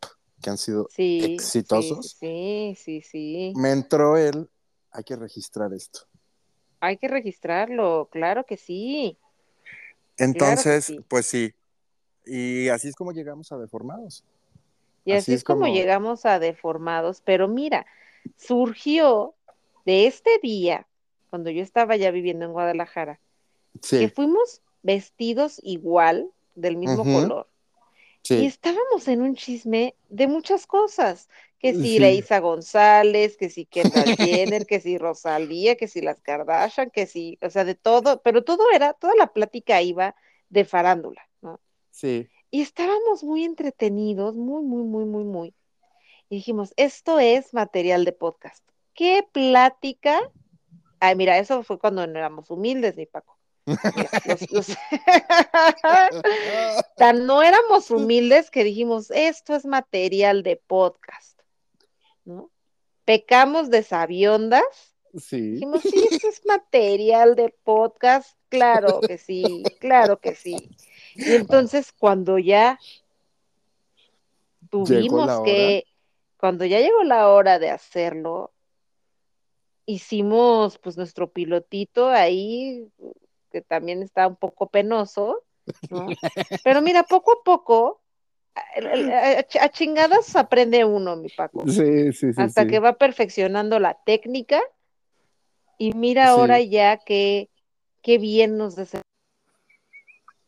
que 0.42 0.50
han 0.50 0.58
sido 0.58 0.88
Sí, 0.92 1.20
exitosos, 1.24 2.16
Sí, 2.20 2.76
sí, 2.78 3.02
sí, 3.02 3.02
sí. 3.02 3.54
me 3.56 3.72
entró 3.72 4.18
el, 4.18 4.50
hay 4.92 5.04
que 5.04 5.16
registrar 5.16 5.74
esto. 5.74 6.02
Hay 6.80 6.98
que 6.98 7.08
registrarlo, 7.08 8.10
claro 8.12 8.46
que 8.46 8.58
sí. 8.58 9.18
Entonces, 10.18 10.86
sí. 10.86 11.00
pues 11.08 11.26
sí, 11.26 11.54
y 12.26 12.70
así 12.70 12.88
es 12.88 12.96
como 12.96 13.12
llegamos 13.12 13.52
a 13.52 13.58
Deformados. 13.58 14.24
Y 15.04 15.12
Así 15.12 15.20
así, 15.20 15.34
es 15.34 15.44
como, 15.44 15.62
como- 15.62 15.74
llegamos 15.76 16.26
a 16.26 16.40
deformados. 16.40 17.22
Pero 17.24 17.48
mira, 17.48 17.86
surgió 18.38 19.36
de 19.86 20.08
este 20.08 20.40
día, 20.42 20.88
cuando 21.30 21.52
yo 21.52 21.62
estaba 21.62 21.96
ya 21.96 22.10
viviendo 22.12 22.46
en 22.46 22.54
Guadalajara, 22.54 23.20
que 23.74 23.82
Sí, 23.82 24.08
fuimos 24.08 24.62
vestidos 24.82 25.60
igual, 25.64 26.32
del 26.56 26.78
mismo 26.78 27.04
color. 27.04 27.50
Y 28.28 28.46
estábamos 28.48 29.08
en 29.08 29.22
un 29.22 29.36
chisme 29.36 29.96
de 30.10 30.28
muchas 30.28 30.66
cosas, 30.68 31.30
que 31.60 31.74
si 31.74 32.00
Sí. 32.00 32.00
Leisa 32.00 32.40
González, 32.40 33.38
que 33.38 33.50
si 33.50 33.66
Kendall 33.68 34.16
Jenner, 34.18 34.66
que 34.66 34.80
si 34.80 34.98
Rosalía, 34.98 35.76
que 35.76 35.88
si 35.88 36.02
las 36.02 36.22
Kardashian, 36.22 36.90
que 36.92 37.06
si, 37.06 37.38
o 37.42 37.50
sea, 37.50 37.64
de 37.66 37.76
todo, 37.76 38.22
pero 38.24 38.44
todo 38.44 38.64
era, 38.74 38.94
toda 38.94 39.14
la 39.16 39.34
plática 39.34 39.82
iba 39.82 40.16
de 40.50 40.66
farándula, 40.66 41.28
¿no? 41.42 41.62
sí, 41.92 42.30
Y 42.52 42.62
estábamos 42.62 43.24
muy 43.24 43.44
entretenidos, 43.44 44.36
muy, 44.36 44.64
muy, 44.64 44.84
muy, 44.84 45.06
muy, 45.06 45.24
muy. 45.24 45.56
Y 46.30 46.38
dijimos, 46.38 46.74
esto 46.78 47.20
es 47.20 47.54
material 47.54 48.06
de 48.06 48.14
podcast. 48.14 48.64
¿Qué 48.94 49.24
plática? 49.32 50.20
Ay, 51.00 51.16
mira, 51.16 51.38
eso 51.40 51.64
fue 51.64 51.80
cuando 51.80 52.08
no 52.08 52.18
éramos 52.18 52.50
humildes, 52.52 52.96
mi 52.98 53.06
Paco. 53.06 53.35
Mira, 53.66 54.10
los- 54.26 54.52
los- 54.52 54.68
Tan 56.98 57.26
no 57.26 57.42
éramos 57.42 57.92
humildes 57.92 58.52
que 58.52 58.64
dijimos, 58.64 59.12
esto 59.12 59.56
es 59.56 59.66
material 59.66 60.44
de 60.44 60.58
podcast, 60.58 61.40
¿no? 62.26 62.52
Pecamos 63.06 63.70
de 63.70 63.84
sabiondas, 63.84 64.64
sí, 65.18 65.52
dijimos, 65.52 65.82
sí, 65.82 66.08
esto 66.12 66.28
es 66.28 66.46
material 66.46 67.36
de 67.36 67.56
podcast, 67.64 68.38
claro 68.50 69.00
que 69.02 69.18
sí, 69.18 69.64
claro 69.80 70.20
que 70.20 70.36
sí. 70.36 70.70
Y 71.16 71.34
entonces 71.34 71.92
cuando 71.92 72.38
ya 72.40 72.80
tuvimos 74.70 75.42
que, 75.44 75.86
cuando 76.38 76.66
ya 76.66 76.80
llegó 76.80 77.04
la 77.04 77.30
hora 77.30 77.60
de 77.60 77.70
hacerlo, 77.70 78.52
hicimos 79.86 80.78
pues 80.80 80.98
nuestro 80.98 81.32
pilotito 81.32 82.10
ahí, 82.10 82.88
que 83.56 83.62
también 83.62 84.04
está 84.04 84.28
un 84.28 84.36
poco 84.36 84.68
penoso, 84.68 85.42
¿no? 85.90 86.08
Pero 86.66 86.82
mira, 86.82 87.04
poco 87.04 87.32
a 87.32 87.44
poco 87.46 88.02
a, 88.54 89.70
chingadas 89.70 90.36
aprende 90.36 90.84
uno, 90.84 91.16
mi 91.16 91.30
Paco. 91.30 91.66
Sí, 91.70 92.12
sí, 92.12 92.34
sí. 92.34 92.42
Hasta 92.42 92.68
que 92.68 92.80
va 92.80 92.98
perfeccionando 92.98 93.80
la 93.80 93.98
técnica. 94.06 94.62
Y 95.78 95.94
mira 95.94 96.28
ahora 96.28 96.60
ya 96.60 96.98
que 96.98 97.50
qué 98.04 98.18
bien 98.18 98.58
nos 98.58 98.76
desempeñamos. 98.76 99.06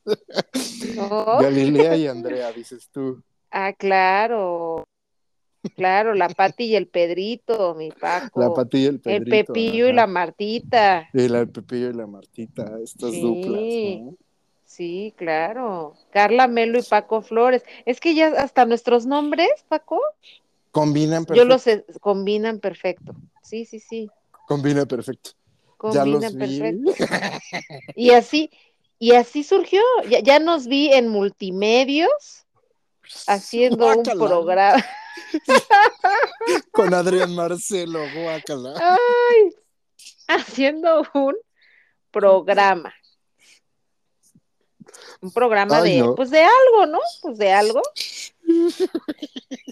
Galilea 1.42 1.96
y 1.96 2.08
Andrea, 2.10 2.52
dices 2.52 2.90
tú. 2.92 3.24
Ah, 3.52 3.72
claro. 3.72 4.84
Claro, 5.76 6.14
la 6.14 6.30
Pati 6.30 6.66
y 6.66 6.76
el 6.76 6.88
Pedrito, 6.88 7.76
mi 7.76 7.92
Paco. 7.92 8.42
La 8.42 8.54
Pati 8.54 8.78
y 8.78 8.86
el 8.86 9.00
Pedrito. 9.00 9.36
El 9.36 9.46
Pepillo 9.46 9.88
y 9.88 9.94
la 9.94 10.08
Martita. 10.08 11.10
Y 11.14 11.22
el 11.22 11.50
Pepillo 11.50 11.90
y 11.90 11.94
la 11.94 12.08
Martita, 12.08 12.80
estas 12.84 13.20
duplas, 13.20 13.62
¿no? 14.02 14.18
Sí, 14.66 15.14
claro. 15.18 15.96
Carla 16.12 16.48
Melo 16.48 16.78
y 16.78 16.84
Paco 16.84 17.22
Flores. 17.22 17.64
Es 17.86 18.00
que 18.00 18.14
ya 18.14 18.28
hasta 18.28 18.66
nuestros 18.66 19.06
nombres, 19.06 19.50
Paco. 19.70 20.02
Combinan 20.72 21.26
perfecto. 21.26 21.36
Yo 21.36 21.74
los 21.74 22.00
combinan 22.02 22.60
perfecto. 22.60 23.16
Sí, 23.42 23.66
sí, 23.66 23.80
sí. 23.80 24.10
Combina 24.46 24.86
perfecto. 24.86 25.32
Combinan 25.78 26.38
perfecto. 26.38 26.92
y 27.96 28.12
así, 28.12 28.52
y 29.00 29.14
así 29.14 29.44
surgió. 29.44 29.82
Ya, 30.10 30.20
ya 30.20 30.40
nos 30.40 30.68
vi 30.68 30.92
en 30.94 31.08
multimedios 31.08 32.46
haciendo 33.26 33.88
un 33.88 34.04
programa. 34.04 34.84
Con 36.72 36.94
Adrián 36.94 37.36
Marcelo, 37.36 38.00
guácala. 38.16 38.74
Ay, 38.80 39.56
haciendo 40.28 41.04
un 41.14 41.36
programa. 42.12 42.94
Un 45.22 45.32
programa 45.32 45.82
de, 45.82 46.04
pues 46.16 46.30
de 46.30 46.44
algo, 46.44 46.86
¿no? 46.86 47.00
Pues 47.22 47.38
de 47.38 47.52
algo. 47.52 47.82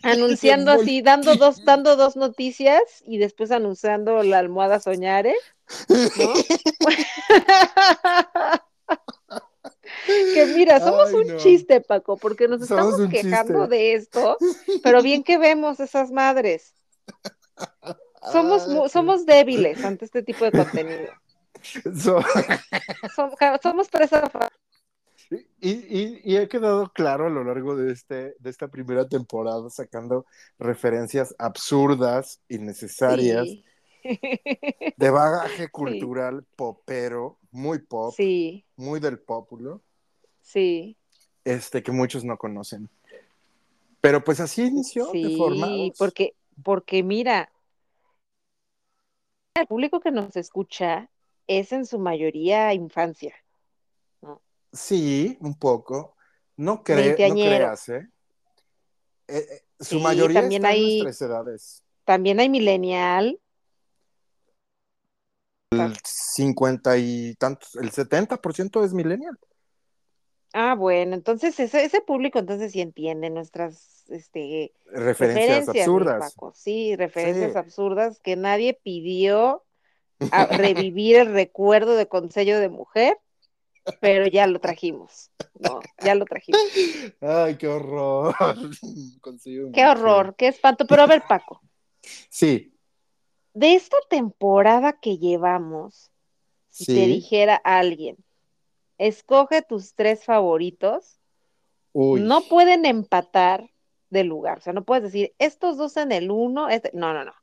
anunciando 0.03 0.71
así, 0.71 1.01
dando 1.01 1.35
dos, 1.35 1.63
dando 1.63 1.95
dos 1.95 2.15
noticias 2.15 2.81
y 3.05 3.17
después 3.17 3.51
anunciando 3.51 4.21
la 4.23 4.39
almohada 4.39 4.79
soñare, 4.79 5.35
¿no? 5.89 6.33
que 10.05 10.45
mira, 10.55 10.79
somos 10.79 11.13
un 11.13 11.37
chiste, 11.37 11.81
Paco, 11.81 12.17
porque 12.17 12.47
nos 12.47 12.61
estamos 12.61 13.09
quejando 13.09 13.67
de 13.67 13.93
esto, 13.93 14.37
pero 14.83 15.01
bien 15.01 15.23
que 15.23 15.37
vemos 15.37 15.79
esas 15.79 16.11
madres. 16.11 16.73
Somos, 18.31 18.91
somos 18.91 19.25
débiles 19.25 19.83
ante 19.83 20.05
este 20.05 20.23
tipo 20.23 20.45
de 20.45 20.51
contenido. 20.51 21.11
somos, 23.61 23.89
presa. 23.89 24.31
Y, 25.59 25.69
y, 25.69 26.21
y, 26.23 26.37
he 26.37 26.47
quedado 26.47 26.91
claro 26.93 27.25
a 27.25 27.29
lo 27.29 27.43
largo 27.43 27.75
de, 27.75 27.91
este, 27.91 28.35
de 28.37 28.49
esta 28.49 28.67
primera 28.67 29.07
temporada 29.07 29.69
sacando 29.69 30.25
referencias 30.59 31.33
absurdas, 31.39 32.41
innecesarias, 32.47 33.47
de 34.97 35.09
bagaje 35.09 35.69
cultural 35.69 36.45
popero, 36.55 37.39
muy 37.51 37.79
pop, 37.79 38.13
muy 38.75 38.99
del 38.99 39.19
pópulo. 39.19 39.81
Sí. 40.45 40.95
Este, 41.43 41.81
que 41.81 41.91
muchos 41.91 42.23
no 42.23 42.37
conocen. 42.37 42.89
Pero 43.99 44.23
pues 44.23 44.39
así 44.39 44.63
inició 44.63 45.11
sí, 45.11 45.91
porque, 45.97 46.35
porque 46.63 47.01
mira, 47.01 47.51
el 49.55 49.65
público 49.65 49.99
que 49.99 50.11
nos 50.11 50.35
escucha 50.35 51.09
es 51.47 51.71
en 51.71 51.87
su 51.87 51.97
mayoría 51.97 52.73
infancia. 52.73 53.33
Sí, 54.71 55.37
un 55.41 55.57
poco. 55.57 56.15
No, 56.57 56.83
creo, 56.83 57.17
no 57.29 57.33
creas, 57.33 57.89
¿eh? 57.89 58.07
eh, 59.27 59.47
eh 59.49 59.61
su 59.79 59.99
mayoría 59.99 60.41
también 60.41 60.61
está 60.61 60.69
hay, 60.69 60.99
en 60.99 61.03
nuestras 61.03 61.29
edades. 61.29 61.83
También 62.03 62.39
hay 62.39 62.49
millennial. 62.49 63.39
El 65.71 65.97
50 66.03 66.97
y 66.97 67.35
tantos, 67.35 67.75
el 67.75 67.91
70% 67.91 68.85
es 68.85 68.93
millennial. 68.93 69.37
Ah, 70.57 70.73
bueno, 70.73 71.15
entonces 71.15 71.59
ese, 71.59 71.83
ese 71.83 71.99
público 71.99 72.39
entonces 72.39 72.71
sí 72.71 72.79
entiende 72.79 73.29
nuestras 73.29 74.05
este, 74.07 74.73
referencias, 74.85 75.67
absurdas. 75.67 76.33
Sí, 76.53 76.95
referencias 76.95 77.57
absurdas 77.57 78.21
que 78.21 78.37
nadie 78.37 78.79
pidió 78.81 79.65
a 80.31 80.45
revivir 80.89 81.17
el 81.17 81.33
recuerdo 81.33 81.97
de 81.97 82.07
Consejo 82.07 82.57
de 82.57 82.69
Mujer, 82.69 83.17
pero 83.99 84.27
ya 84.27 84.47
lo 84.47 84.61
trajimos. 84.61 85.29
No, 85.59 85.81
ya 86.01 86.15
lo 86.15 86.23
trajimos. 86.23 86.61
Ay, 87.19 87.57
qué 87.57 87.67
horror. 87.67 88.33
qué 89.73 89.85
horror, 89.85 90.35
qué 90.37 90.47
espanto. 90.47 90.87
Pero 90.87 91.01
a 91.01 91.07
ver, 91.07 91.23
Paco. 91.27 91.59
Sí. 92.29 92.73
De 93.53 93.75
esta 93.75 93.97
temporada 94.09 94.93
que 95.01 95.17
llevamos, 95.17 96.11
si 96.69 96.85
te 96.85 97.07
dijera 97.07 97.57
alguien, 97.57 98.15
escoge 98.97 99.61
tus 99.61 99.93
tres 99.93 100.23
favoritos. 100.23 101.19
No 101.93 102.41
pueden 102.41 102.85
empatar 102.85 103.71
de 104.09 104.23
lugar. 104.23 104.57
O 104.57 104.61
sea, 104.61 104.73
no 104.73 104.83
puedes 104.83 105.03
decir, 105.03 105.33
estos 105.39 105.77
dos 105.77 105.97
en 105.97 106.11
el 106.11 106.29
uno, 106.29 106.69
este... 106.69 106.91
no, 106.93 107.13
no, 107.13 107.23
no. 107.23 107.33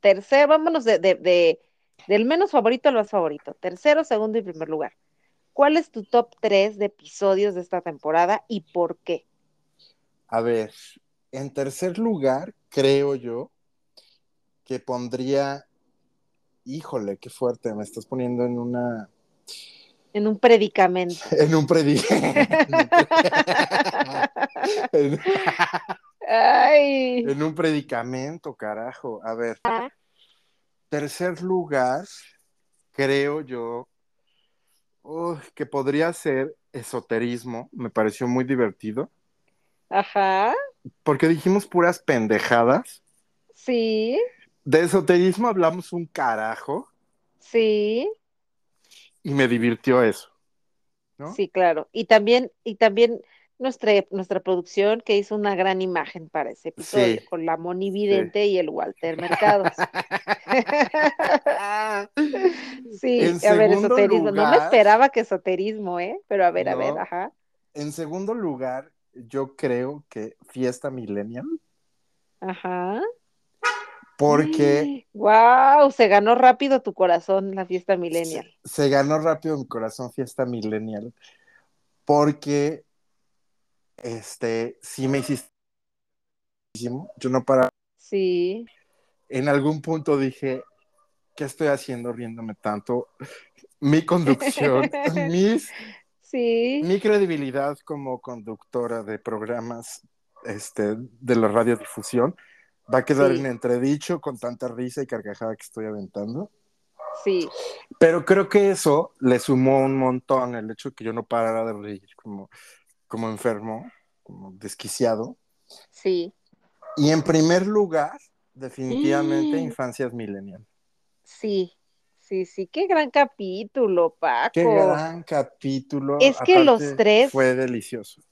Tercero, 0.00 0.48
vámonos 0.48 0.84
de, 0.84 1.58
del 2.06 2.24
menos 2.24 2.50
favorito 2.50 2.88
al 2.88 2.96
más 2.96 3.10
favorito. 3.10 3.54
Tercero, 3.54 4.04
segundo 4.04 4.38
y 4.38 4.42
primer 4.42 4.68
lugar. 4.68 4.92
¿Cuál 5.52 5.76
es 5.76 5.90
tu 5.90 6.04
top 6.04 6.34
tres 6.40 6.78
de 6.78 6.86
episodios 6.86 7.54
de 7.54 7.62
esta 7.62 7.80
temporada 7.80 8.44
y 8.48 8.60
por 8.60 8.98
qué? 8.98 9.24
A 10.28 10.40
ver, 10.42 10.72
en 11.32 11.52
tercer 11.52 11.98
lugar, 11.98 12.54
creo 12.68 13.14
yo 13.14 13.50
que 14.64 14.78
pondría, 14.78 15.66
híjole, 16.64 17.16
qué 17.16 17.30
fuerte, 17.30 17.74
me 17.74 17.82
estás 17.82 18.06
poniendo 18.06 18.44
en 18.44 18.58
una 18.58 19.08
en 20.12 20.26
un 20.26 20.38
predicamento. 20.38 21.14
En 21.30 21.54
un 21.54 21.66
predicamento. 21.66 22.56
en... 26.22 27.42
un 27.42 27.54
predicamento, 27.54 28.54
carajo. 28.54 29.20
A 29.24 29.34
ver. 29.34 29.58
Tercer 30.88 31.40
lugar, 31.42 32.04
creo 32.92 33.42
yo 33.42 33.88
que 35.54 35.66
podría 35.66 36.12
ser 36.12 36.54
esoterismo. 36.72 37.68
Me 37.72 37.90
pareció 37.90 38.26
muy 38.28 38.44
divertido. 38.44 39.10
Ajá. 39.88 40.54
Porque 41.02 41.28
dijimos 41.28 41.66
puras 41.66 41.98
pendejadas. 42.00 43.02
Sí. 43.54 44.20
De 44.64 44.82
esoterismo 44.82 45.48
hablamos 45.48 45.92
un 45.92 46.06
carajo. 46.06 46.88
Sí 47.38 48.08
y 49.22 49.34
me 49.34 49.48
divirtió 49.48 50.02
eso. 50.02 50.30
Sí, 51.34 51.48
claro. 51.48 51.88
Y 51.92 52.06
también, 52.06 52.50
y 52.64 52.76
también 52.76 53.20
nuestra, 53.58 53.92
nuestra 54.10 54.40
producción 54.40 55.02
que 55.04 55.18
hizo 55.18 55.34
una 55.34 55.54
gran 55.54 55.82
imagen 55.82 56.30
para 56.30 56.50
ese 56.50 56.70
episodio, 56.70 57.20
con 57.28 57.44
la 57.44 57.58
Moni 57.58 57.90
Vidente 57.90 58.46
y 58.46 58.56
el 58.58 58.70
Walter 58.70 59.20
Mercados. 59.20 59.74
sí, 62.98 63.20
a 63.46 63.54
ver, 63.54 63.72
esoterismo. 63.72 64.30
no 64.30 64.50
me 64.50 64.56
esperaba 64.56 65.10
que 65.10 65.20
esoterismo, 65.20 66.00
¿eh? 66.00 66.18
Pero 66.26 66.46
a 66.46 66.50
ver, 66.50 66.70
a 66.70 66.74
ver, 66.74 66.98
ajá. 66.98 67.32
En 67.74 67.92
segundo 67.92 68.32
lugar, 68.32 68.90
yo 69.12 69.56
creo 69.56 70.04
que 70.08 70.38
Fiesta 70.48 70.90
Millennial. 70.90 71.44
Ajá. 72.40 73.02
Porque. 74.20 75.06
¡Wow! 75.14 75.90
Se 75.90 76.06
ganó 76.06 76.34
rápido 76.34 76.82
tu 76.82 76.92
corazón 76.92 77.54
la 77.54 77.64
fiesta 77.64 77.96
millennial. 77.96 78.54
Se, 78.62 78.90
ganó 78.90 79.18
rápido 79.18 79.56
mi 79.56 79.66
corazón 79.66 80.12
fiesta 80.12 80.44
millennial. 80.44 81.14
Porque. 82.04 82.84
Este. 84.02 84.78
Sí 84.82 85.08
me 85.08 85.18
hiciste. 85.18 85.48
Yo 86.74 87.30
no 87.30 87.44
para. 87.44 87.70
Sí. 87.96 88.66
En 89.30 89.48
algún 89.48 89.80
punto 89.80 90.18
dije. 90.18 90.62
¿Qué 91.34 91.44
estoy 91.44 91.68
haciendo 91.68 92.12
riéndome 92.12 92.54
tanto? 92.54 93.08
Mi 93.80 94.04
conducción, 94.04 94.90
mis. 95.30 95.70
Sí. 96.20 96.82
Mi 96.84 97.00
credibilidad 97.00 97.78
como 97.84 98.20
conductora 98.20 99.02
de 99.02 99.18
programas 99.18 100.02
este, 100.44 100.96
de 100.98 101.36
la 101.36 101.48
radiodifusión 101.48 102.36
va 102.92 102.98
a 102.98 103.04
quedar 103.04 103.32
en 103.32 103.46
entredicho 103.46 104.20
con 104.20 104.38
tanta 104.38 104.68
risa 104.68 105.02
y 105.02 105.06
carcajada 105.06 105.56
que 105.56 105.62
estoy 105.62 105.86
aventando. 105.86 106.50
Sí. 107.24 107.48
Pero 107.98 108.24
creo 108.24 108.48
que 108.48 108.70
eso 108.70 109.14
le 109.20 109.38
sumó 109.38 109.80
un 109.80 109.96
montón 109.96 110.54
el 110.54 110.70
hecho 110.70 110.90
de 110.90 110.94
que 110.94 111.04
yo 111.04 111.12
no 111.12 111.24
parara 111.24 111.64
de 111.64 111.72
reír 111.72 112.08
como, 112.16 112.50
como 113.06 113.28
enfermo, 113.28 113.90
como 114.22 114.52
desquiciado. 114.52 115.36
Sí. 115.90 116.32
Y 116.96 117.10
en 117.10 117.22
primer 117.22 117.66
lugar, 117.66 118.18
definitivamente, 118.54 119.56
mm. 119.56 119.60
Infancias 119.60 120.12
Millennial. 120.12 120.66
Sí, 121.22 121.72
sí, 122.18 122.46
sí, 122.46 122.66
qué 122.66 122.86
gran 122.86 123.10
capítulo, 123.10 124.16
Paco. 124.18 124.52
Qué 124.54 124.64
gran 124.64 125.22
capítulo. 125.22 126.18
Es 126.20 126.36
que 126.44 126.64
los 126.64 126.96
tres. 126.96 127.30
Fue 127.30 127.54
delicioso 127.54 128.22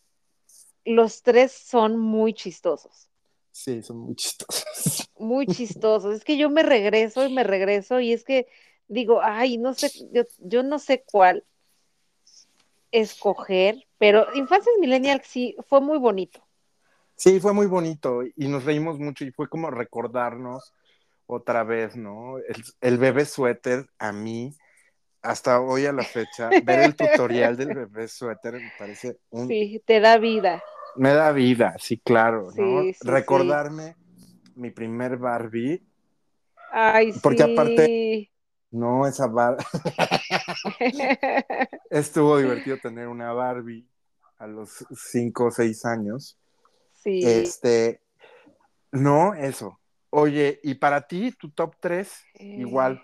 los 0.89 1.23
tres 1.23 1.53
son 1.53 1.99
muy 1.99 2.33
chistosos. 2.33 3.11
Sí, 3.59 3.83
son 3.83 3.99
muy 3.99 4.15
chistosos. 4.15 5.11
Muy 5.19 5.47
chistosos. 5.49 6.15
Es 6.15 6.25
que 6.25 6.37
yo 6.39 6.49
me 6.49 6.63
regreso 6.63 7.27
y 7.27 7.35
me 7.35 7.43
regreso 7.43 7.99
y 7.99 8.13
es 8.13 8.23
que 8.23 8.47
digo, 8.87 9.21
ay, 9.21 9.59
no 9.59 9.75
sé, 9.75 9.91
yo, 10.13 10.23
yo 10.39 10.63
no 10.63 10.79
sé 10.79 11.03
cuál 11.03 11.43
escoger, 12.93 13.85
pero 13.99 14.29
Infancias 14.35 14.77
Millennial 14.79 15.23
sí 15.25 15.57
fue 15.67 15.81
muy 15.81 15.99
bonito. 15.99 16.41
Sí, 17.17 17.41
fue 17.41 17.53
muy 17.53 17.67
bonito 17.67 18.23
y 18.23 18.47
nos 18.47 18.65
reímos 18.65 19.01
mucho 19.01 19.25
y 19.25 19.33
fue 19.33 19.49
como 19.49 19.73
recordarnos 19.73 20.73
otra 21.27 21.65
vez, 21.65 21.97
¿no? 21.97 22.39
El, 22.39 22.63
el 22.81 22.99
bebé 22.99 23.25
suéter 23.25 23.91
a 23.99 24.13
mí, 24.13 24.55
hasta 25.21 25.61
hoy 25.61 25.85
a 25.87 25.93
la 25.93 26.05
fecha, 26.05 26.51
ver 26.63 26.79
el 26.79 26.95
tutorial 26.95 27.57
del 27.57 27.75
bebé 27.75 28.07
suéter 28.07 28.55
me 28.55 28.71
parece 28.79 29.19
un... 29.31 29.49
Sí, 29.49 29.83
te 29.85 29.99
da 29.99 30.17
vida. 30.17 30.63
Me 30.97 31.15
da 31.15 31.33
vida, 31.33 31.75
sí, 31.79 31.99
claro, 31.99 32.51
Sí, 32.53 32.61
¿no? 32.61 32.83
sí, 32.83 32.95
Recordarme 33.01 33.97
mi 34.57 34.71
primer 34.71 35.17
Barbie, 35.17 35.83
Ay, 36.71 37.13
Porque 37.23 37.45
sí. 37.45 37.53
aparte- 37.55 38.31
no 38.71 39.07
esa 39.07 39.27
Barbie, 39.27 39.65
estuvo 41.91 42.39
divertido 42.39 42.79
tener 42.79 43.09
una 43.09 43.33
Barbie 43.33 43.87
a 44.39 44.47
los 44.47 44.87
cinco 44.97 45.47
o 45.47 45.51
seis 45.51 45.85
años. 45.85 46.37
sí. 46.93 47.21
Este, 47.25 48.03
no, 48.93 49.35
eso. 49.35 49.81
Oye, 50.11 50.61
y 50.63 50.75
para 50.75 51.07
ti, 51.07 51.33
tu 51.33 51.51
top 51.51 51.75
3, 51.81 52.13
Eh, 52.35 52.57
igual, 52.59 53.03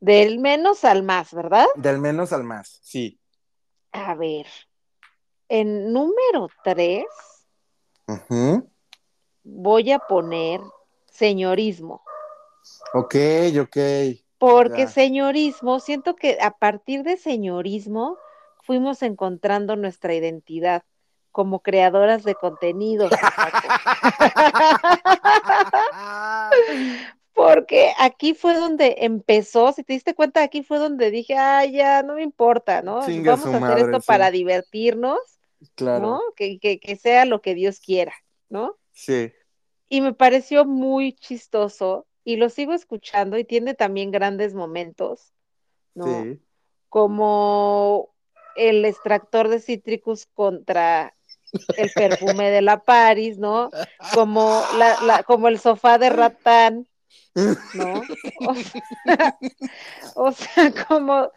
Del 0.00 0.38
menos 0.38 0.84
al 0.84 1.02
más, 1.02 1.32
¿verdad? 1.34 1.66
del 1.76 1.98
menos 1.98 2.32
al 2.32 2.44
más, 2.44 2.78
sí. 2.82 3.18
A 3.92 4.14
ver. 4.14 4.46
En 5.48 5.92
número 5.92 6.48
3 6.64 7.04
Ujú. 8.08 8.68
voy 9.44 9.92
a 9.92 9.98
poner 9.98 10.60
señorismo. 11.06 12.02
Ok, 12.94 13.14
ok. 13.60 13.76
Porque 14.38 14.82
Ya. 14.82 14.88
señorismo, 14.88 15.80
siento 15.80 16.14
que 16.14 16.38
a 16.40 16.50
partir 16.50 17.02
de 17.04 17.16
señorismo 17.16 18.18
fuimos 18.62 19.02
encontrando 19.02 19.76
nuestra 19.76 20.14
identidad 20.14 20.82
como 21.32 21.60
creadoras 21.60 22.24
de 22.24 22.34
contenido. 22.34 23.08
Porque 27.34 27.92
aquí 27.98 28.34
fue 28.34 28.54
donde 28.54 28.96
empezó, 29.00 29.72
si 29.72 29.84
te 29.84 29.92
diste 29.92 30.14
cuenta, 30.14 30.42
aquí 30.42 30.62
fue 30.62 30.78
donde 30.78 31.10
dije, 31.10 31.36
ah, 31.36 31.66
ya, 31.66 32.02
no 32.02 32.14
me 32.14 32.22
importa, 32.22 32.80
¿no? 32.80 33.00
Vamos 33.00 33.46
a 33.46 33.50
hacer 33.50 33.60
madre, 33.60 33.82
esto 33.82 34.00
sí. 34.00 34.06
para 34.06 34.30
divertirnos, 34.30 35.18
claro, 35.74 36.06
¿no? 36.06 36.20
Que, 36.36 36.58
que, 36.58 36.78
que 36.78 36.96
sea 36.96 37.24
lo 37.24 37.40
que 37.40 37.54
Dios 37.54 37.80
quiera, 37.80 38.14
¿no? 38.48 38.76
sí, 38.92 39.32
Y 39.88 40.00
me 40.00 40.14
pareció 40.14 40.64
muy 40.64 41.12
chistoso 41.12 42.06
y 42.24 42.36
lo 42.36 42.48
sigo 42.48 42.72
escuchando 42.72 43.38
y 43.38 43.44
tiene 43.44 43.74
también 43.74 44.10
grandes 44.10 44.54
momentos, 44.54 45.32
¿no? 45.94 46.22
sí. 46.22 46.40
Como 46.88 48.14
el 48.56 48.84
extractor 48.84 49.48
de 49.48 49.60
cítricos 49.60 50.26
contra 50.32 51.14
el 51.76 51.90
perfume 51.94 52.50
de 52.50 52.62
la 52.62 52.82
Paris, 52.82 53.38
¿no? 53.38 53.70
Como, 54.14 54.62
la, 54.78 55.00
la, 55.02 55.22
como 55.22 55.48
el 55.48 55.58
sofá 55.58 55.98
de 55.98 56.10
ratán, 56.10 56.88
¿no? 57.74 58.02
O 58.48 58.54
sea, 58.54 59.38
o 60.16 60.32
sea, 60.32 60.72
como, 60.88 61.30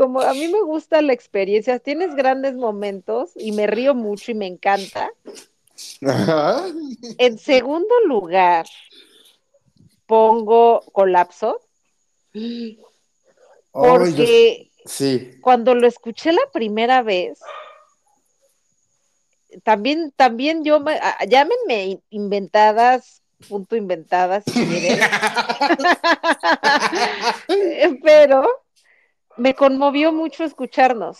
como 0.00 0.22
a 0.22 0.32
mí 0.32 0.48
me 0.48 0.62
gusta 0.62 1.02
la 1.02 1.12
experiencia, 1.12 1.78
tienes 1.78 2.14
grandes 2.14 2.54
momentos 2.54 3.32
y 3.36 3.52
me 3.52 3.66
río 3.66 3.94
mucho 3.94 4.30
y 4.30 4.34
me 4.34 4.46
encanta. 4.46 5.10
Ajá. 6.06 6.64
En 7.18 7.36
segundo 7.36 7.94
lugar, 8.06 8.64
pongo 10.06 10.80
colapso, 10.92 11.60
porque 13.72 14.70
yo- 14.72 14.82
sí, 14.86 15.32
cuando 15.42 15.74
lo 15.74 15.86
escuché 15.86 16.32
la 16.32 16.48
primera 16.50 17.02
vez, 17.02 17.38
también, 19.62 20.14
también 20.16 20.64
yo, 20.64 20.80
me, 20.80 20.98
llámenme 21.28 22.00
inventadas, 22.08 23.20
punto 23.50 23.76
inventadas 23.76 24.44
si 24.46 24.64
quieren, 24.64 24.98
pero 28.02 28.48
me 29.36 29.54
conmovió 29.54 30.12
mucho 30.12 30.44
escucharnos, 30.44 31.18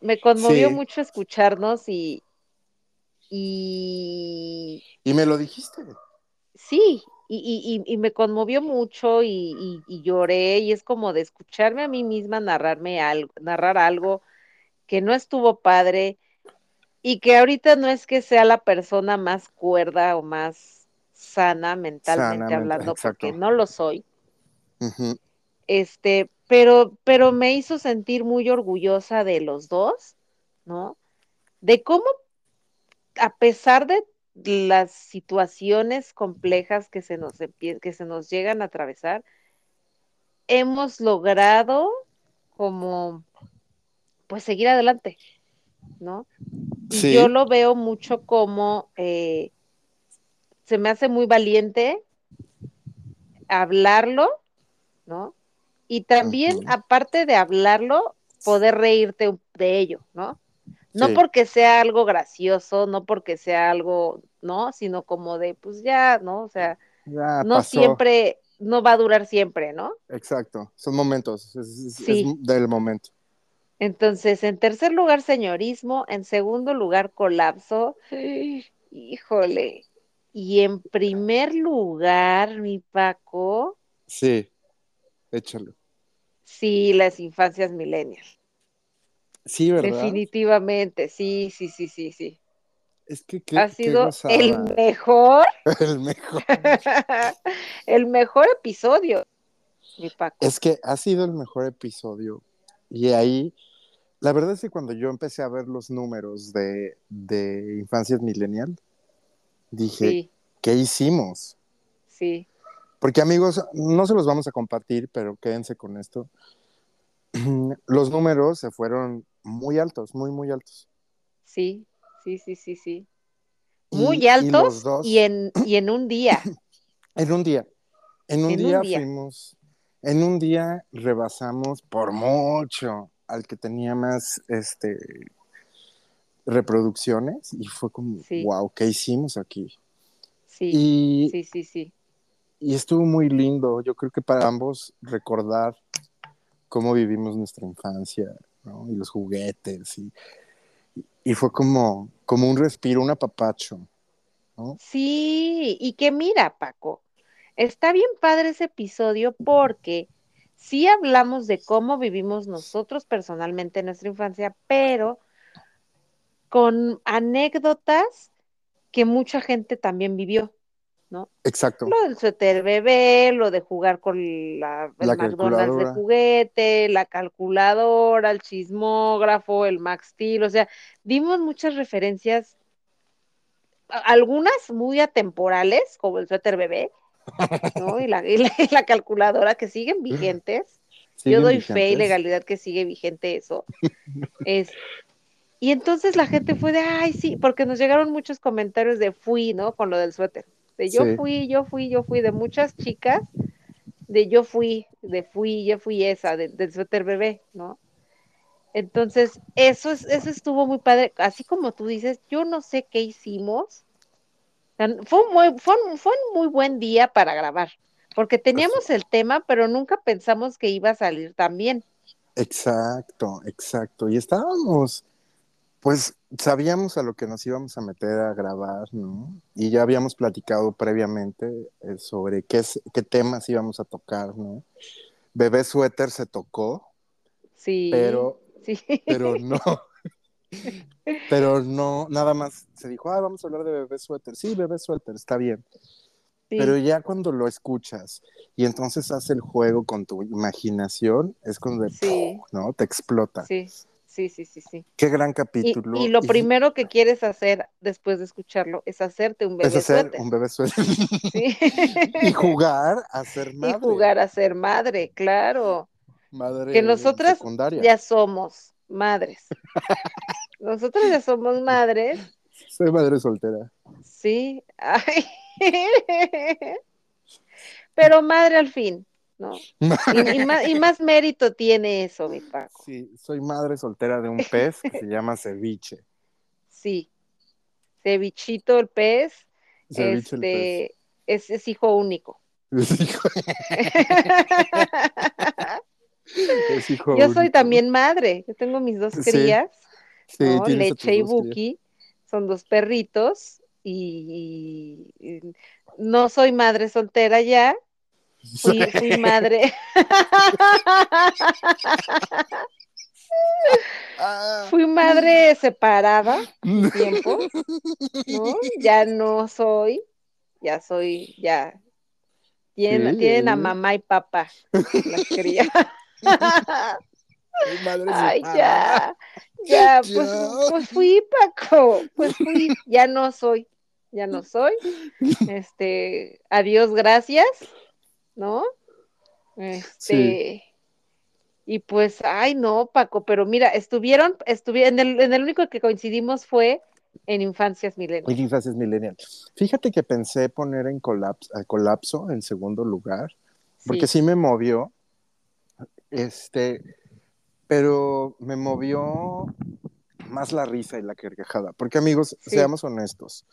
me 0.00 0.20
conmovió 0.20 0.68
Sí. 0.68 0.74
mucho 0.74 1.00
escucharnos 1.00 1.88
y, 1.88 2.22
y 3.30 4.84
y 5.04 5.14
me 5.14 5.26
lo 5.26 5.36
dijiste. 5.38 5.82
sí, 6.54 7.02
y, 7.28 7.82
y, 7.86 7.92
y, 7.92 7.96
me 7.96 8.12
conmovió 8.12 8.60
mucho 8.60 9.22
y, 9.22 9.82
lloré 9.88 10.58
y 10.58 10.72
es 10.72 10.82
como 10.82 11.12
de 11.12 11.22
escucharme 11.22 11.82
a 11.82 11.88
mí 11.88 12.04
misma 12.04 12.40
narrarme 12.40 13.00
algo, 13.00 13.32
narrar 13.40 13.78
algo 13.78 14.22
que 14.86 15.00
no 15.00 15.14
estuvo 15.14 15.60
padre 15.60 16.18
y 17.02 17.20
que 17.20 17.38
ahorita 17.38 17.76
no 17.76 17.88
es 17.88 18.06
que 18.06 18.20
sea 18.22 18.44
la 18.44 18.58
persona 18.58 19.16
más 19.16 19.48
cuerda 19.48 20.16
o 20.16 20.22
más 20.22 20.86
sana 21.12 21.76
mentalmente 21.76 22.54
hablando, 22.54 22.92
exacto. 22.92 23.26
porque 23.26 23.32
no 23.32 23.50
lo 23.50 23.66
soy, 23.66 24.04
este, 25.66 26.30
pero, 26.46 26.98
pero 27.04 27.32
me 27.32 27.54
hizo 27.54 27.78
sentir 27.78 28.24
muy 28.24 28.48
orgullosa 28.50 29.24
de 29.24 29.40
los 29.40 29.68
dos, 29.68 30.16
¿no? 30.64 30.96
De 31.60 31.82
cómo, 31.82 32.04
a 33.16 33.36
pesar 33.36 33.86
de 33.86 34.04
las 34.34 34.92
situaciones 34.92 36.12
complejas 36.12 36.88
que 36.88 37.02
se 37.02 37.16
nos, 37.16 37.34
que 37.58 37.92
se 37.92 38.04
nos 38.04 38.28
llegan 38.28 38.62
a 38.62 38.66
atravesar, 38.66 39.24
hemos 40.48 41.00
logrado 41.00 41.90
como, 42.50 43.24
pues, 44.26 44.44
seguir 44.44 44.68
adelante, 44.68 45.16
¿no? 46.00 46.26
Sí. 46.90 47.12
yo 47.12 47.28
lo 47.28 47.46
veo 47.46 47.74
mucho 47.74 48.24
como 48.24 48.90
eh, 48.96 49.50
se 50.64 50.78
me 50.78 50.90
hace 50.90 51.08
muy 51.08 51.26
valiente 51.26 52.02
hablarlo, 53.48 54.28
¿no? 55.06 55.34
Y 55.88 56.02
también, 56.02 56.58
aparte 56.66 57.26
de 57.26 57.36
hablarlo, 57.36 58.14
poder 58.44 58.76
reírte 58.76 59.36
de 59.54 59.78
ello, 59.78 60.00
¿no? 60.14 60.38
No 60.94 61.08
Sí. 61.08 61.14
porque 61.14 61.46
sea 61.46 61.80
algo 61.80 62.04
gracioso, 62.04 62.86
no 62.86 63.04
porque 63.04 63.36
sea 63.36 63.70
algo, 63.70 64.22
¿no? 64.40 64.72
Sino 64.72 65.02
como 65.02 65.38
de, 65.38 65.54
pues 65.54 65.82
ya, 65.82 66.18
¿no? 66.18 66.42
O 66.44 66.48
sea, 66.48 66.78
Ya 67.06 67.42
no 67.44 67.56
pasó. 67.56 67.70
siempre, 67.80 68.38
no 68.58 68.82
va 68.82 68.92
a 68.92 68.96
durar 68.96 69.26
siempre, 69.26 69.72
¿no? 69.72 69.92
Exacto, 70.08 70.72
son 70.76 70.94
momentos, 70.94 71.54
es, 71.56 72.00
es- 72.08 72.24
del 72.40 72.68
momento. 72.68 73.10
Entonces, 73.78 74.44
en 74.44 74.58
tercer 74.58 74.92
lugar, 74.92 75.20
señorismo, 75.20 76.04
en 76.08 76.24
segundo 76.24 76.74
lugar, 76.74 77.12
colapso. 77.12 77.96
Híjole. 78.90 79.84
Y 80.32 80.60
en 80.60 80.80
primer 80.80 81.54
lugar, 81.54 82.60
mi 82.60 82.78
Paco, 82.78 83.78
Sí, 84.06 84.48
échalo. 85.36 85.74
sí, 86.44 86.92
las 86.92 87.20
infancias 87.20 87.70
millennials. 87.72 88.38
Sí, 89.44 89.70
¿verdad? 89.70 89.90
Definitivamente, 89.90 91.08
sí, 91.08 91.52
sí, 91.54 91.68
sí, 91.68 91.88
sí, 91.88 92.12
sí. 92.12 92.38
Es 93.06 93.22
que 93.22 93.42
qué, 93.42 93.58
ha 93.58 93.68
sido 93.68 94.08
el 94.30 94.58
mejor, 94.76 95.44
El 95.80 96.00
mejor. 96.00 96.42
el 97.86 98.06
mejor 98.06 98.46
episodio, 98.58 99.26
mi 99.98 100.08
Paco. 100.10 100.36
Es 100.40 100.58
que 100.58 100.78
ha 100.82 100.96
sido 100.96 101.24
el 101.24 101.32
mejor 101.32 101.66
episodio. 101.66 102.40
Y 102.88 103.08
ahí, 103.08 103.52
la 104.20 104.32
verdad 104.32 104.52
es 104.52 104.62
que 104.62 104.70
cuando 104.70 104.94
yo 104.94 105.10
empecé 105.10 105.42
a 105.42 105.48
ver 105.48 105.68
los 105.68 105.90
números 105.90 106.52
de, 106.54 106.96
de 107.10 107.76
Infancias 107.80 108.22
Millennial, 108.22 108.74
dije, 109.70 110.08
Sí, 110.08 110.30
¿qué 110.62 110.74
hicimos? 110.74 111.58
sí, 112.08 112.46
Porque 113.04 113.20
amigos, 113.20 113.62
no 113.74 114.06
se 114.06 114.14
los 114.14 114.24
vamos 114.24 114.46
a 114.48 114.50
compartir, 114.50 115.10
pero 115.12 115.36
quédense 115.36 115.76
con 115.76 115.98
esto. 115.98 116.30
Los 117.86 118.10
números 118.10 118.60
se 118.60 118.70
fueron 118.70 119.26
muy 119.42 119.78
altos, 119.78 120.14
muy, 120.14 120.30
muy 120.30 120.50
altos. 120.50 120.88
sí, 121.44 121.84
sí, 122.24 122.38
sí, 122.38 122.56
sí, 122.56 122.76
sí. 122.76 123.06
Muy 123.90 124.24
y 124.24 124.28
altos 124.28 124.82
dos- 124.82 125.04
y 125.06 125.18
en, 125.18 125.52
y 125.66 125.74
en 125.76 125.90
un 125.90 126.08
día. 126.08 126.40
En 127.14 127.30
un 127.30 127.44
día. 127.44 127.66
En 128.26 128.46
un, 128.46 128.52
En 128.52 128.60
un 128.60 128.64
día, 128.68 128.80
día. 128.80 128.98
fuimos. 129.00 129.56
En 130.00 130.22
un 130.22 130.38
día 130.38 130.86
rebasamos 130.90 131.82
por 131.82 132.10
mucho 132.10 133.10
al 133.26 133.46
que 133.46 133.56
tenía 133.58 133.94
más 133.94 134.40
este 134.48 134.96
reproducciones 136.46 137.52
y 137.52 137.66
fue 137.66 137.90
como, 137.90 138.22
Sí. 138.22 138.44
wow, 138.44 138.72
¿qué 138.74 138.86
hicimos 138.86 139.36
aquí? 139.36 139.74
Sí, 140.46 140.70
Y, 140.72 141.28
sí, 141.30 141.44
sí, 141.44 141.64
sí. 141.64 141.92
Y 142.64 142.74
estuvo 142.74 143.04
muy 143.04 143.28
lindo. 143.28 143.82
Yo 143.82 143.94
creo 143.94 144.10
que 144.10 144.22
para 144.22 144.46
ambos 144.46 144.94
recordar 145.02 145.76
cómo 146.68 146.94
vivimos 146.94 147.36
nuestra 147.36 147.66
infancia, 147.66 148.26
¿no? 148.62 148.86
Y 148.88 148.94
los 148.96 149.10
juguetes 149.10 149.98
y, 149.98 150.10
y 151.22 151.34
fue 151.34 151.52
como, 151.52 152.08
como 152.24 152.50
un 152.50 152.56
respiro, 152.56 153.02
un 153.02 153.10
apapacho. 153.10 153.80
Sí, 154.78 155.76
y 155.80 155.92
que 155.94 156.12
mira, 156.12 156.56
Paco, 156.56 157.02
está 157.56 157.92
bien 157.92 158.08
padre 158.20 158.50
ese 158.50 158.64
episodio 158.64 159.32
porque 159.44 160.08
sí 160.56 160.86
hablamos 160.86 161.46
de 161.46 161.58
cómo 161.58 161.98
vivimos 161.98 162.46
nosotros 162.46 163.04
personalmente 163.04 163.80
en 163.80 163.86
nuestra 163.86 164.08
infancia, 164.08 164.54
pero 164.66 165.18
con 166.48 167.00
anécdotas 167.04 168.30
que 168.92 169.04
mucha 169.04 169.40
gente 169.40 169.76
también 169.76 170.16
vivió, 170.16 170.52
¿no? 171.14 171.30
Exacto. 171.44 171.86
Lo 171.88 172.02
del 172.02 172.18
suéter 172.18 172.64
bebé, 172.64 173.30
lo 173.32 173.52
de 173.52 173.60
jugar 173.60 174.00
con 174.00 174.58
la, 174.58 174.92
el 174.98 175.06
La 175.06 175.14
McDonald's 175.14 175.78
de 175.78 175.86
juguete, 175.86 176.88
la 176.88 177.04
calculadora, 177.04 178.32
el 178.32 178.42
chismógrafo, 178.42 179.64
el 179.64 179.78
Max 179.78 180.08
Steel, 180.08 180.42
o 180.42 180.50
sea, 180.50 180.68
dimos 181.04 181.38
muchas 181.38 181.76
referencias, 181.76 182.56
algunas 183.88 184.70
muy 184.70 184.98
atemporales, 184.98 185.96
como 185.98 186.18
el 186.18 186.26
suéter 186.26 186.56
bebé, 186.56 186.90
¿no? 187.80 188.00
Y 188.00 188.08
la, 188.08 188.26
y 188.26 188.36
la, 188.36 188.52
y 188.58 188.74
la 188.74 188.84
calculadora 188.84 189.54
que 189.54 189.68
siguen 189.68 190.02
vigentes. 190.02 190.80
Yo 191.24 191.40
doy 191.40 191.60
fe 191.60 191.90
y 191.90 191.96
legalidad 191.96 192.42
que 192.42 192.56
sigue 192.56 192.84
vigente 192.84 193.36
eso. 193.36 193.64
Es, 194.44 194.72
y 195.60 195.70
entonces 195.70 196.16
la 196.16 196.26
gente 196.26 196.56
fue 196.56 196.72
de, 196.72 196.80
ay, 196.80 197.12
sí, 197.12 197.36
porque 197.36 197.66
nos 197.66 197.78
llegaron 197.78 198.10
muchos 198.10 198.40
comentarios 198.40 198.98
de 198.98 199.12
fui, 199.12 199.54
¿no? 199.54 199.76
Con 199.76 199.90
lo 199.90 199.96
del 199.96 200.12
suéter. 200.12 200.44
De 200.78 200.90
yo 200.90 201.04
Sí. 201.04 201.16
fui, 201.16 201.48
yo 201.48 201.64
fui, 201.64 201.88
yo 201.88 202.02
fui, 202.04 202.20
de 202.20 202.32
muchas 202.32 202.76
chicas, 202.76 203.20
de 204.08 204.28
yo 204.28 204.44
fui, 204.44 204.86
de 205.02 205.22
fui, 205.22 205.64
yo 205.64 205.78
fui 205.78 206.04
esa, 206.04 206.36
de- 206.36 206.48
del 206.48 206.72
suéter 206.72 207.04
bebé, 207.04 207.42
¿no? 207.52 207.78
Entonces, 208.74 209.40
eso, 209.54 209.90
es, 209.92 210.04
eso 210.04 210.28
estuvo 210.30 210.66
muy 210.66 210.78
padre. 210.78 211.12
Así 211.18 211.44
como 211.44 211.72
tú 211.72 211.86
dices, 211.86 212.20
yo 212.28 212.44
no 212.44 212.60
sé 212.60 212.86
qué 212.90 213.00
hicimos. 213.00 213.84
Fue 215.06 215.26
un 215.26 215.32
muy, 215.32 215.58
fue 215.58 215.74
un, 215.88 215.98
fue 215.98 216.12
un 216.12 216.40
muy 216.40 216.48
buen 216.48 216.80
día 216.80 217.08
para 217.08 217.34
grabar, 217.34 217.70
porque 218.16 218.38
teníamos 218.38 218.90
el 218.90 219.06
tema, 219.06 219.44
pero 219.46 219.68
nunca 219.68 220.00
pensamos 220.02 220.58
que 220.58 220.68
iba 220.68 220.90
a 220.90 220.94
salir 220.96 221.32
tan 221.34 221.56
bien. 221.56 221.84
Exacto, 222.34 223.40
exacto. 223.46 224.08
Y 224.08 224.16
estábamos, 224.16 225.04
pues 225.84 226.14
sabíamos 226.38 226.96
a 226.96 227.02
lo 227.02 227.12
que 227.12 227.26
nos 227.26 227.44
íbamos 227.44 227.76
a 227.76 227.82
meter 227.82 228.18
a 228.18 228.32
grabar, 228.32 228.88
¿no? 228.92 229.34
Y 229.54 229.68
ya 229.68 229.82
habíamos 229.82 230.14
platicado 230.14 230.72
previamente 230.72 231.46
eh, 231.82 231.98
sobre 231.98 232.42
qué, 232.42 232.58
es- 232.60 232.80
qué 232.94 233.02
temas 233.02 233.46
íbamos 233.50 233.80
a 233.80 233.84
tocar, 233.84 234.34
¿no? 234.34 234.62
Bebé 235.34 235.62
Suéter 235.62 236.10
se 236.10 236.24
tocó, 236.24 236.88
Sí. 237.54 237.90
pero, 237.92 238.40
sí. 238.64 238.78
pero 239.04 239.36
no. 239.38 239.58
Pero 241.28 241.60
no, 241.60 242.06
nada 242.10 242.32
más 242.32 242.66
se 242.74 242.88
dijo, 242.88 243.10
ah, 243.10 243.20
vamos 243.20 243.44
a 243.44 243.48
hablar 243.48 243.64
de 243.64 243.72
bebé 243.72 243.98
suéter. 243.98 244.36
Sí, 244.36 244.54
bebé 244.54 244.78
suéter, 244.78 245.14
está 245.14 245.36
bien. 245.36 245.62
sí. 246.48 246.56
Pero 246.56 246.78
ya 246.78 247.02
cuando 247.02 247.30
lo 247.32 247.46
escuchas 247.46 248.22
y 248.56 248.64
entonces 248.64 249.10
hace 249.10 249.34
el 249.34 249.40
juego 249.40 249.84
con 249.84 250.06
tu 250.06 250.22
imaginación, 250.22 251.36
es 251.42 251.58
cuando, 251.58 251.88
Sí. 251.90 252.40
¿no? 252.52 252.72
Te 252.72 252.84
explota. 252.84 253.44
Sí, 253.44 253.68
sí, 254.14 254.28
sí, 254.28 254.44
sí, 254.44 254.60
sí. 254.60 254.84
Qué 254.96 255.08
gran 255.08 255.30
Y, 255.30 255.34
capítulo. 255.34 255.98
y 256.00 256.08
lo 256.08 256.20
Y- 256.22 256.26
primero 256.28 256.72
que 256.72 256.86
quieres 256.86 257.22
hacer 257.22 257.66
después 257.80 258.18
de 258.18 258.24
escucharlo 258.26 258.82
es 258.86 259.00
hacerte 259.00 259.44
un 259.46 259.56
bebé 259.56 259.68
es 259.68 259.76
hacer 259.76 260.02
suéter. 260.02 260.20
un 260.20 260.30
bebé 260.30 260.48
suéter. 260.48 260.84
Sí. 261.32 261.56
y 262.22 262.32
jugar 262.32 263.04
a 263.10 263.24
ser 263.24 263.48
Y 263.52 263.56
madre. 263.56 263.78
jugar 263.80 264.18
a 264.18 264.28
ser 264.28 264.54
madre, 264.54 265.10
claro. 265.14 265.88
Madre 266.30 266.72
Que 266.72 266.82
nosotras 266.82 267.38
secundaria. 267.38 267.82
ya 267.82 267.98
somos 267.98 268.72
madres. 268.88 269.46
Nosotras 270.60 271.04
ya 271.08 271.20
somos 271.20 271.60
madres, 271.62 272.18
Soy 272.68 272.90
madre 272.92 273.18
soltera. 273.18 273.70
sí. 274.02 274.62
Ay. 274.78 275.24
Pero 277.94 278.22
madre 278.22 278.56
al 278.56 278.68
fin, 278.68 279.06
¿no? 279.38 279.52
Y, 280.14 280.40
y 280.40 280.46
más, 280.46 280.66
y 280.68 280.74
más 280.78 281.00
mérito 281.00 281.52
tiene 281.54 282.04
eso, 282.04 282.28
mi 282.28 282.40
Paco. 282.40 282.82
Sí, 282.84 283.10
soy 283.16 283.40
madre 283.40 283.76
soltera 283.76 284.20
de 284.20 284.28
un 284.28 284.38
pez 284.50 284.80
que 284.82 284.90
se 284.90 285.06
llama 285.06 285.36
ceviche. 285.36 285.98
Sí. 286.68 287.10
Cevichito 288.02 288.78
el 288.78 288.88
pez, 288.88 289.32
Ceviche 289.90 290.36
el 290.36 290.40
pez. 290.40 290.90
este, 290.90 290.94
es, 291.26 291.50
es 291.50 291.68
hijo 291.68 291.96
único. 291.96 292.40
Es 292.70 293.00
hijo, 293.00 293.28
es 296.70 296.90
hijo 296.90 297.16
Yo 297.16 297.28
soy 297.32 297.44
único. 297.44 297.52
también 297.52 297.90
madre. 297.90 298.44
Yo 298.46 298.54
tengo 298.54 298.80
mis 298.80 298.98
dos 298.98 299.14
crías, 299.14 299.70
Sí, 300.26 300.44
¿no? 300.44 300.66
Leche 300.66 301.16
y. 301.16 301.22
Buki. 301.22 301.78
Son 302.30 302.46
dos 302.46 302.64
perritos. 302.64 303.62
Y, 303.82 305.12
y 305.18 305.40
no 305.98 306.28
soy 306.28 306.52
madre 306.52 306.88
soltera 306.88 307.40
ya. 307.42 307.76
Fui, 308.60 308.80
fui 308.90 309.16
madre. 309.18 309.72
Ah. 314.18 314.66
fui 314.70 314.86
madre 314.86 315.54
separada 315.56 316.38
un 316.62 316.90
tiempo, 316.92 317.38
¿no? 318.26 318.56
Ya 318.78 319.04
no 319.04 319.48
soy. 319.48 320.02
Ya 320.60 320.80
soy, 320.80 321.34
ya. 321.38 321.74
Tienen, 322.74 323.18
tienen 323.18 323.48
a 323.48 323.56
mamá 323.56 323.94
y 323.94 323.98
papá, 324.00 324.50
las 324.72 325.30
madre 327.84 328.10
Ay, 328.12 328.42
ya, 328.42 329.14
ya, 329.64 330.00
pues, 330.02 330.28
pues 330.70 330.88
fui, 330.88 331.22
Paco, 331.30 332.02
pues 332.16 332.36
fui, 332.36 332.74
ya 332.86 333.06
no 333.06 333.30
soy, 333.30 333.68
ya 334.10 334.26
no 334.26 334.42
soy. 334.42 334.72
Este, 335.48 336.40
adiós, 336.50 336.92
gracias, 336.92 337.46
¿no? 338.36 338.64
Este, 339.56 340.62
y 341.66 341.78
pues, 341.78 342.20
ay, 342.24 342.54
no, 342.54 342.90
Paco, 342.92 343.24
pero 343.24 343.46
mira, 343.46 343.68
estuvieron, 343.68 344.36
estuvieron, 344.46 344.98
en 344.98 345.06
el, 345.06 345.20
en 345.20 345.32
el 345.32 345.42
único 345.42 345.68
que 345.68 345.80
coincidimos 345.80 346.46
fue 346.46 346.82
en 347.26 347.40
Infancias 347.40 347.96
Milenias. 347.96 348.28
Oye, 348.28 348.42
infancias 348.42 348.74
millennial. 348.74 349.16
Fíjate 349.56 349.90
que 349.90 350.02
pensé 350.02 350.48
poner 350.48 350.86
en 350.86 351.00
colapso, 351.00 351.56
a 351.56 351.64
colapso 351.64 352.30
en 352.30 352.42
segundo 352.42 352.84
lugar, 352.84 353.32
porque 353.86 354.06
sí. 354.06 354.20
me 354.22 354.34
movió, 354.34 354.92
este, 356.10 356.96
pero 357.66 358.36
me 358.40 358.56
movió 358.56 359.46
más 360.34 360.52
la 360.52 360.64
risa 360.64 360.98
y 360.98 361.02
la 361.02 361.14
carcajada. 361.14 361.72
Porque 361.72 361.98
amigos, 361.98 362.36
Sí. 362.40 362.50
seamos 362.50 362.84
honestos. 362.84 363.46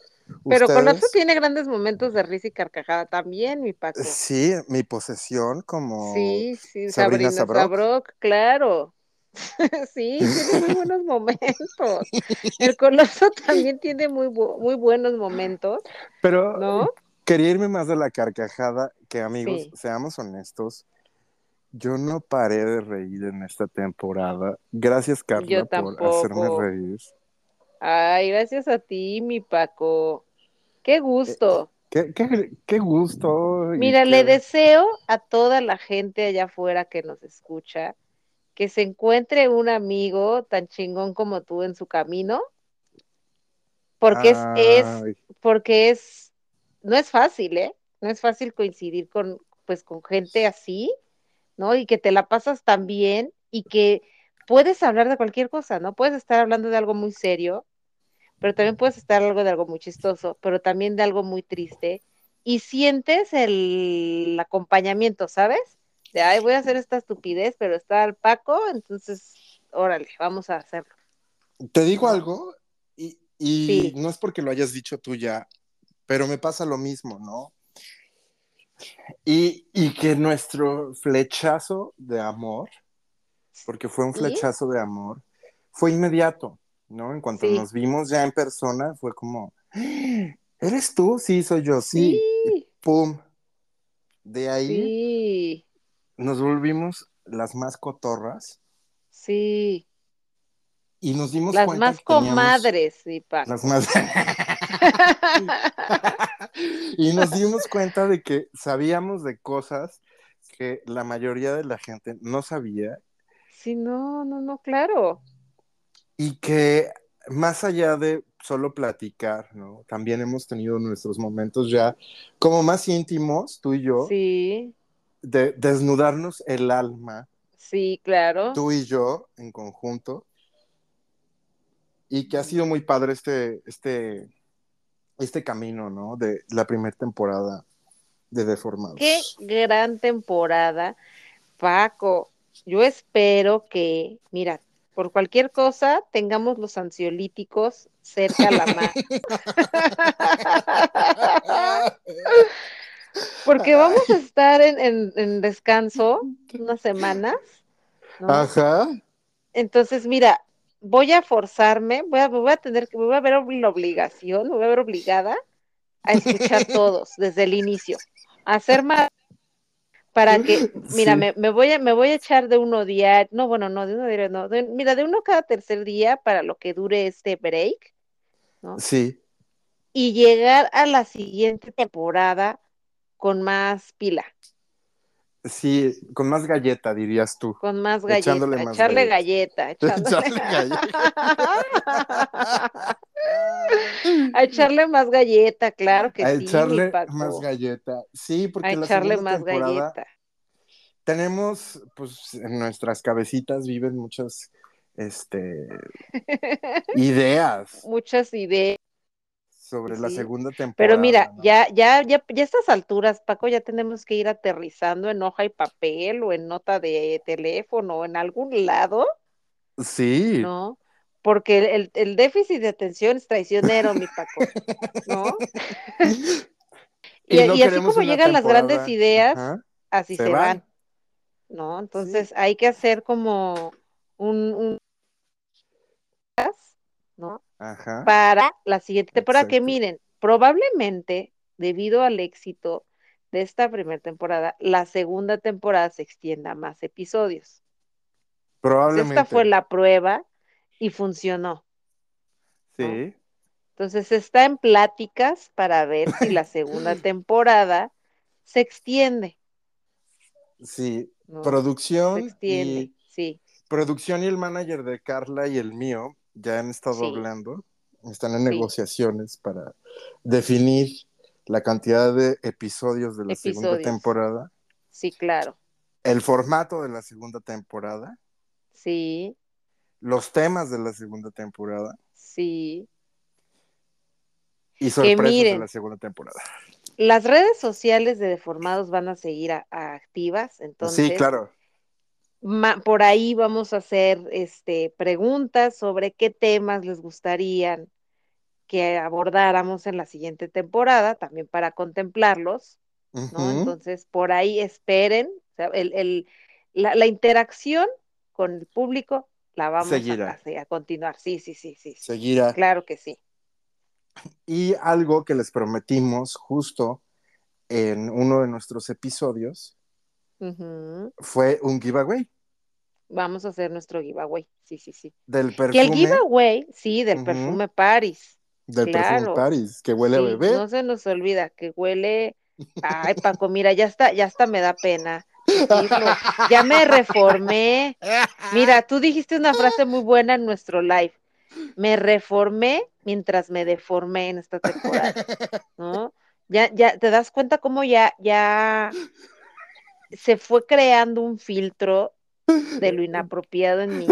Pero 0.47 0.65
ustedes- 0.65 1.11
tiene 1.11 1.35
grandes 1.35 1.67
momentos 1.67 2.13
de 2.13 2.23
risa 2.23 2.47
y 2.47 2.51
carcajada 2.51 3.05
también, 3.05 3.61
mi 3.61 3.73
Paco. 3.73 4.01
Sí, 4.03 4.53
mi 4.67 4.83
posesión 4.83 5.61
como 5.61 6.13
Sí, 6.13 6.55
sí, 6.55 6.89
Sabrina 6.91 7.29
Sabrina 7.29 7.31
Sabrok. 7.31 7.57
Sabrok, 7.57 8.09
claro. 8.19 8.93
Sí, 9.93 10.19
tiene 10.19 10.65
muy 10.67 10.75
buenos 10.75 11.03
momentos. 11.05 12.07
El 12.59 12.75
Coloso 12.77 13.29
también 13.47 13.79
tiene 13.79 14.09
muy, 14.09 14.27
bu- 14.27 14.57
muy 14.59 14.75
buenos 14.75 15.13
momentos, 15.13 15.81
Pero 16.21 16.57
¿no? 16.57 16.89
quería 17.23 17.49
irme 17.49 17.67
más 17.69 17.87
de 17.87 17.95
la 17.95 18.09
carcajada, 18.11 18.91
que 19.07 19.21
amigos, 19.21 19.63
Sí. 19.63 19.71
seamos 19.75 20.19
honestos, 20.19 20.85
yo 21.71 21.97
no 21.97 22.19
paré 22.19 22.65
de 22.65 22.81
reír 22.81 23.23
en 23.25 23.43
esta 23.43 23.67
temporada. 23.67 24.57
Gracias, 24.71 25.23
Carla, 25.23 25.65
por 25.65 26.03
hacerme 26.03 26.49
reír. 26.57 26.97
Ay, 27.79 28.29
gracias 28.29 28.67
a 28.67 28.79
ti, 28.79 29.21
mi 29.21 29.39
Paco. 29.39 30.25
Qué 30.83 30.99
gusto. 30.99 31.71
Qué, 31.89 32.13
qué- 32.13 32.51
qué 32.65 32.79
gusto. 32.79 33.71
Mira, 33.77 34.03
qué- 34.03 34.09
le 34.09 34.23
deseo 34.23 34.87
a 35.07 35.17
toda 35.19 35.61
la 35.61 35.77
gente 35.77 36.25
allá 36.25 36.45
afuera 36.45 36.85
que 36.85 37.03
nos 37.03 37.21
escucha 37.23 37.95
que 38.53 38.69
se 38.69 38.81
encuentre 38.81 39.47
un 39.49 39.69
amigo 39.69 40.43
tan 40.43 40.67
chingón 40.67 41.13
como 41.13 41.41
tú 41.41 41.63
en 41.63 41.73
su 41.73 41.85
camino, 41.85 42.41
porque 43.97 44.31
es, 44.31 44.39
es, 44.57 45.15
porque 45.39 45.89
es, 45.89 46.31
no 46.81 46.95
es 46.97 47.09
fácil, 47.09 47.57
¿eh? 47.57 47.73
No 48.01 48.09
es 48.09 48.19
fácil 48.19 48.53
coincidir 48.53 49.09
con, 49.09 49.39
pues, 49.65 49.83
con 49.83 50.03
gente 50.03 50.45
así, 50.45 50.93
¿no? 51.61 51.75
Y 51.75 51.85
que 51.85 51.99
te 51.99 52.11
la 52.11 52.27
pasas 52.27 52.63
tan 52.63 52.87
bien 52.87 53.31
y 53.51 53.61
que 53.61 54.01
puedes 54.47 54.81
hablar 54.81 55.07
de 55.07 55.15
cualquier 55.15 55.49
cosa, 55.49 55.79
¿no? 55.79 55.93
Puedes 55.93 56.15
estar 56.15 56.39
hablando 56.39 56.69
de 56.69 56.77
algo 56.77 56.95
muy 56.95 57.11
serio, 57.11 57.65
pero 58.39 58.55
también 58.55 58.75
puedes 58.77 58.97
estar 58.97 59.21
hablando 59.21 59.43
de 59.43 59.51
algo 59.51 59.67
muy 59.67 59.77
chistoso, 59.77 60.39
pero 60.41 60.59
también 60.59 60.95
de 60.95 61.03
algo 61.03 61.21
muy 61.21 61.43
triste 61.43 62.01
y 62.43 62.59
sientes 62.59 63.31
el 63.33 64.35
acompañamiento, 64.39 65.27
¿sabes? 65.27 65.77
De, 66.13 66.21
ay, 66.21 66.39
voy 66.39 66.53
a 66.53 66.57
hacer 66.57 66.77
esta 66.77 66.97
estupidez, 66.97 67.55
pero 67.59 67.75
está 67.75 68.03
el 68.03 68.15
Paco, 68.15 68.59
entonces, 68.73 69.61
órale, 69.71 70.09
vamos 70.17 70.49
a 70.49 70.57
hacerlo. 70.57 70.93
Te 71.71 71.85
digo 71.85 72.07
algo, 72.07 72.55
y, 72.95 73.19
y 73.37 73.67
Sí. 73.67 73.93
no 73.95 74.09
es 74.09 74.17
porque 74.17 74.41
lo 74.41 74.49
hayas 74.49 74.73
dicho 74.73 74.97
tú 74.97 75.15
ya, 75.15 75.47
pero 76.07 76.25
me 76.25 76.39
pasa 76.39 76.65
lo 76.65 76.79
mismo, 76.79 77.19
¿no? 77.19 77.53
Y, 79.25 79.67
y 79.73 79.93
que 79.93 80.15
nuestro 80.15 80.93
flechazo 80.95 81.93
de 81.97 82.19
amor, 82.19 82.69
porque 83.65 83.87
fue 83.89 84.05
un 84.05 84.13
¿Sí? 84.13 84.19
flechazo 84.19 84.67
de 84.67 84.79
amor, 84.79 85.21
fue 85.71 85.91
inmediato, 85.91 86.59
¿no? 86.89 87.13
En 87.13 87.21
cuanto 87.21 87.47
Sí. 87.47 87.53
nos 87.57 87.71
vimos 87.73 88.09
ya 88.09 88.23
en 88.23 88.31
persona, 88.31 88.93
fue 88.99 89.13
como, 89.13 89.53
¿eres 90.59 90.93
tú? 90.95 91.19
Sí, 91.19 91.43
soy 91.43 91.61
yo, 91.63 91.81
sí. 91.81 92.19
Sí, 92.45 92.67
¡Pum! 92.81 93.17
De 94.23 94.49
ahí 94.49 94.67
sí, 94.67 95.65
nos 96.17 96.39
volvimos 96.41 97.09
las 97.25 97.55
más 97.55 97.77
cotorras 97.77 98.59
sí. 99.09 99.87
y 100.99 101.13
nos 101.15 101.31
dimos 101.31 101.55
Las 101.55 101.65
cuenta 101.65 101.85
más 101.87 101.97
que 101.97 102.03
teníamos- 102.05 102.29
comadres, 102.29 102.95
sí, 103.03 103.21
Paco. 103.21 103.49
Las 103.51 103.63
más. 103.63 103.87
y 106.97 107.13
nos 107.13 107.31
dimos 107.31 107.67
cuenta 107.67 108.07
de 108.07 108.21
que 108.21 108.47
sabíamos 108.53 109.23
de 109.23 109.37
cosas 109.37 110.01
que 110.57 110.81
la 110.85 111.03
mayoría 111.03 111.55
de 111.55 111.63
la 111.63 111.77
gente 111.77 112.17
no 112.21 112.41
sabía 112.41 112.97
Sí, 113.49 113.75
no, 113.75 114.25
no, 114.25 114.41
no, 114.41 114.57
claro. 114.57 115.21
y 116.17 116.37
que 116.37 116.89
más 117.27 117.63
allá 117.63 117.95
de 117.95 118.23
solo 118.43 118.73
platicar, 118.73 119.55
¿no? 119.55 119.83
También 119.87 120.19
hemos 120.21 120.47
tenido 120.47 120.79
nuestros 120.79 121.19
momentos 121.19 121.69
ya 121.69 121.95
como 122.39 122.63
más 122.63 122.87
íntimos, 122.87 123.59
tú 123.61 123.75
y 123.75 123.83
yo, 123.83 124.07
Sí, 124.07 124.73
de 125.21 125.51
desnudarnos 125.51 126.43
el 126.47 126.71
alma, 126.71 127.27
sí, 127.57 128.01
claro. 128.03 128.53
tú 128.53 128.71
y 128.71 128.83
yo 128.85 129.29
en 129.37 129.51
conjunto, 129.51 130.25
y 132.09 132.27
que 132.27 132.37
ha 132.37 132.43
sido 132.43 132.65
muy 132.65 132.81
padre 132.81 133.13
este, 133.13 133.61
este, 133.67 134.27
este 135.23 135.43
camino, 135.43 135.89
¿no? 135.89 136.15
De 136.17 136.43
la 136.49 136.65
primera 136.65 136.95
temporada 136.95 137.63
de 138.29 138.45
Deformados. 138.45 138.97
Qué 138.97 139.21
gran 139.39 139.99
temporada, 139.99 140.95
Paco. 141.57 142.31
Yo 142.65 142.83
espero 142.83 143.65
que, 143.69 144.19
mira, 144.31 144.61
por 144.93 145.11
cualquier 145.11 145.51
cosa 145.51 146.03
tengamos 146.11 146.57
los 146.57 146.77
ansiolíticos 146.77 147.89
cerca 148.01 148.49
a 148.49 148.51
la 148.51 148.65
mano. 148.67 148.91
Porque 153.45 153.75
vamos 153.75 154.09
a 154.09 154.17
estar 154.17 154.61
en, 154.61 154.79
en- 154.79 155.13
en 155.15 155.41
descanso 155.41 156.21
unas 156.59 156.81
semanas, 156.81 157.35
¿no? 158.19 158.29
Ajá. 158.29 158.87
Entonces, 159.53 160.07
mira, 160.07 160.41
voy 160.81 161.11
a 161.13 161.21
forzarme, 161.21 162.03
voy 162.07 162.19
a, 162.19 162.27
voy 162.27 162.51
a 162.51 162.57
tener 162.57 162.87
que, 162.87 162.97
me 162.97 163.05
voy 163.05 163.15
a 163.15 163.21
ver 163.21 163.33
la 163.33 163.69
obligación, 163.69 164.49
me 164.49 164.55
voy 164.55 164.65
a 164.65 164.69
ver 164.69 164.79
obligada 164.79 165.37
a 166.03 166.13
escuchar 166.13 166.65
todos 166.73 167.13
desde 167.17 167.43
el 167.43 167.53
inicio, 167.53 167.97
a 168.45 168.55
hacer 168.55 168.83
más 168.83 169.07
para 170.13 170.39
que, 170.39 170.57
mira, 170.95 171.13
Sí. 171.13 171.19
me, 171.19 171.33
me 171.37 171.49
voy 171.49 171.71
a, 171.71 171.79
me 171.79 171.93
voy 171.93 172.09
a 172.09 172.15
echar 172.15 172.47
de 172.49 172.57
uno 172.57 172.85
diario, 172.85 173.29
no, 173.31 173.47
bueno, 173.47 173.69
no, 173.69 173.87
de 173.87 173.95
uno 173.95 174.07
diario, 174.07 174.29
no, 174.29 174.49
de- 174.49 174.63
mira, 174.63 174.95
de 174.95 175.03
uno 175.03 175.21
cada 175.21 175.43
tercer 175.43 175.85
día 175.85 176.17
para 176.17 176.43
lo 176.43 176.55
que 176.57 176.73
dure 176.73 177.07
este 177.07 177.35
break, 177.37 177.93
¿no? 178.61 178.77
Sí, 178.79 179.21
Y 179.93 180.13
llegar 180.13 180.69
a 180.73 180.85
la 180.85 181.05
siguiente 181.05 181.71
temporada 181.71 182.59
con 183.17 183.41
más 183.41 183.93
pila, 183.93 184.25
sí, 185.43 185.91
con 186.13 186.29
más 186.29 186.45
galleta, 186.47 186.93
dirías 186.93 187.37
tú. 187.39 187.55
con 187.59 187.81
más 187.81 188.03
galleta, 188.05 188.19
Echándole 188.31 188.57
más 188.57 188.75
echarle 188.75 188.77
galleta. 188.77 189.07
galleta, 189.07 189.71
echándole... 189.71 190.27
Echarle 190.35 190.75
A 194.33 194.43
echarle 194.43 194.87
más 194.87 195.09
galleta, 195.09 195.71
claro 195.71 196.11
que 196.13 196.23
a 196.23 196.25
sí, 196.25 196.31
mi 196.35 196.45
echarle 196.45 196.89
Paco. 196.89 197.13
más 197.13 197.39
galleta. 197.39 198.01
Sí, 198.13 198.47
porque 198.47 198.69
A 198.73 198.75
la 198.75 198.85
echarle 198.85 198.87
segunda 198.87 199.21
más 199.31 199.43
temporada 199.45 199.73
galleta. 199.73 200.05
tenemos, 201.03 201.83
pues, 201.95 202.33
en 202.35 202.59
nuestras 202.59 203.01
cabecitas 203.01 203.65
viven 203.67 203.95
muchas, 203.97 204.51
este, 204.95 205.67
ideas 206.95 207.81
Muchas 207.83 208.33
ideas. 208.33 208.77
Sobre 209.71 209.97
la 209.97 210.09
segunda 210.09 210.49
temporada. 210.51 210.75
Pero 210.75 210.97
mira, 210.97 211.31
¿no? 211.33 211.43
ya, 211.43 211.67
ya, 211.69 212.01
ya, 212.01 212.21
ya 212.27 212.41
a 212.41 212.43
estas 212.43 212.67
alturas, 212.67 213.21
Paco, 213.25 213.47
ya 213.47 213.61
tenemos 213.61 214.03
que 214.03 214.15
ir 214.15 214.27
aterrizando 214.27 215.09
en 215.09 215.23
hoja 215.23 215.45
y 215.45 215.49
papel 215.49 216.23
o 216.23 216.33
en 216.33 216.47
nota 216.47 216.81
de 216.81 217.21
teléfono 217.25 217.99
o 217.99 218.05
en 218.05 218.17
algún 218.17 218.65
lado, 218.65 219.07
Sí, 219.77 220.39
¿no? 220.41 220.77
Porque 221.21 221.75
el, 221.75 221.91
el 221.93 222.15
déficit 222.17 222.59
de 222.61 222.67
atención 222.67 223.15
es 223.15 223.27
traicionero, 223.27 223.93
mi 223.93 224.07
Paco, 224.07 224.43
¿no? 225.07 225.37
Y, 227.27 227.39
Y 227.39 227.47
no 227.47 227.55
y 227.55 227.63
así 227.63 227.77
como 227.77 228.01
llegan 228.01 228.33
las 228.33 228.43
grandes 228.43 228.85
ideas, 228.89 229.37
Ajá. 229.37 229.63
así 229.89 230.17
Se 230.17 230.25
se, 230.25 230.29
van. 230.29 230.41
van. 230.41 230.63
¿no? 231.47 231.79
Entonces 231.79 232.33
hay 232.35 232.57
que 232.57 232.67
hacer 232.67 233.03
como 233.03 233.71
un, 234.17 234.53
un 234.53 234.77
¿no? 237.15 237.41
Ajá. 237.61 238.03
Para 238.05 238.55
la 238.65 238.79
siguiente 238.79 239.11
temporada, 239.11 239.47
que 239.47 239.61
miren, 239.61 239.99
probablemente 240.19 241.31
debido 241.57 242.01
al 242.01 242.19
éxito 242.19 242.87
de 243.31 243.41
esta 243.41 243.69
primera 243.69 244.01
temporada, 244.01 244.55
la 244.59 244.87
segunda 244.87 245.37
temporada 245.37 245.91
se 245.91 246.01
extienda 246.01 246.51
a 246.51 246.55
más 246.55 246.81
episodios. 246.81 247.61
Probablemente. 248.61 249.13
esta 249.13 249.25
fue 249.25 249.45
la 249.45 249.67
prueba 249.67 250.25
y 250.79 250.89
funcionó. 250.89 251.63
Sí, 252.77 253.13
Entonces 253.75 254.11
está 254.11 254.45
en 254.45 254.57
pláticas 254.57 255.51
para 255.53 255.85
ver 255.85 256.11
si 256.13 256.29
la 256.29 256.45
segunda 256.45 256.95
temporada 256.95 257.91
se 258.43 258.61
extiende. 258.61 259.37
sí. 260.63 261.13
¿no? 261.27 261.43
Producción 261.43 262.15
se 262.15 262.27
extiende, 262.27 262.81
y 262.81 262.95
sí. 263.07 263.41
producción 263.69 264.23
y 264.23 264.25
el 264.25 264.37
manager 264.37 264.83
de 264.83 264.99
Carla 264.99 265.47
y 265.47 265.59
el 265.59 265.73
mío 265.73 266.17
ya 266.33 266.59
han 266.59 266.69
estado 266.69 266.99
Sí. 266.99 267.05
hablando, 267.05 267.63
están 268.11 268.33
en 268.33 268.39
Sí. 268.39 268.45
negociaciones 268.49 269.37
para 269.37 269.73
definir 270.23 270.89
la 271.45 271.61
cantidad 271.61 272.13
de 272.13 272.37
episodios 272.43 273.17
de 273.17 273.25
la 273.25 273.35
segunda 273.35 273.77
temporada, 273.79 274.51
Sí, 274.89 275.11
claro. 275.11 275.57
el 276.03 276.21
formato 276.21 276.81
de 276.83 276.89
la 276.89 277.01
segunda 277.01 277.39
temporada, 277.39 278.17
Sí, 278.73 279.35
los 279.99 280.31
temas 280.31 280.71
de 280.71 280.79
la 280.79 280.93
segunda 280.93 281.29
temporada 281.31 281.95
sí. 282.13 282.87
y 284.79 284.89
sorpresas 284.89 285.17
de 285.23 285.29
miren. 285.29 285.59
la 285.59 285.67
segunda 285.67 285.97
temporada. 285.97 286.39
Las 286.97 287.23
redes 287.23 287.59
sociales 287.59 288.19
de 288.19 288.27
Deformados 288.27 288.89
van 288.89 289.07
a 289.09 289.15
seguir 289.15 289.51
a- 289.51 289.67
a 289.71 289.93
activas, 289.93 290.59
entonces 290.61 291.07
sí, 291.09 291.15
claro. 291.15 291.49
Por 292.83 293.03
ahí 293.03 293.33
vamos 293.33 293.73
a 293.73 293.77
hacer 293.77 294.27
este, 294.31 294.93
preguntas 294.97 295.77
sobre 295.77 296.11
qué 296.11 296.29
temas 296.29 296.85
les 296.85 296.99
gustarían 297.01 297.89
que 298.67 298.97
abordáramos 298.97 299.85
en 299.85 299.97
la 299.97 300.05
siguiente 300.05 300.47
temporada, 300.47 301.15
también 301.15 301.47
para 301.47 301.71
contemplarlos. 301.71 302.79
Entonces, 303.13 304.05
por 304.09 304.31
ahí 304.31 304.59
esperen, 304.59 305.27
o 305.27 305.55
sea, 305.55 305.67
el, 305.73 305.93
el- 305.93 306.27
la, 306.73 306.95
la 306.95 307.05
interacción 307.05 307.87
con 308.31 308.53
el 308.53 308.65
público 308.65 309.27
la 309.55 309.69
vamos 309.69 309.89
Seguirá. 309.89 310.39
a, 310.45 310.61
a 310.61 310.65
continuar. 310.65 311.19
Sí, 311.19 311.39
sí, 311.39 311.53
sí, 311.53 311.75
sí. 311.75 311.95
Seguirá. 311.99 312.53
Claro 312.53 312.85
que 312.85 312.95
sí. 312.95 313.19
Y 314.45 314.75
algo 314.81 315.25
que 315.25 315.35
les 315.35 315.51
prometimos 315.51 316.35
justo 316.35 317.01
en 317.69 318.09
uno 318.09 318.41
de 318.41 318.47
nuestros 318.47 318.89
episodios 318.89 319.77
Fue 321.19 321.59
un 321.61 321.79
giveaway 321.79 322.27
Vamos 323.09 323.45
a 323.45 323.49
hacer 323.49 323.71
nuestro 323.71 324.01
giveaway. 324.01 324.47
Sí, 324.63 324.77
sí, 324.77 324.93
sí. 324.93 325.13
del 325.25 325.53
perfume, 325.53 325.71
Que 325.71 325.81
el 325.81 325.93
giveaway, 325.93 326.67
sí, 326.73 327.03
del 327.03 327.23
perfume 327.23 327.67
Paris. 327.67 328.39
del 328.65 328.85
claro. 328.85 329.09
perfume 329.09 329.35
Paris, 329.35 329.81
que 329.81 329.93
huele 329.93 330.17
a 330.17 330.21
bebé. 330.21 330.51
No 330.53 330.67
se 330.69 330.81
nos 330.81 331.05
olvida 331.07 331.49
que 331.49 331.73
huele. 331.75 332.35
Ay, 332.81 333.15
Paco, 333.15 333.49
mira, 333.49 333.73
ya 333.73 333.85
está, 333.85 334.13
ya 334.13 334.25
está, 334.25 334.47
me 334.47 334.61
da 334.61 334.73
pena 334.73 335.25
decirlo. 335.45 336.05
Ya 336.49 336.63
me 336.63 336.85
reformé. 336.85 337.97
Mira, 338.53 338.81
tú 338.83 338.99
dijiste 338.99 339.37
una 339.37 339.53
frase 339.53 339.85
muy 339.85 340.01
buena 340.01 340.35
en 340.35 340.45
nuestro 340.45 340.81
live. 340.81 341.13
Me 341.75 341.95
reformé 341.97 342.83
mientras 343.03 343.49
me 343.49 343.65
deformé 343.65 344.29
en 344.29 344.37
esta 344.37 344.59
temporada, 344.59 345.13
¿no? 345.77 346.13
Ya, 346.47 346.73
ya, 346.73 346.97
te 346.97 347.09
das 347.09 347.31
cuenta 347.31 347.57
cómo 347.57 347.83
ya, 347.83 348.13
ya 348.19 348.91
se 350.11 350.37
fue 350.37 350.65
creando 350.65 351.21
un 351.21 351.39
filtro 351.39 352.13
de 352.47 352.91
lo 352.91 353.03
inapropiado 353.03 353.81
en 353.81 353.97
mí. 353.97 354.07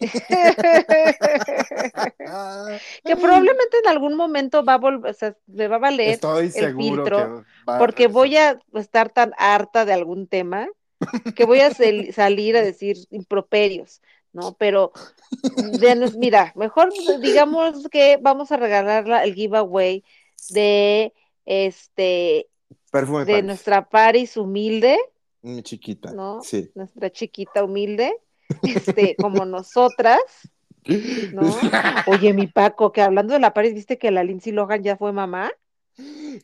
que 3.04 3.16
probablemente 3.16 3.78
en 3.84 3.88
algún 3.88 4.14
momento 4.16 4.64
va 4.64 4.74
a 4.74 4.78
volver, 4.78 5.10
o 5.10 5.14
sea, 5.14 5.36
me 5.46 5.68
va 5.68 5.76
a 5.76 5.78
valer 5.80 6.14
Estoy 6.14 6.50
seguro 6.50 7.04
filtro, 7.04 7.44
que 7.66 7.78
porque 7.78 8.06
voy 8.08 8.36
a 8.36 8.58
estar 8.74 9.10
tan 9.10 9.32
harta 9.38 9.84
de 9.84 9.92
algún 9.92 10.26
tema 10.26 10.68
que 11.34 11.44
voy 11.44 11.60
a 11.60 11.70
sal- 11.70 12.12
salir 12.14 12.56
a 12.56 12.62
decir 12.62 12.96
improperios, 13.10 14.00
¿no? 14.32 14.54
Pero, 14.58 14.92
de 15.80 15.94
mira, 16.16 16.52
mejor 16.56 16.92
digamos 17.20 17.88
que 17.88 18.18
vamos 18.20 18.52
a 18.52 18.56
regalar 18.56 19.06
la- 19.08 19.24
el 19.24 19.34
giveaway 19.34 20.04
de 20.48 21.12
este, 21.46 22.48
perfume 22.90 23.24
de 23.24 23.42
nuestra 23.42 23.88
Paris 23.88 24.36
humilde, 24.36 24.98
Mi 25.42 25.62
chiquita. 25.62 26.12
¿no? 26.12 26.40
Sí. 26.42 26.70
Nuestra 26.74 27.10
chiquita 27.10 27.64
humilde, 27.64 28.14
este, 28.62 29.16
como 29.20 29.44
nosotras, 29.44 30.20
¿no? 31.32 31.42
Oye, 32.06 32.32
mi 32.34 32.46
Paco, 32.46 32.92
que 32.92 33.02
hablando 33.02 33.34
de 33.34 33.40
la 33.40 33.52
Paris, 33.54 33.74
¿viste 33.74 33.98
que 33.98 34.10
la 34.10 34.24
Lindsay 34.24 34.52
Lohan 34.52 34.82
ya 34.82 34.96
fue 34.96 35.12
mamá? 35.12 35.52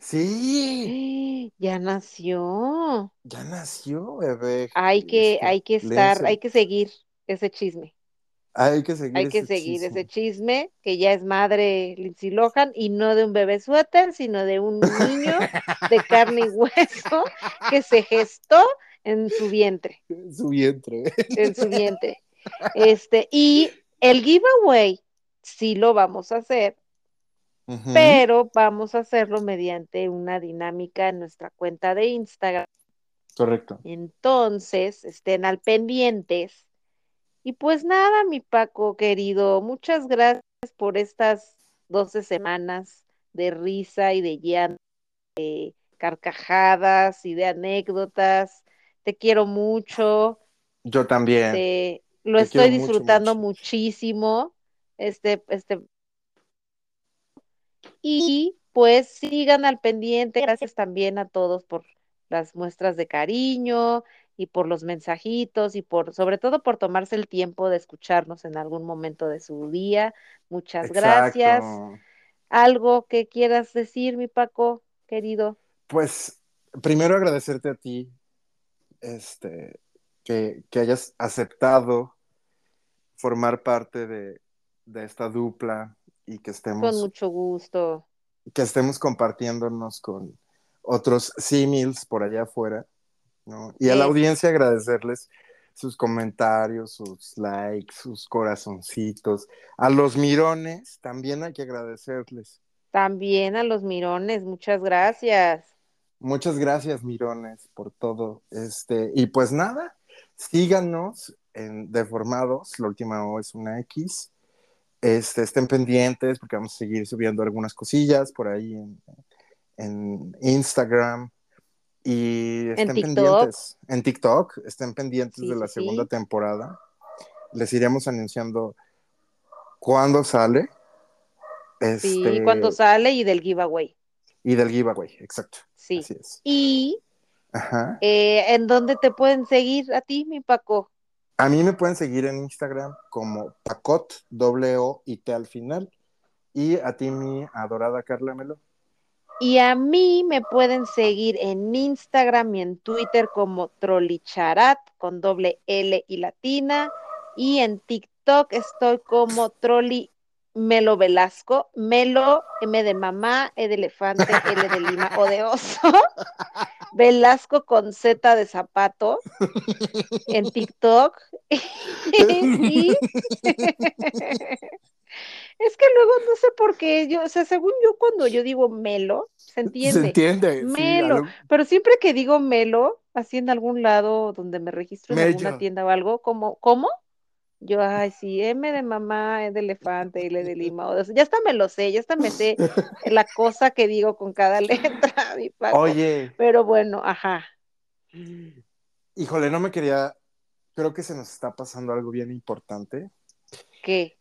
Sí, 0.01 1.53
Ya 1.59 1.79
nació. 1.79 3.13
ya 3.25 3.45
nació, 3.45 4.17
bebé. 4.19 4.71
Hay 4.75 5.05
que, 5.05 5.35
Este, 5.35 5.47
hay 5.47 5.63
que 5.63 5.77
estar, 5.77 6.25
hay 6.27 6.39
que 6.39 6.51
seguir 6.51 6.93
ese 7.27 7.51
chisme. 7.51 7.96
Hay 8.59 8.83
que 8.83 8.97
seguir 8.97 9.17
Hay 9.19 9.29
que 9.29 9.39
ese 9.39 9.47
seguir 9.49 9.85
ese 9.85 10.07
chisme. 10.07 10.71
que 10.83 10.97
ya 10.97 11.13
es 11.13 11.23
madre 11.23 11.95
Lindsay 11.99 12.31
Lohan, 12.31 12.73
y 12.75 12.89
no 12.89 13.15
de 13.15 13.25
un 13.25 13.33
bebé 13.33 13.61
suéter, 13.61 14.13
sino 14.15 14.45
de 14.45 14.61
un 14.61 14.81
niño 14.81 15.39
de 15.91 15.97
carne 16.09 16.43
y 16.47 16.49
hueso 16.49 17.25
que 17.71 17.83
se 17.83 18.03
gestó 18.03 18.65
en 19.05 19.31
su 19.31 19.49
vientre, 19.51 20.03
Su 20.35 20.49
vientre. 20.49 21.05
en 21.29 21.55
su 21.55 21.69
vientre. 21.69 22.23
Este, 22.75 23.29
y 23.31 23.71
el 24.01 24.23
giveaway 24.23 25.01
sí 25.43 25.75
lo 25.75 25.95
vamos 25.95 26.33
a 26.33 26.37
hacer, 26.37 26.77
pero 27.93 28.51
vamos 28.55 28.95
a 28.95 29.01
hacerlo 29.01 29.43
mediante 29.43 30.09
una 30.09 30.41
dinámica 30.41 31.09
en 31.09 31.19
nuestra 31.19 31.51
cuenta 31.51 31.95
de 31.95 32.07
Instagram. 32.07 32.67
Correcto. 33.37 33.81
Entonces, 33.85 35.05
estén 35.05 35.45
al 35.45 35.59
pendientes. 35.59 36.66
Y 37.47 37.53
pues 37.53 37.85
nada, 37.85 38.25
mi 38.25 38.41
Paco 38.41 38.97
querido, 38.97 39.63
muchas 39.63 40.09
gracias 40.09 40.43
por 40.77 40.99
estas 40.99 41.57
12 41.87 42.25
semanas 42.25 43.05
de 43.35 43.53
risa 43.53 44.15
y 44.15 44.21
de 44.21 44.41
llanto, 44.41 44.83
de 45.37 45.73
carcajadas 45.97 47.25
y 47.25 47.35
de 47.37 47.45
anécdotas. 47.45 48.65
Te 49.05 49.17
quiero 49.17 49.47
mucho, 49.47 50.41
Yo 50.83 51.07
también. 51.07 51.53
te, 51.53 52.03
lo 52.25 52.39
Te 52.39 52.45
estoy 52.47 52.73
mucho, 52.73 52.81
disfrutando 52.81 53.37
mucho. 53.37 53.61
muchísimo. 53.61 54.53
Este, 54.99 55.45
este, 55.47 55.83
y 58.03 58.57
pues 58.73 59.07
sigan 59.07 59.65
al 59.65 59.79
pendiente. 59.79 60.41
Gracias 60.41 60.75
también 60.75 61.17
a 61.17 61.29
todos 61.29 61.63
por 61.63 61.85
las 62.29 62.57
muestras 62.57 62.97
de 62.97 63.07
cariño 63.07 64.03
y 64.37 64.47
por 64.47 64.67
los 64.67 64.83
mensajitos 64.85 65.77
y 65.77 65.83
por, 65.83 66.15
sobre 66.15 66.39
todo 66.39 66.63
por 66.63 66.77
tomarse 66.77 67.17
el 67.17 67.29
tiempo 67.29 67.69
de 67.69 67.77
escucharnos 67.77 68.45
en 68.45 68.57
algún 68.57 68.85
momento 68.85 69.29
de 69.29 69.41
su 69.41 69.71
día. 69.71 70.15
Muchas 70.49 70.91
gracias. 70.93 71.65
¿Algo 72.49 73.07
que 73.07 73.27
quieras 73.29 73.73
decir, 73.73 74.17
mi 74.17 74.29
Paco, 74.29 74.83
querido? 75.07 75.59
Pues 75.87 76.41
primero 76.83 77.17
agradecerte 77.17 77.71
a 77.71 77.75
ti, 77.75 78.11
este, 79.01 79.81
que, 80.23 80.65
que 80.71 80.79
hayas 80.81 81.15
aceptado 81.19 82.15
formar 83.17 83.63
parte 83.63 84.07
de, 84.07 84.41
de 84.85 85.05
esta 85.05 85.29
dupla 85.29 85.97
y 86.27 86.39
que 86.39 86.51
Con 86.51 86.55
estemos, 86.55 86.97
mucho 86.97 87.29
gusto. 87.29 88.07
que 88.53 88.63
estemos 88.63 88.99
compartiéndonos 88.99 90.01
con 90.01 90.39
otros 90.83 91.33
símils 91.37 92.05
por 92.07 92.23
allá 92.23 92.43
afuera, 92.43 92.87
¿no? 93.47 93.75
Y 93.79 93.89
a 93.91 93.97
la 93.97 94.05
Eso. 94.05 94.11
audiencia 94.11 94.49
agradecerles 94.51 95.29
sus 95.75 95.97
comentarios, 95.97 96.93
sus 96.95 97.37
likes, 97.39 97.95
sus 97.95 98.27
corazoncitos. 98.29 99.49
A 99.77 99.91
los 99.91 100.17
mirones 100.17 100.99
también 101.01 101.43
hay 101.45 101.53
que 101.53 101.63
agradecerles. 101.63 102.61
También 102.91 103.57
a 103.57 103.63
los 103.63 103.83
mirones, 103.83 104.43
muchas 104.45 104.83
gracias. 104.83 105.65
Muchas 106.19 106.59
gracias, 106.59 107.05
Mirones, 107.05 107.69
por 107.75 107.91
todo. 107.91 108.43
Este, 108.51 109.13
y 109.15 109.27
pues 109.27 109.53
nada, 109.53 109.95
síganos 110.35 111.37
en 111.53 111.93
Deformados, 111.93 112.79
la 112.79 112.89
última 112.89 113.27
O 113.27 113.39
es 113.39 113.55
una 113.55 113.79
X. 113.81 114.33
Este, 115.03 115.43
estén 115.43 115.67
pendientes 115.67 116.39
porque 116.39 116.57
vamos 116.57 116.75
a 116.75 116.79
seguir 116.79 117.07
subiendo 117.07 117.43
algunas 117.43 117.75
cosillas 117.75 118.33
por 118.33 118.49
ahí 118.49 118.75
en, 118.75 119.03
en 119.77 120.37
Instagram. 120.41 121.31
Y 122.09 122.69
estén 122.71 122.95
TikTok. 122.95 123.15
pendientes 123.15 123.79
en 123.89 124.03
TikTok, 124.03 124.59
estén 124.65 124.95
pendientes 124.95 125.41
Sí, 125.43 125.49
de 125.49 125.57
la 125.57 125.67
segunda 125.67 126.05
sí. 126.05 126.09
temporada. 126.09 126.79
Les 127.53 127.73
iremos 127.73 128.07
anunciando 128.07 128.77
cuándo 129.81 130.23
sale. 130.23 130.69
Sí, 131.99 132.23
Este, 132.25 132.45
cuando 132.45 132.71
sale 132.73 133.11
y 133.11 133.25
del 133.25 133.41
giveaway. 133.41 133.97
Y 134.45 134.55
del 134.55 134.71
giveaway, 134.71 135.17
exacto. 135.21 135.59
Sí. 135.75 135.99
Así 135.99 136.17
es. 136.19 136.41
Y 136.45 137.03
Ajá. 137.53 137.99
eh, 138.01 138.55
¿en 138.55 138.67
dónde 138.67 138.97
te 138.97 139.11
pueden 139.11 139.45
seguir 139.47 139.93
a 139.93 140.01
ti, 140.01 140.25
mi 140.27 140.41
Paco? 140.41 140.91
A 141.39 141.49
mí 141.49 141.63
me 141.65 141.73
pueden 141.73 141.97
seguir 141.97 142.25
en 142.27 142.39
Instagram 142.39 142.95
como 143.11 143.53
Pacot, 143.65 144.25
doble 144.31 144.77
O 144.79 145.03
y 145.05 145.17
T 145.19 145.35
al 145.35 145.47
final. 145.47 145.91
Y 146.55 146.77
a 146.79 146.97
ti, 146.97 147.11
mi 147.11 147.45
adorada 147.53 148.03
Carla 148.03 148.35
Melo. 148.35 148.59
Y 149.39 149.59
a 149.59 149.75
mí 149.75 150.25
me 150.25 150.41
pueden 150.41 150.87
seguir 150.87 151.37
en 151.41 151.75
Instagram 151.75 152.55
y 152.55 152.63
en 152.63 152.79
Twitter 152.79 153.29
como 153.35 153.69
Trolicharat 153.69 154.79
con 154.97 155.21
doble 155.21 155.61
L 155.67 156.05
y 156.09 156.17
latina. 156.17 156.91
Y 157.37 157.59
en 157.59 157.79
TikTok 157.81 158.53
estoy 158.53 158.99
como 158.99 159.51
Troli 159.51 160.11
Melo 160.55 160.97
Velasco. 160.97 161.69
Melo, 161.75 162.43
M 162.63 162.83
de 162.83 162.95
mamá, 162.95 163.53
E 163.57 163.69
de 163.69 163.75
elefante, 163.75 164.25
L 164.25 164.69
de 164.69 164.81
lima 164.81 165.11
o 165.19 165.27
de 165.27 165.45
oso. 165.45 165.93
Velasco 166.95 167.67
con 167.67 167.93
Z 167.93 168.37
de 168.37 168.47
zapato 168.47 169.21
en 170.29 170.51
TikTok. 170.51 171.21
y 171.51 172.97
es 175.59 175.77
que 175.77 175.87
luego 175.95 176.13
no 176.29 176.37
sé 176.37 176.49
por 176.57 176.77
qué, 176.77 177.09
yo, 177.09 177.23
o 177.23 177.29
sea, 177.29 177.45
según 177.45 177.73
yo 177.83 177.97
cuando 177.99 178.27
yo 178.27 178.43
digo 178.43 178.69
Melo, 178.69 179.31
se 179.37 179.61
entiende. 179.61 180.01
Se 180.01 180.07
entiende. 180.09 180.61
sí, 180.61 180.67
Melo, 180.67 181.27
pero 181.49 181.65
siempre 181.65 181.95
que 182.01 182.13
digo 182.13 182.41
Melo, 182.41 183.01
así 183.15 183.39
en 183.39 183.51
algún 183.51 183.83
lado 183.83 184.33
donde 184.33 184.59
me 184.59 184.71
registro 184.71 185.15
en 185.15 185.23
alguna 185.23 185.59
tienda 185.59 185.85
o 185.85 185.89
algo, 185.89 186.21
como, 186.21 186.57
¿cómo? 186.57 186.89
Yo, 187.61 187.81
ay, 187.81 188.11
sí, 188.11 188.43
M 188.43 188.71
de 188.71 188.83
mamá, 188.83 189.47
E 189.47 189.51
de 189.51 189.61
elefante, 189.61 190.27
L 190.27 190.45
de 190.45 190.57
lima, 190.57 190.89
o 190.89 191.05
sea, 191.05 191.15
ya 191.15 191.23
hasta 191.23 191.39
me 191.45 191.55
lo 191.55 191.69
sé, 191.69 191.91
ya 191.91 192.01
hasta 192.01 192.17
me 192.17 192.31
sé 192.31 192.57
la 193.07 193.25
cosa 193.35 193.71
que 193.71 193.89
digo 193.89 194.17
con 194.17 194.33
cada 194.35 194.61
letra, 194.61 195.15
mi. 195.37 195.51
Oye, 195.73 196.35
Pero 196.37 196.65
bueno, 196.65 197.01
ajá, 197.03 197.47
híjole, 199.15 199.51
no 199.51 199.61
me 199.61 199.71
quería. 199.71 200.15
Creo 200.75 200.93
que 200.93 201.03
se 201.03 201.15
nos 201.15 201.33
está 201.33 201.55
pasando 201.55 201.93
algo 201.93 202.11
bien 202.11 202.31
importante. 202.31 203.11
¿qué? 203.83 204.16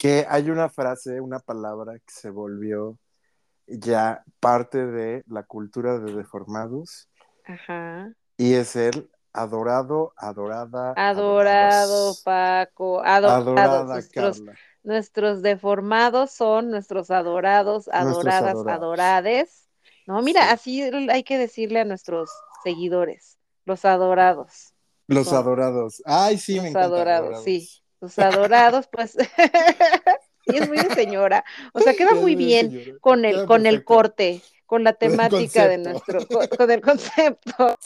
Que 0.00 0.24
hay 0.30 0.48
una 0.48 0.70
frase, 0.70 1.20
una 1.20 1.40
palabra 1.40 1.92
que 1.98 2.10
se 2.10 2.30
volvió 2.30 2.96
ya 3.66 4.24
parte 4.40 4.86
de 4.86 5.22
la 5.26 5.42
cultura 5.42 5.98
de 5.98 6.14
deformados 6.14 7.10
Ajá. 7.44 8.10
y 8.38 8.54
es 8.54 8.76
el 8.76 9.10
adorado, 9.34 10.14
adorada. 10.16 10.94
Adorado, 10.96 11.06
adorados. 11.84 12.22
Paco, 12.22 13.02
adorados. 13.04 13.42
Adorada 13.46 13.84
Nuestros, 13.84 14.38
Carla. 14.38 14.54
nuestros 14.84 15.42
deformados 15.42 16.30
son 16.30 16.70
nuestros 16.70 17.10
adorados, 17.10 17.88
adoradas, 17.92 18.42
adorados. 18.54 18.66
adorades. 18.66 19.68
No, 20.06 20.22
mira, 20.22 20.44
Sí. 20.44 20.48
así 20.50 20.82
hay 21.10 21.24
que 21.24 21.36
decirle 21.36 21.80
a 21.80 21.84
nuestros 21.84 22.30
seguidores, 22.64 23.36
los 23.66 23.84
adorados. 23.84 24.72
Los 25.06 25.28
Son 25.28 25.36
adorados. 25.38 26.02
Ay, 26.06 26.38
sí, 26.38 26.54
los 26.54 26.62
me 26.64 26.70
encanta. 26.70 26.86
adorados, 26.86 27.44
sí. 27.44 27.68
Los 28.00 28.18
adorados, 28.18 28.88
pues, 28.90 29.12
sí, 30.46 30.56
es 30.56 30.68
muy 30.68 30.78
de 30.78 30.94
señora. 30.94 31.44
O 31.72 31.80
sea, 31.80 31.94
queda 31.94 32.14
muy 32.14 32.34
bien 32.34 32.96
con 33.00 33.24
el, 33.24 33.46
con 33.46 33.66
el 33.66 33.84
corte, 33.84 34.40
con 34.66 34.84
la 34.84 34.94
temática 34.94 35.68
de 35.68 35.78
nuestro, 35.78 36.26
con, 36.26 36.46
con 36.48 36.70
el 36.70 36.80
concepto 36.80 37.76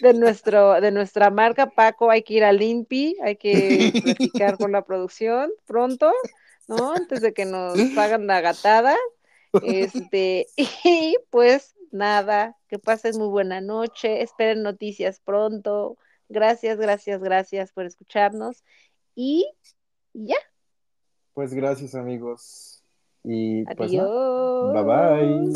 de 0.00 0.14
nuestro, 0.14 0.80
de 0.80 0.90
nuestra 0.90 1.30
marca, 1.30 1.66
Paco, 1.70 2.10
hay 2.10 2.22
que 2.22 2.34
ir 2.34 2.44
al 2.44 2.62
INPI, 2.62 3.16
hay 3.22 3.36
que 3.36 3.92
platicar 4.02 4.56
con 4.56 4.72
la 4.72 4.82
producción 4.82 5.50
pronto, 5.66 6.12
¿no? 6.66 6.94
Antes 6.94 7.20
de 7.20 7.32
que 7.32 7.44
nos 7.44 7.78
hagan 7.96 8.26
la 8.26 8.40
gatada. 8.40 8.96
Este, 9.62 10.46
y 10.56 11.16
pues 11.30 11.74
nada, 11.90 12.56
que 12.68 12.78
pasen 12.78 13.18
muy 13.18 13.28
buena 13.28 13.60
noche, 13.60 14.22
esperen 14.22 14.62
noticias 14.62 15.20
pronto. 15.20 15.98
Gracias, 16.28 16.78
gracias, 16.78 17.22
gracias 17.22 17.72
por 17.72 17.84
escucharnos. 17.84 18.64
Y 19.22 19.46
ya, 20.14 20.36
Pues 21.34 21.52
gracias, 21.52 21.94
amigos. 21.94 22.82
Y 23.22 23.66
pues 23.66 23.90
adiós. 23.90 24.72
Bye 24.72 24.82
bye. 24.82 25.52